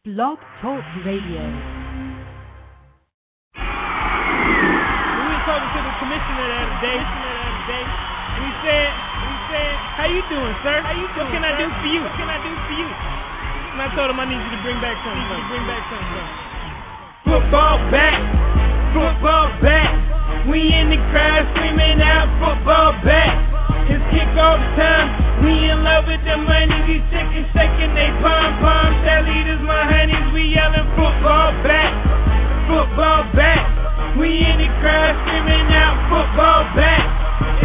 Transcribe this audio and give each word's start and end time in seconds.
Blog 0.00 0.40
Talk 0.64 0.80
Radio. 1.04 1.44
We 1.44 1.52
were 5.28 5.42
talking 5.44 5.70
to 5.76 5.80
the 5.84 5.94
commissioner 6.00 6.40
the 6.40 6.56
other 6.56 6.80
day. 6.80 6.96
He 7.04 8.48
said, 8.64 8.88
he 8.96 9.36
said, 9.52 9.76
how 10.00 10.08
you 10.08 10.24
doing, 10.32 10.56
sir? 10.64 10.80
How 10.80 10.96
you 10.96 11.04
doing? 11.04 11.28
What 11.28 11.36
can 11.36 11.44
I 11.44 11.52
do 11.52 11.68
for 11.68 11.88
you? 11.92 12.00
What 12.00 12.16
can 12.16 12.32
I 12.32 12.40
do 12.40 12.48
for 12.48 12.74
you? 12.80 12.88
And 12.88 13.84
I 13.84 13.92
told 13.92 14.08
him 14.08 14.16
I 14.16 14.24
need 14.24 14.40
you 14.40 14.48
to 14.56 14.60
bring 14.64 14.80
back 14.80 14.96
something. 15.04 15.20
Bring, 15.20 15.44
bring 15.52 15.68
back 15.68 15.84
something. 15.92 16.26
Football 17.28 17.76
back, 17.92 18.24
football 18.96 19.52
back. 19.60 20.48
We 20.48 20.64
in 20.80 20.96
the 20.96 21.00
crowd 21.12 21.44
screaming 21.52 22.00
out 22.00 22.24
football 22.40 22.96
back. 23.04 23.49
It's 23.90 24.04
kickoff 24.14 24.60
time. 24.78 25.08
We 25.42 25.50
in 25.50 25.82
love 25.82 26.06
with 26.06 26.22
the 26.22 26.38
money. 26.38 26.78
These 26.86 27.02
chickens 27.10 27.48
shaking 27.50 27.92
they 27.98 28.10
pom 28.22 28.62
poms. 28.62 29.02
That 29.02 29.26
leaders, 29.26 29.58
my 29.66 29.82
honeys. 29.90 30.30
We 30.30 30.54
yelling 30.54 30.86
football 30.94 31.50
back, 31.66 31.90
football 32.70 33.26
back. 33.34 33.62
We 34.14 34.30
in 34.30 34.56
the 34.62 34.70
crowd 34.78 35.14
screaming 35.26 35.68
out 35.74 35.96
football 36.06 36.62
back. 36.78 37.02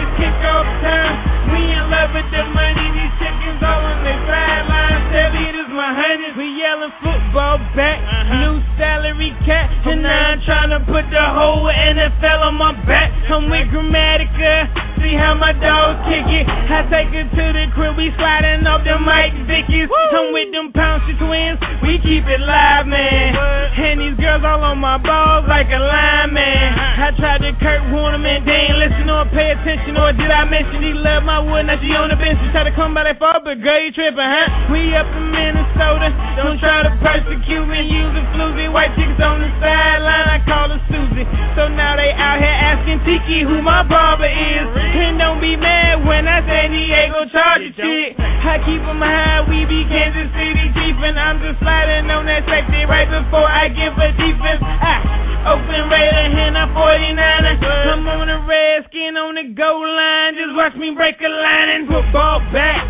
It's 0.02 0.12
kickoff 0.18 0.68
time. 0.82 1.14
We 1.54 1.62
in 1.62 1.86
love 1.94 2.10
with 2.18 2.30
the 2.34 2.44
money. 2.58 2.86
These 2.98 3.14
chickens 3.22 3.62
all 3.62 3.86
on 3.86 4.02
their 4.02 4.22
sidelines. 4.26 5.06
That 5.14 5.30
leaders, 5.30 5.70
my 5.70 5.94
honeys. 5.94 6.34
We 6.34 6.48
yelling 6.58 6.96
football 7.06 7.62
back. 7.78 8.02
Uh-huh. 8.02 8.42
New 8.42 8.56
salary 8.82 9.30
cap. 9.46 9.70
And 9.86 10.02
I'm 10.02 10.42
trying 10.42 10.74
to 10.74 10.82
put 10.90 11.06
the 11.14 11.26
whole 11.38 11.70
NFL 11.70 12.50
on 12.50 12.58
my 12.58 12.74
back. 12.90 13.14
I'm 13.30 13.46
with 13.50 13.70
Gramatica. 13.70 14.95
See 15.06 15.14
how 15.14 15.38
my 15.38 15.54
dogs 15.54 16.02
kick 16.10 16.26
it. 16.34 16.50
I 16.50 16.82
take 16.90 17.14
it 17.14 17.30
to 17.30 17.46
the 17.54 17.70
crib. 17.78 17.94
We 17.94 18.10
sliding 18.18 18.66
off 18.66 18.82
the 18.82 18.98
Mike 18.98 19.38
Vickies. 19.46 19.86
I'm 19.86 20.34
with 20.34 20.50
them 20.50 20.74
Pouncey 20.74 21.14
twins. 21.22 21.62
We 21.86 22.02
keep 22.02 22.26
it 22.26 22.42
live, 22.42 22.90
man. 22.90 23.38
And 23.78 24.02
these 24.02 24.18
girls 24.18 24.42
all 24.42 24.66
on 24.66 24.82
my 24.82 24.98
balls 24.98 25.46
like 25.46 25.70
a 25.70 25.78
lineman. 25.78 26.42
Uh-huh. 26.74 27.06
I 27.06 27.14
tried 27.22 27.46
to 27.46 27.54
Kurt 27.62 27.86
Warner, 27.94 28.18
man. 28.18 28.50
They 28.50 28.74
ain't 28.74 28.82
listen 28.82 29.06
or 29.06 29.30
pay 29.30 29.54
attention. 29.54 29.94
Or 29.94 30.10
did 30.10 30.26
I 30.26 30.42
mention 30.50 30.82
he 30.82 30.98
love 30.98 31.22
my 31.22 31.38
wood? 31.38 31.70
Now 31.70 31.78
she 31.78 31.94
on 31.94 32.10
the 32.10 32.18
bench. 32.18 32.42
She 32.42 32.50
try 32.50 32.66
to 32.66 32.74
come 32.74 32.98
by 32.98 33.06
that 33.06 33.22
far, 33.22 33.46
but 33.46 33.62
girl, 33.62 33.78
you 33.78 33.94
tripping, 33.94 34.18
huh? 34.18 34.74
We 34.74 34.90
up 34.98 35.06
in 35.06 35.26
Minnesota. 35.30 36.10
Don't 36.34 36.58
try 36.58 36.82
to 36.82 36.90
persecute 36.98 37.68
me. 37.70 37.86
Using 37.94 38.26
floozy 38.34 38.74
white 38.74 38.90
chicks 38.98 39.22
on 39.22 39.38
the 39.38 39.54
sideline. 39.62 40.34
I 40.34 40.42
call 40.50 40.74
her 40.74 40.82
Susie. 40.90 41.30
So 41.54 41.70
now 41.70 41.94
they 41.94 42.10
out 42.10 42.42
here 42.42 42.58
asking 42.74 43.06
Tiki 43.06 43.46
who 43.46 43.62
my 43.62 43.86
barber 43.86 44.26
is. 44.26 44.66
And 44.96 45.20
don't 45.20 45.42
be 45.44 45.56
mad 45.60 46.08
when 46.08 46.24
I 46.28 46.40
say 46.48 46.72
Diego 46.72 47.28
charge 47.28 47.68
chick. 47.76 48.16
I 48.20 48.60
keep 48.64 48.80
'em 48.80 49.02
high. 49.04 49.44
We 49.50 49.66
be 49.66 49.84
Kansas 49.92 50.32
City 50.32 50.72
Chief. 50.72 50.96
And 51.04 51.20
I'm 51.20 51.42
just 51.44 51.60
sliding 51.60 52.10
on 52.10 52.26
that 52.26 52.46
safety 52.48 52.86
right 52.86 53.10
before 53.10 53.44
I 53.44 53.68
give 53.68 53.92
a 53.98 54.10
defense. 54.16 54.62
Ah, 54.64 55.52
open 55.52 55.90
Raider, 55.90 56.26
and 56.48 56.58
I'm 56.58 56.72
49er. 56.74 57.92
I'm 57.92 58.08
on 58.08 58.28
the 58.28 58.40
redskin 58.48 59.18
on 59.18 59.36
the 59.36 59.44
goal 59.52 59.84
line. 59.84 60.36
Just 60.36 60.56
watch 60.56 60.76
me 60.76 60.92
break 60.92 61.20
a 61.22 61.28
line 61.28 61.70
and 61.76 61.88
football 61.88 62.40
back. 62.54 62.86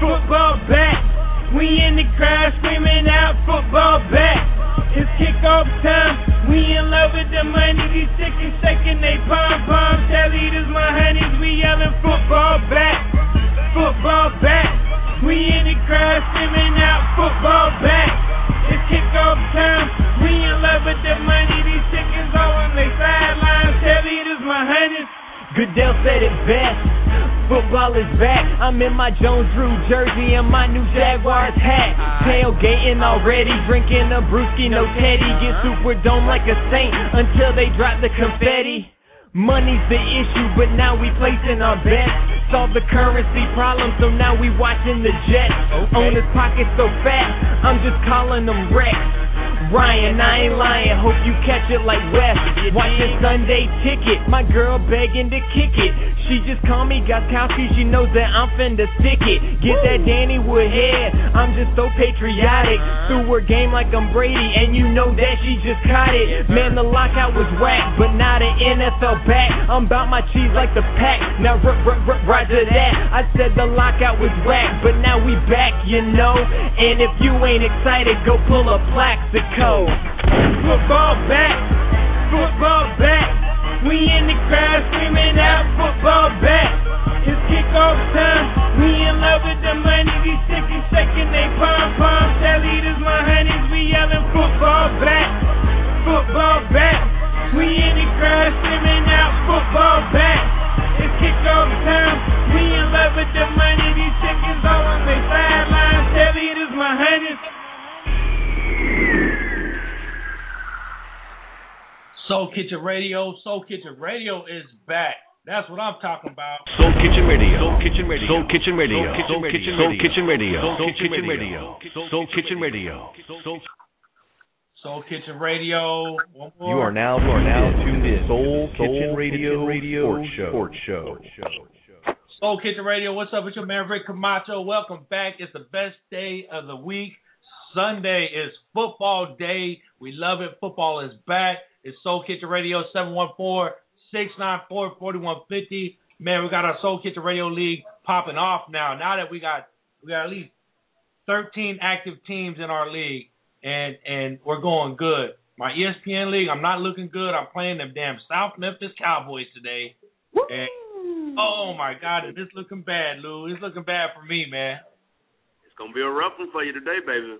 Football 0.00 0.60
back. 0.68 1.00
We 1.54 1.66
in 1.80 1.96
the 1.96 2.04
crowd 2.16 2.52
screaming 2.58 3.08
out 3.08 3.34
football 3.46 3.98
back. 4.12 4.44
It's 4.90 5.06
kickoff 5.22 5.70
time. 5.86 6.50
We 6.50 6.58
in 6.58 6.90
love 6.90 7.14
with 7.14 7.30
the 7.30 7.46
money. 7.46 7.78
These 7.94 8.10
chickens 8.18 8.58
shaking 8.58 8.98
they 8.98 9.22
pom 9.30 9.62
poms. 9.70 10.02
Tell 10.10 10.34
leaders, 10.34 10.66
my 10.66 10.90
honeys, 10.90 11.30
we 11.38 11.62
yelling 11.62 11.94
football 12.02 12.58
back. 12.66 12.98
Football 13.70 14.34
back. 14.42 14.66
We 15.22 15.38
in 15.38 15.62
the 15.70 15.78
crowd 15.86 16.26
screaming 16.34 16.74
out 16.82 17.06
football 17.14 17.70
back. 17.86 18.10
It's 18.66 18.82
kickoff 18.90 19.38
time. 19.54 19.86
We 20.26 20.32
in 20.34 20.58
love 20.58 20.82
with 20.82 20.98
the 21.06 21.14
money. 21.22 21.58
These 21.70 21.86
chickens 21.94 22.34
all 22.34 22.50
on 22.50 22.74
their 22.74 22.90
sidelines. 22.98 23.78
Tell 23.86 24.02
leaders, 24.02 24.42
my 24.42 24.66
honeys. 24.66 25.08
Goodell 25.54 25.94
said 26.02 26.22
it 26.26 26.34
best. 26.50 26.99
Football 27.50 27.98
is 27.98 28.06
back. 28.22 28.46
I'm 28.62 28.78
in 28.78 28.94
my 28.94 29.10
Jones 29.10 29.50
Drew 29.58 29.74
jersey 29.90 30.38
and 30.38 30.46
my 30.46 30.70
new 30.70 30.86
Jaguars 30.94 31.58
hat. 31.58 31.98
Tailgating 32.22 33.02
already, 33.02 33.50
drinking 33.66 34.06
a 34.14 34.22
brewski, 34.30 34.70
no 34.70 34.86
teddy. 34.94 35.26
Get 35.42 35.58
super 35.66 35.98
dome 36.06 36.30
like 36.30 36.46
a 36.46 36.54
saint 36.70 36.94
until 36.94 37.50
they 37.58 37.66
drop 37.74 37.98
the 38.06 38.10
confetti. 38.14 38.86
Money's 39.34 39.82
the 39.90 39.98
issue, 39.98 40.46
but 40.54 40.70
now 40.78 40.94
we 40.94 41.10
placing 41.18 41.58
our 41.58 41.74
bets. 41.82 42.14
Solve 42.54 42.70
the 42.70 42.86
currency 42.86 43.42
problem, 43.58 43.98
so 43.98 44.14
now 44.14 44.38
we 44.38 44.54
watching 44.54 45.02
the 45.02 45.14
Jets. 45.26 45.90
Owners 45.90 46.26
pockets 46.30 46.70
so 46.78 46.86
fat, 47.02 47.30
I'm 47.66 47.82
just 47.82 47.98
calling 48.06 48.46
them 48.46 48.70
Rex. 48.70 48.94
Ryan, 49.70 50.18
I 50.18 50.50
ain't 50.50 50.58
lying, 50.58 50.98
hope 50.98 51.14
you 51.22 51.30
catch 51.46 51.70
it 51.70 51.86
like 51.86 52.02
West. 52.10 52.74
Watching 52.74 53.14
Sunday 53.22 53.70
ticket, 53.86 54.26
my 54.26 54.42
girl 54.42 54.82
begging 54.82 55.30
to 55.30 55.40
kick 55.54 55.70
it. 55.78 55.92
She 56.26 56.42
just 56.42 56.58
called 56.66 56.90
me 56.90 57.02
Gostkowski, 57.06 57.70
she 57.78 57.86
knows 57.86 58.10
that 58.18 58.26
I'm 58.34 58.50
finna 58.58 58.86
stick 58.98 59.22
it. 59.22 59.38
Get 59.62 59.78
that 59.86 60.02
Danny 60.02 60.42
Woodhead, 60.42 61.34
I'm 61.38 61.54
just 61.54 61.70
so 61.78 61.86
patriotic. 61.94 62.82
Uh-huh. 62.82 63.22
Threw 63.22 63.30
her 63.30 63.42
game 63.46 63.70
like 63.70 63.94
I'm 63.94 64.10
Brady, 64.10 64.34
and 64.58 64.74
you 64.74 64.90
know 64.90 65.14
that 65.14 65.34
she 65.46 65.62
just 65.62 65.78
caught 65.86 66.18
it. 66.18 66.50
Man, 66.50 66.74
the 66.74 66.82
lockout 66.82 67.38
was 67.38 67.46
whack, 67.62 67.94
but 67.94 68.10
now 68.18 68.42
the 68.42 68.50
NFL 68.50 69.22
back. 69.26 69.54
I'm 69.70 69.86
about 69.86 70.10
my 70.10 70.22
cheese 70.34 70.50
like 70.50 70.74
the 70.74 70.82
pack. 70.98 71.22
Now 71.38 71.62
r- 71.62 71.78
r- 71.86 72.02
r- 72.10 72.22
roger 72.26 72.66
that. 72.66 72.92
I 73.14 73.22
said 73.38 73.54
the 73.54 73.70
lockout 73.70 74.18
was 74.18 74.34
whack, 74.42 74.82
but 74.82 74.98
now 74.98 75.22
we 75.22 75.38
back, 75.46 75.74
you 75.86 76.02
know. 76.02 76.34
And 76.34 76.98
if 76.98 77.14
you 77.22 77.30
ain't 77.46 77.62
excited, 77.62 78.18
go 78.26 78.34
pull 78.50 78.66
a 78.66 78.78
Plaxico. 79.60 79.84
Football 80.64 81.14
back, 81.28 81.56
football 82.32 82.84
back. 82.96 83.28
We 83.84 83.96
in 83.96 84.24
the 84.28 84.36
crowd 84.48 84.80
screaming 84.88 85.36
out 85.36 85.68
football 85.76 86.32
back. 86.40 86.68
It's 87.28 87.40
kickoff 87.48 87.96
time. 88.16 88.80
We 88.80 88.88
in 88.88 89.20
love 89.20 89.44
with 89.44 89.60
the 89.60 89.74
money. 89.76 90.16
These 90.24 90.40
chickens 90.48 90.84
shaking 90.88 91.28
they 91.32 91.48
pom 91.60 91.96
poms. 92.00 92.40
Tell 92.40 92.60
leaders, 92.64 93.00
my 93.04 93.20
honeys, 93.20 93.64
we 93.68 93.92
yelling 93.92 94.24
football 94.32 94.88
back, 95.04 95.28
football 96.08 96.64
back. 96.72 97.00
We 97.56 97.66
in 97.68 97.94
the 98.00 98.08
crowd 98.16 98.52
screaming 98.64 99.04
out 99.12 99.32
football 99.44 100.00
back. 100.16 100.40
It's 101.04 101.14
kickoff 101.20 101.68
time. 101.84 102.16
We 102.56 102.64
in 102.64 102.86
love 102.96 103.12
with 103.12 103.32
the 103.36 103.44
money. 103.60 103.88
These 103.92 104.16
chickens 104.24 104.64
all 104.64 104.84
on 104.88 105.04
their 105.04 105.20
sidelines. 105.28 106.06
Tell 106.16 106.32
leaders, 106.32 106.72
my 106.72 106.92
honeys. 106.96 107.40
Soul 112.30 112.46
Kitchen 112.54 112.78
Radio. 112.78 113.34
Soul 113.42 113.64
Kitchen 113.66 113.98
Radio 113.98 114.46
is 114.46 114.62
back. 114.86 115.16
That's 115.46 115.68
what 115.68 115.80
I'm 115.80 115.98
talking 116.00 116.30
about. 116.30 116.58
Soul 116.78 116.94
Kitchen 117.02 117.26
Radio. 117.26 117.58
Soul 117.58 117.82
Kitchen 117.82 118.06
Radio. 118.06 118.28
Soul 118.30 118.46
Kitchen 118.46 118.74
Radio. 118.78 119.02
Soul 119.26 119.98
Kitchen 119.98 120.24
Radio. 120.30 120.60
Soul 120.78 120.92
Kitchen 120.94 121.26
Radio. 121.26 121.76
Soul 122.08 122.26
Kitchen 122.30 122.58
Radio. 122.60 123.10
Soul 123.26 123.60
Soul 124.80 125.02
Kitchen 125.10 125.40
Radio. 125.40 126.14
One 126.32 126.52
more. 126.60 126.70
You 126.70 126.78
are 126.78 126.92
now 126.92 127.18
you 127.18 127.30
are 127.34 127.42
now 127.42 127.84
tuned 127.84 128.06
in 128.06 128.22
Soul 128.28 128.70
Kitchen 128.78 129.16
Radio 129.16 129.66
Radio 129.66 130.22
Sports 130.50 130.76
Show. 130.86 131.18
Soul 132.38 132.60
Kitchen 132.62 132.84
Radio. 132.84 133.12
What's 133.12 133.32
up? 133.34 133.42
It's 133.48 133.56
your 133.56 133.66
man 133.66 133.88
Rick 133.88 134.06
Camacho. 134.06 134.60
Welcome 134.60 135.04
back. 135.10 135.34
It's 135.40 135.52
the 135.52 135.66
best 135.72 135.96
day 136.12 136.46
of 136.52 136.68
the 136.68 136.76
week. 136.76 137.10
Sunday 137.74 138.28
is 138.32 138.52
football 138.72 139.34
day. 139.36 139.82
We 139.98 140.12
love 140.12 140.42
it. 140.42 140.58
Football 140.60 141.00
is 141.00 141.10
back. 141.26 141.56
It's 141.82 141.96
Soul 142.02 142.22
Kitchen 142.26 142.48
Radio 142.48 142.82
714-694-4150. 144.12 145.96
Man, 146.18 146.42
we 146.44 146.50
got 146.50 146.66
our 146.66 146.76
Soul 146.82 147.00
Kitchen 147.02 147.22
Radio 147.22 147.48
League 147.48 147.84
popping 148.04 148.36
off 148.36 148.68
now. 148.70 148.94
Now 148.98 149.16
that 149.16 149.30
we 149.30 149.40
got 149.40 149.68
we 150.02 150.10
got 150.10 150.26
at 150.26 150.30
least 150.30 150.50
13 151.26 151.78
active 151.80 152.14
teams 152.26 152.58
in 152.58 152.64
our 152.64 152.90
league 152.90 153.30
and 153.62 153.96
and 154.06 154.38
we're 154.44 154.60
going 154.60 154.96
good. 154.96 155.30
My 155.56 155.72
ESPN 155.72 156.30
league, 156.30 156.48
I'm 156.50 156.60
not 156.60 156.80
looking 156.80 157.08
good. 157.10 157.30
I'm 157.30 157.46
playing 157.52 157.78
them 157.78 157.92
damn 157.94 158.18
South 158.30 158.58
Memphis 158.58 158.92
Cowboys 158.98 159.46
today. 159.54 159.96
And, 160.34 160.68
oh 161.38 161.74
my 161.76 161.94
God, 162.00 162.24
it's 162.26 162.54
looking 162.54 162.82
bad, 162.82 163.20
Lou. 163.20 163.46
It's 163.46 163.62
looking 163.62 163.84
bad 163.84 164.10
for 164.14 164.24
me, 164.24 164.46
man. 164.50 164.80
It's 165.64 165.74
gonna 165.78 165.92
be 165.92 166.02
a 166.02 166.08
rough 166.08 166.32
one 166.38 166.50
for 166.52 166.62
you 166.62 166.72
today, 166.72 166.98
baby. 167.06 167.38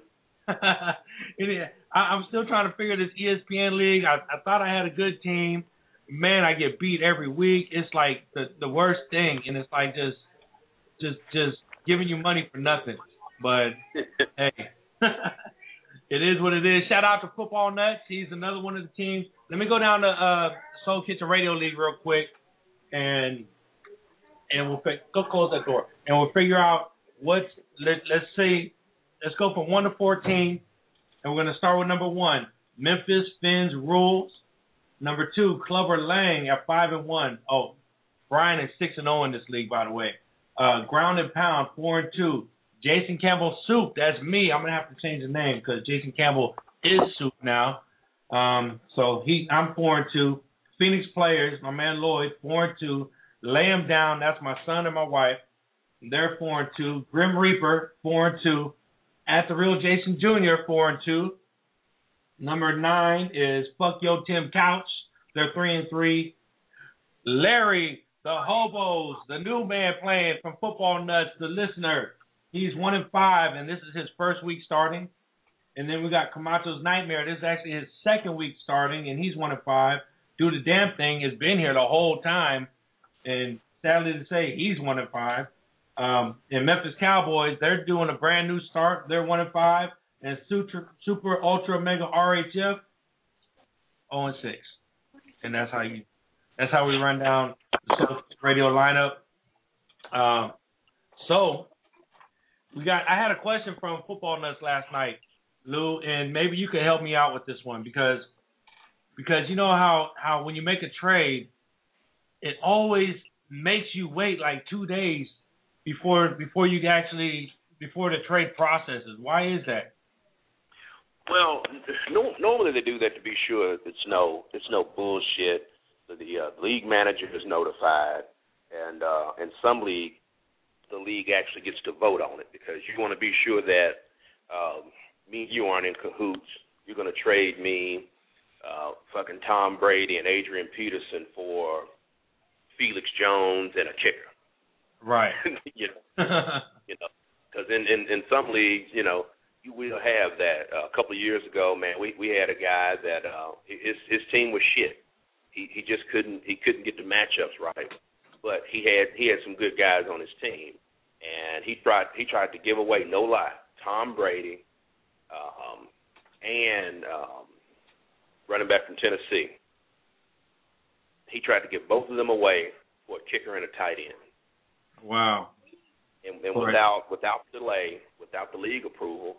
It 1.38 1.72
I, 1.94 1.98
I'm 1.98 2.24
still 2.28 2.46
trying 2.46 2.70
to 2.70 2.76
figure 2.76 2.96
this 2.96 3.10
ESPN 3.20 3.76
league. 3.76 4.04
I, 4.04 4.16
I 4.16 4.40
thought 4.44 4.62
I 4.62 4.74
had 4.74 4.86
a 4.86 4.94
good 4.94 5.22
team. 5.22 5.64
Man, 6.08 6.44
I 6.44 6.54
get 6.54 6.78
beat 6.78 7.02
every 7.02 7.28
week. 7.28 7.68
It's 7.70 7.92
like 7.94 8.26
the 8.34 8.46
the 8.58 8.68
worst 8.68 9.00
thing, 9.10 9.40
and 9.46 9.56
it's 9.56 9.70
like 9.70 9.94
just 9.94 10.16
just 11.00 11.18
just 11.32 11.56
giving 11.86 12.08
you 12.08 12.16
money 12.16 12.48
for 12.52 12.58
nothing. 12.58 12.96
But 13.42 13.70
hey, 14.36 14.52
it 16.10 16.22
is 16.22 16.40
what 16.40 16.52
it 16.52 16.66
is. 16.66 16.82
Shout 16.88 17.04
out 17.04 17.20
to 17.22 17.30
Football 17.36 17.70
Nuts. 17.70 18.00
He's 18.08 18.26
another 18.30 18.60
one 18.60 18.76
of 18.76 18.82
the 18.82 18.90
teams. 18.96 19.26
Let 19.50 19.58
me 19.58 19.66
go 19.68 19.78
down 19.78 20.00
to 20.00 20.08
uh, 20.08 20.48
Soul 20.84 21.04
Kitchen 21.06 21.28
Radio 21.28 21.52
League 21.52 21.78
real 21.78 21.94
quick, 22.02 22.26
and 22.92 23.44
and 24.50 24.68
we'll 24.68 24.80
fi- 24.82 25.00
go 25.14 25.24
close 25.30 25.52
that 25.52 25.64
door, 25.64 25.86
and 26.06 26.18
we'll 26.18 26.32
figure 26.32 26.58
out 26.58 26.92
what's 27.20 27.46
let, 27.78 28.02
let's 28.10 28.26
see. 28.36 28.74
Let's 29.22 29.36
go 29.36 29.52
from 29.54 29.70
one 29.70 29.84
to 29.84 29.90
fourteen. 29.98 30.60
and 31.22 31.34
we're 31.34 31.42
gonna 31.44 31.56
start 31.58 31.78
with 31.78 31.88
number 31.88 32.08
one. 32.08 32.46
Memphis 32.78 33.26
Finns 33.40 33.74
rules. 33.74 34.30
Number 35.00 35.30
two, 35.34 35.60
Clover 35.66 35.98
Lang 35.98 36.48
at 36.48 36.66
five 36.66 36.92
and 36.92 37.06
one. 37.06 37.38
Oh, 37.50 37.74
Brian 38.28 38.60
is 38.60 38.70
six 38.78 38.94
and 38.96 39.04
zero 39.04 39.24
in 39.24 39.32
this 39.32 39.42
league, 39.48 39.68
by 39.68 39.84
the 39.84 39.90
way. 39.92 40.10
Uh, 40.58 40.86
ground 40.86 41.18
and 41.18 41.32
pound 41.32 41.68
four 41.76 42.00
and 42.00 42.08
two. 42.16 42.48
Jason 42.82 43.18
Campbell 43.18 43.58
Soup, 43.66 43.92
that's 43.94 44.22
me. 44.22 44.50
I'm 44.52 44.62
gonna 44.62 44.72
have 44.72 44.88
to 44.88 44.96
change 45.02 45.22
the 45.22 45.28
name 45.28 45.60
because 45.60 45.84
Jason 45.86 46.12
Campbell 46.12 46.54
is 46.82 47.00
Soup 47.18 47.34
now. 47.42 47.80
Um, 48.30 48.80
so 48.96 49.22
he, 49.26 49.48
I'm 49.50 49.74
four 49.74 49.98
and 49.98 50.06
two. 50.12 50.40
Phoenix 50.78 51.06
players, 51.12 51.60
my 51.62 51.70
man 51.70 52.00
Lloyd, 52.00 52.32
four 52.40 52.64
and 52.64 52.74
two. 52.80 53.10
Lay 53.42 53.66
him 53.66 53.86
down. 53.86 54.20
That's 54.20 54.40
my 54.42 54.54
son 54.64 54.86
and 54.86 54.94
my 54.94 55.02
wife. 55.02 55.36
They're 56.02 56.36
four 56.38 56.60
and 56.60 56.70
two. 56.76 57.06
Grim 57.12 57.36
Reaper, 57.36 57.94
four 58.02 58.28
and 58.28 58.38
two. 58.42 58.72
At 59.30 59.46
the 59.46 59.54
real 59.54 59.80
Jason 59.80 60.18
Jr., 60.20 60.64
four 60.66 60.90
and 60.90 60.98
two. 61.04 61.34
Number 62.40 62.76
nine 62.76 63.30
is 63.32 63.64
Fuck 63.78 63.98
Yo 64.02 64.24
Tim 64.26 64.50
Couch. 64.52 64.88
They're 65.36 65.52
three 65.54 65.76
and 65.76 65.86
three. 65.88 66.34
Larry, 67.24 68.02
the 68.24 68.36
hobos, 68.44 69.18
the 69.28 69.38
new 69.38 69.64
man 69.64 69.92
playing 70.02 70.38
from 70.42 70.56
Football 70.60 71.04
Nuts, 71.04 71.30
the 71.38 71.46
listener. 71.46 72.14
He's 72.50 72.74
one 72.74 72.94
and 72.94 73.08
five, 73.12 73.54
and 73.54 73.68
this 73.68 73.78
is 73.88 73.96
his 73.96 74.08
first 74.16 74.42
week 74.44 74.58
starting. 74.66 75.08
And 75.76 75.88
then 75.88 76.02
we 76.02 76.10
got 76.10 76.32
Camacho's 76.32 76.82
Nightmare. 76.82 77.24
This 77.24 77.38
is 77.38 77.44
actually 77.44 77.72
his 77.72 77.88
second 78.02 78.34
week 78.34 78.56
starting, 78.64 79.10
and 79.10 79.18
he's 79.20 79.36
one 79.36 79.52
and 79.52 79.62
five. 79.62 80.00
Do 80.38 80.50
the 80.50 80.58
damn 80.58 80.96
thing 80.96 81.20
has 81.20 81.38
been 81.38 81.56
here 81.56 81.74
the 81.74 81.78
whole 81.78 82.20
time, 82.20 82.66
and 83.24 83.60
sadly 83.80 84.12
to 84.14 84.24
say, 84.28 84.56
he's 84.56 84.80
one 84.80 84.98
and 84.98 85.08
five. 85.10 85.46
Um, 86.00 86.36
and 86.50 86.64
Memphis 86.64 86.94
Cowboys, 86.98 87.58
they're 87.60 87.84
doing 87.84 88.08
a 88.08 88.14
brand 88.14 88.48
new 88.48 88.58
start. 88.70 89.04
They're 89.10 89.22
one 89.22 89.40
and 89.40 89.52
five, 89.52 89.90
and 90.22 90.38
Super 90.48 90.88
Super 91.04 91.44
Ultra 91.44 91.78
Mega 91.78 92.04
RHF, 92.04 92.52
zero 92.54 92.76
and 94.10 94.34
six. 94.40 94.56
And 95.42 95.54
that's 95.54 95.70
how 95.70 95.82
you, 95.82 96.00
that's 96.56 96.72
how 96.72 96.88
we 96.88 96.96
run 96.96 97.18
down 97.18 97.54
the 97.86 98.16
Radio 98.42 98.72
lineup. 98.72 99.10
Um, 100.10 100.52
so 101.28 101.66
we 102.74 102.82
got. 102.82 103.02
I 103.06 103.20
had 103.20 103.30
a 103.30 103.38
question 103.38 103.76
from 103.78 104.00
Football 104.06 104.40
Nuts 104.40 104.62
last 104.62 104.86
night, 104.92 105.16
Lou, 105.66 106.00
and 106.00 106.32
maybe 106.32 106.56
you 106.56 106.68
could 106.68 106.82
help 106.82 107.02
me 107.02 107.14
out 107.14 107.34
with 107.34 107.44
this 107.44 107.58
one 107.62 107.82
because 107.82 108.20
because 109.18 109.50
you 109.50 109.54
know 109.54 109.68
how 109.68 110.12
how 110.16 110.44
when 110.44 110.54
you 110.54 110.62
make 110.62 110.78
a 110.78 110.88
trade, 110.98 111.50
it 112.40 112.54
always 112.64 113.16
makes 113.50 113.88
you 113.92 114.08
wait 114.08 114.40
like 114.40 114.64
two 114.70 114.86
days 114.86 115.26
before 115.84 116.30
before 116.38 116.66
you 116.66 116.86
actually 116.88 117.50
before 117.78 118.10
the 118.10 118.18
trade 118.28 118.54
processes. 118.56 119.16
Why 119.18 119.46
is 119.46 119.60
that? 119.66 119.94
Well, 121.28 121.62
no, 122.10 122.32
normally 122.40 122.72
they 122.72 122.80
do 122.80 122.98
that 122.98 123.14
to 123.14 123.22
be 123.22 123.34
sure 123.48 123.74
it's 123.86 124.06
no 124.06 124.44
it's 124.52 124.66
no 124.70 124.86
bullshit. 124.96 125.68
The 126.08 126.14
uh, 126.14 126.62
league 126.62 126.86
manager 126.86 127.26
is 127.32 127.42
notified, 127.46 128.24
and 128.74 129.02
uh, 129.02 129.30
in 129.40 129.50
some 129.62 129.82
league, 129.82 130.18
the 130.90 130.98
league 130.98 131.30
actually 131.30 131.62
gets 131.62 131.80
to 131.84 131.92
vote 131.92 132.20
on 132.20 132.40
it 132.40 132.48
because 132.52 132.82
you 132.90 133.00
want 133.00 133.14
to 133.14 133.18
be 133.18 133.32
sure 133.46 133.62
that 133.62 134.10
um, 134.50 134.90
me 135.30 135.46
you 135.50 135.66
aren't 135.66 135.86
in 135.86 135.94
cahoots. 135.94 136.50
You're 136.84 136.96
going 136.96 137.12
to 137.12 137.22
trade 137.22 137.60
me, 137.60 138.06
uh, 138.66 138.92
fucking 139.14 139.38
Tom 139.46 139.78
Brady 139.78 140.16
and 140.16 140.26
Adrian 140.26 140.66
Peterson 140.76 141.26
for 141.34 141.84
Felix 142.76 143.06
Jones 143.20 143.70
and 143.76 143.88
a 143.88 143.94
kicker. 144.02 144.29
Right. 145.04 145.32
you 145.74 145.88
know, 145.88 146.24
you 146.88 146.96
know, 147.00 147.08
because 147.50 147.66
in, 147.68 147.86
in 147.88 148.06
in 148.10 148.22
some 148.30 148.52
leagues, 148.52 148.90
you 148.92 149.02
know, 149.02 149.26
you 149.62 149.72
will 149.72 149.98
have 149.98 150.38
that. 150.38 150.72
Uh, 150.72 150.86
a 150.86 150.96
couple 150.96 151.12
of 151.12 151.20
years 151.20 151.42
ago, 151.50 151.74
man, 151.78 151.94
we 152.00 152.14
we 152.18 152.28
had 152.28 152.50
a 152.50 152.58
guy 152.58 152.94
that 153.02 153.26
uh, 153.26 153.52
his 153.66 153.96
his 154.08 154.20
team 154.30 154.52
was 154.52 154.62
shit. 154.76 155.04
He 155.50 155.68
he 155.72 155.80
just 155.82 156.04
couldn't 156.12 156.42
he 156.44 156.56
couldn't 156.56 156.84
get 156.84 156.96
the 156.96 157.04
matchups 157.04 157.58
right. 157.60 157.90
But 158.42 158.64
he 158.70 158.84
had 158.84 159.16
he 159.16 159.28
had 159.28 159.38
some 159.44 159.56
good 159.56 159.76
guys 159.76 160.04
on 160.10 160.20
his 160.20 160.32
team, 160.40 160.76
and 161.20 161.64
he 161.64 161.76
tried 161.82 162.06
he 162.16 162.24
tried 162.24 162.52
to 162.52 162.58
give 162.58 162.78
away 162.78 163.04
no 163.08 163.22
lie 163.22 163.52
Tom 163.84 164.14
Brady, 164.14 164.64
um, 165.32 165.88
and 166.42 167.04
um, 167.04 167.44
running 168.48 168.68
back 168.68 168.86
from 168.86 168.96
Tennessee. 168.96 169.56
He 171.28 171.40
tried 171.40 171.60
to 171.60 171.68
give 171.68 171.88
both 171.88 172.08
of 172.10 172.16
them 172.16 172.28
away 172.28 172.74
for 173.06 173.18
a 173.18 173.24
kicker 173.30 173.56
and 173.56 173.64
a 173.64 173.72
tight 173.78 173.98
end. 173.98 174.29
Wow. 175.02 175.50
And, 176.24 176.44
and 176.44 176.54
without 176.54 177.08
without 177.10 177.48
delay, 177.52 178.04
without 178.20 178.52
the 178.52 178.58
league 178.58 178.84
approval, 178.84 179.36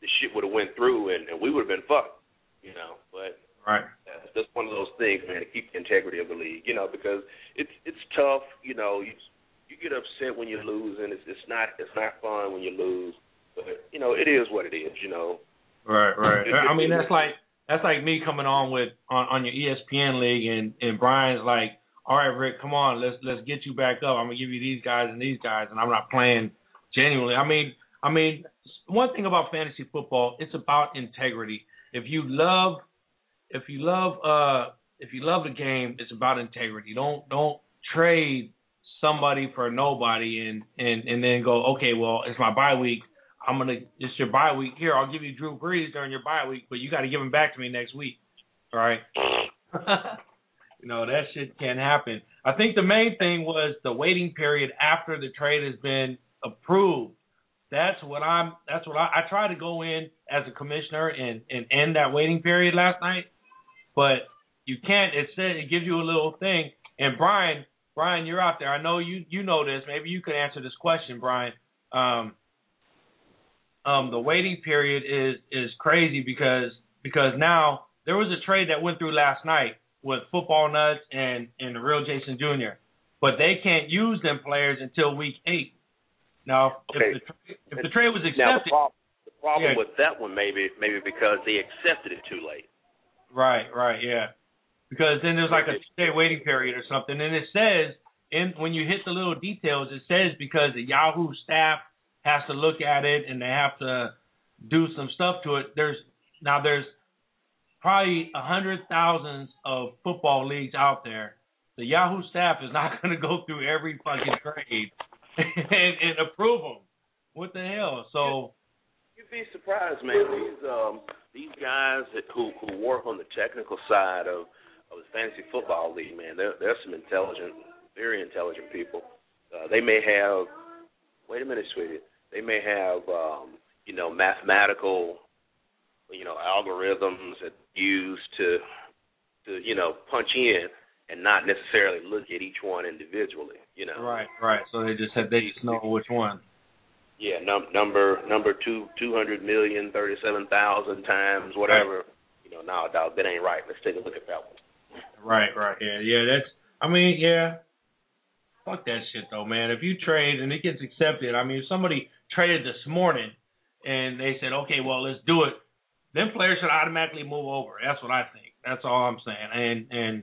the 0.00 0.08
shit 0.20 0.34
would 0.34 0.44
have 0.44 0.52
went 0.52 0.74
through, 0.76 1.14
and, 1.14 1.28
and 1.28 1.40
we 1.40 1.50
would 1.50 1.62
have 1.62 1.72
been 1.72 1.86
fucked. 1.86 2.18
You 2.62 2.74
know, 2.74 2.96
but 3.12 3.38
right. 3.66 3.84
That's 4.04 4.32
just 4.34 4.48
one 4.54 4.66
of 4.66 4.72
those 4.72 4.90
things, 4.98 5.22
man, 5.28 5.40
to 5.40 5.46
keep 5.46 5.70
the 5.72 5.78
integrity 5.78 6.18
of 6.18 6.28
the 6.28 6.34
league. 6.34 6.64
You 6.64 6.74
know, 6.74 6.88
because 6.90 7.22
it's 7.54 7.70
it's 7.84 8.00
tough. 8.16 8.42
You 8.64 8.74
know, 8.74 9.00
you 9.00 9.12
you 9.68 9.76
get 9.78 9.92
upset 9.96 10.36
when 10.36 10.48
you 10.48 10.58
lose, 10.62 10.98
and 11.00 11.12
it's 11.12 11.22
it's 11.26 11.46
not 11.48 11.76
it's 11.78 11.92
not 11.94 12.18
fun 12.20 12.52
when 12.52 12.62
you 12.62 12.72
lose. 12.72 13.14
But 13.54 13.86
you 13.92 14.00
know, 14.00 14.14
it 14.14 14.26
is 14.26 14.46
what 14.50 14.66
it 14.66 14.74
is. 14.74 14.92
You 15.02 15.10
know. 15.10 15.38
Right, 15.86 16.16
right. 16.16 16.48
I 16.48 16.74
mean, 16.74 16.90
that's 16.90 17.10
like 17.10 17.36
that's 17.68 17.84
like 17.84 18.02
me 18.02 18.20
coming 18.24 18.46
on 18.46 18.70
with 18.70 18.90
on 19.08 19.26
on 19.30 19.44
your 19.44 19.54
ESPN 19.54 20.20
league, 20.20 20.46
and 20.48 20.74
and 20.80 20.98
Brian's 20.98 21.42
like, 21.44 21.78
all 22.06 22.16
right, 22.16 22.26
Rick, 22.26 22.60
come 22.60 22.74
on, 22.74 23.00
let's 23.00 23.16
let's 23.22 23.46
get 23.46 23.64
you 23.64 23.74
back 23.74 23.98
up. 23.98 24.16
I'm 24.16 24.26
gonna 24.26 24.36
give 24.36 24.50
you 24.50 24.60
these 24.60 24.82
guys 24.82 25.08
and 25.10 25.20
these 25.20 25.38
guys, 25.42 25.68
and 25.70 25.80
I'm 25.80 25.88
not 25.88 26.10
playing 26.10 26.50
genuinely. 26.94 27.34
I 27.34 27.46
mean, 27.46 27.74
I 28.02 28.10
mean, 28.10 28.44
one 28.86 29.14
thing 29.14 29.24
about 29.24 29.50
fantasy 29.50 29.88
football, 29.90 30.36
it's 30.38 30.54
about 30.54 30.96
integrity. 30.96 31.64
If 31.92 32.04
you 32.06 32.22
love, 32.26 32.78
if 33.50 33.62
you 33.68 33.80
love, 33.82 34.18
uh, 34.22 34.72
if 34.98 35.14
you 35.14 35.24
love 35.24 35.44
the 35.44 35.50
game, 35.50 35.96
it's 35.98 36.12
about 36.12 36.38
integrity. 36.38 36.92
Don't 36.94 37.26
don't 37.30 37.58
trade 37.94 38.52
somebody 39.00 39.50
for 39.54 39.70
nobody 39.70 40.46
and 40.46 40.62
and 40.78 41.08
and 41.08 41.24
then 41.24 41.42
go, 41.42 41.74
okay, 41.76 41.94
well, 41.94 42.22
it's 42.26 42.38
my 42.38 42.54
bye 42.54 42.74
week. 42.74 43.00
I'm 43.46 43.56
gonna 43.56 43.76
it's 43.98 44.18
your 44.18 44.28
bye 44.28 44.52
week. 44.52 44.72
Here, 44.78 44.94
I'll 44.94 45.10
give 45.10 45.22
you 45.22 45.34
Drew 45.34 45.56
Brees 45.56 45.92
during 45.92 46.10
your 46.10 46.22
bye 46.22 46.46
week, 46.46 46.66
but 46.68 46.80
you 46.80 46.90
got 46.90 47.00
to 47.00 47.08
give 47.08 47.20
him 47.20 47.30
back 47.30 47.54
to 47.54 47.60
me 47.60 47.70
next 47.70 47.94
week. 47.94 48.18
All 48.74 48.80
right. 48.80 49.00
you 50.84 50.90
know 50.90 51.06
that 51.06 51.22
shit 51.32 51.58
can't 51.58 51.78
happen. 51.78 52.20
I 52.44 52.52
think 52.52 52.74
the 52.74 52.82
main 52.82 53.16
thing 53.16 53.46
was 53.46 53.74
the 53.82 53.92
waiting 53.92 54.34
period 54.34 54.70
after 54.78 55.18
the 55.18 55.30
trade 55.30 55.64
has 55.64 55.80
been 55.80 56.18
approved. 56.44 57.14
That's 57.70 57.96
what 58.04 58.22
I'm. 58.22 58.52
That's 58.68 58.86
what 58.86 58.98
I, 58.98 59.06
I 59.24 59.28
tried 59.30 59.48
to 59.48 59.58
go 59.58 59.80
in 59.80 60.10
as 60.30 60.42
a 60.46 60.50
commissioner 60.50 61.08
and 61.08 61.40
and 61.48 61.64
end 61.70 61.96
that 61.96 62.12
waiting 62.12 62.42
period 62.42 62.74
last 62.74 63.00
night, 63.00 63.24
but 63.96 64.28
you 64.66 64.76
can't. 64.86 65.14
It 65.14 65.28
said 65.34 65.56
it 65.56 65.70
gives 65.70 65.86
you 65.86 65.96
a 65.96 66.04
little 66.04 66.36
thing. 66.38 66.70
And 66.98 67.16
Brian, 67.16 67.64
Brian, 67.94 68.26
you're 68.26 68.40
out 68.40 68.56
there. 68.58 68.68
I 68.68 68.82
know 68.82 68.98
you 68.98 69.24
you 69.30 69.42
know 69.42 69.64
this. 69.64 69.82
Maybe 69.88 70.10
you 70.10 70.20
could 70.20 70.34
answer 70.34 70.60
this 70.60 70.76
question, 70.78 71.18
Brian. 71.18 71.54
Um, 71.92 72.34
um, 73.86 74.10
the 74.10 74.20
waiting 74.20 74.58
period 74.62 75.02
is 75.02 75.40
is 75.50 75.70
crazy 75.78 76.20
because 76.20 76.72
because 77.02 77.32
now 77.38 77.86
there 78.04 78.18
was 78.18 78.28
a 78.30 78.44
trade 78.44 78.68
that 78.68 78.82
went 78.82 78.98
through 78.98 79.14
last 79.14 79.46
night 79.46 79.76
with 80.04 80.20
Football 80.30 80.70
Nuts 80.70 81.00
and 81.10 81.48
and 81.58 81.74
the 81.74 81.80
real 81.80 82.04
Jason 82.04 82.38
Jr. 82.38 82.76
But 83.20 83.38
they 83.38 83.58
can't 83.62 83.88
use 83.88 84.20
them 84.22 84.40
players 84.44 84.78
until 84.80 85.16
week 85.16 85.34
eight. 85.46 85.72
Now, 86.46 86.84
okay. 86.94 87.16
if, 87.16 87.22
the, 87.24 87.76
if 87.76 87.82
the 87.82 87.88
trade 87.88 88.12
was 88.12 88.20
accepted, 88.20 88.44
now 88.44 88.60
the, 88.62 88.70
prob- 88.70 88.92
the 89.24 89.32
problem 89.40 89.72
yeah. 89.72 89.78
with 89.78 89.88
that 89.96 90.20
one 90.20 90.34
maybe 90.34 90.68
maybe 90.78 91.00
because 91.02 91.40
they 91.48 91.56
accepted 91.56 92.12
it 92.12 92.20
too 92.28 92.46
late. 92.46 92.68
Right, 93.32 93.66
right, 93.74 93.98
yeah. 94.04 94.36
Because 94.90 95.18
then 95.24 95.34
there's 95.34 95.50
like 95.50 95.66
a 95.66 95.80
two-day 95.80 96.14
waiting 96.14 96.40
period 96.44 96.76
or 96.76 96.84
something, 96.86 97.18
and 97.18 97.34
it 97.34 97.48
says 97.50 97.96
in 98.30 98.52
when 98.58 98.74
you 98.74 98.86
hit 98.86 99.00
the 99.04 99.10
little 99.10 99.34
details, 99.34 99.88
it 99.90 100.02
says 100.06 100.36
because 100.38 100.74
the 100.74 100.82
Yahoo 100.82 101.32
staff 101.42 101.80
has 102.22 102.42
to 102.48 102.52
look 102.52 102.80
at 102.80 103.04
it 103.04 103.24
and 103.28 103.40
they 103.40 103.48
have 103.48 103.78
to 103.78 104.12
do 104.68 104.86
some 104.96 105.08
stuff 105.14 105.36
to 105.44 105.56
it. 105.56 105.72
There's 105.74 105.96
now 106.42 106.60
there's 106.60 106.84
probably 107.84 108.32
a 108.34 108.40
hundred 108.40 108.80
thousands 108.88 109.50
of 109.62 109.90
football 110.02 110.48
leagues 110.48 110.74
out 110.74 111.04
there. 111.04 111.36
The 111.76 111.84
Yahoo 111.84 112.22
staff 112.30 112.56
is 112.64 112.70
not 112.72 112.96
going 113.02 113.14
to 113.14 113.20
go 113.20 113.44
through 113.44 113.68
every 113.68 114.00
fucking 114.02 114.40
trade 114.40 114.88
and, 115.36 115.94
and 116.00 116.26
approve 116.26 116.62
them. 116.62 116.80
What 117.34 117.52
the 117.52 117.60
hell? 117.60 118.06
So 118.10 118.54
you'd 119.16 119.28
be 119.30 119.44
surprised, 119.52 120.02
man. 120.02 120.24
These 120.32 120.64
um 120.64 121.00
these 121.34 121.52
guys 121.60 122.08
that 122.14 122.24
who 122.34 122.52
who 122.62 122.78
work 122.80 123.04
on 123.04 123.18
the 123.18 123.28
technical 123.36 123.76
side 123.86 124.26
of 124.32 124.48
of 124.88 125.04
the 125.04 125.08
fantasy 125.12 125.44
football 125.52 125.92
league, 125.94 126.16
man, 126.16 126.38
they're 126.38 126.54
they're 126.58 126.80
some 126.86 126.94
intelligent, 126.94 127.52
very 127.94 128.22
intelligent 128.22 128.72
people. 128.72 129.02
Uh, 129.52 129.68
they 129.68 129.80
may 129.80 130.00
have. 130.00 130.46
Wait 131.28 131.42
a 131.42 131.44
minute, 131.44 131.64
sweetie. 131.74 132.00
They 132.32 132.40
may 132.40 132.60
have 132.64 133.02
um, 133.08 133.58
you 133.84 133.92
know 133.92 134.08
mathematical 134.08 135.18
you 136.10 136.24
know 136.24 136.36
algorithms 136.38 137.34
that 137.42 137.52
use 137.74 138.20
to 138.38 138.58
to 139.46 139.58
you 139.64 139.74
know 139.74 139.94
punch 140.10 140.28
in 140.34 140.66
and 141.10 141.22
not 141.22 141.42
necessarily 141.46 142.00
look 142.06 142.24
at 142.34 142.40
each 142.40 142.62
one 142.62 142.86
individually. 142.86 143.60
You 143.76 143.86
know. 143.86 144.00
Right, 144.00 144.26
right. 144.40 144.62
So 144.72 144.82
they 144.82 144.94
just 144.94 145.12
said 145.14 145.28
they 145.30 145.40
just 145.52 145.64
know 145.64 145.80
which 145.82 146.06
one. 146.08 146.40
Yeah, 147.18 147.38
num- 147.44 147.72
number 147.72 148.20
number 148.28 148.54
two 148.64 148.86
two 148.98 149.14
hundred 149.14 149.42
million 149.42 149.90
thirty 149.92 150.14
seven 150.24 150.46
thousand 150.48 151.02
times 151.04 151.54
whatever. 151.56 151.96
Right. 151.98 152.06
You 152.44 152.50
know, 152.50 152.62
no, 152.62 152.86
dog, 152.92 153.16
that 153.16 153.26
ain't 153.26 153.42
right. 153.42 153.62
Let's 153.66 153.80
take 153.84 153.96
a 153.96 154.04
look 154.04 154.16
at 154.16 154.26
that 154.26 154.42
one. 154.44 155.02
Right, 155.22 155.50
right, 155.56 155.76
yeah, 155.80 156.00
yeah. 156.00 156.24
That's. 156.24 156.50
I 156.80 156.88
mean, 156.88 157.18
yeah. 157.18 157.56
Fuck 158.64 158.84
that 158.86 159.00
shit 159.12 159.24
though, 159.30 159.44
man. 159.44 159.70
If 159.70 159.82
you 159.82 159.96
trade 159.98 160.40
and 160.40 160.52
it 160.52 160.62
gets 160.62 160.80
accepted, 160.82 161.34
I 161.34 161.44
mean, 161.44 161.58
if 161.58 161.64
somebody 161.68 162.08
traded 162.34 162.64
this 162.64 162.80
morning 162.88 163.30
and 163.84 164.18
they 164.18 164.36
said, 164.40 164.52
okay, 164.64 164.80
well, 164.84 165.02
let's 165.02 165.20
do 165.26 165.44
it, 165.44 165.54
then 166.14 166.30
players 166.34 166.58
should 166.60 166.70
automatically 166.70 167.24
move 167.24 167.46
over. 167.46 167.72
That's 167.84 168.02
what 168.02 168.12
I 168.12 168.22
think. 168.32 168.54
That's 168.64 168.82
all 168.84 169.06
I'm 169.06 169.18
saying. 169.24 169.50
And 169.52 169.86
and 169.90 170.22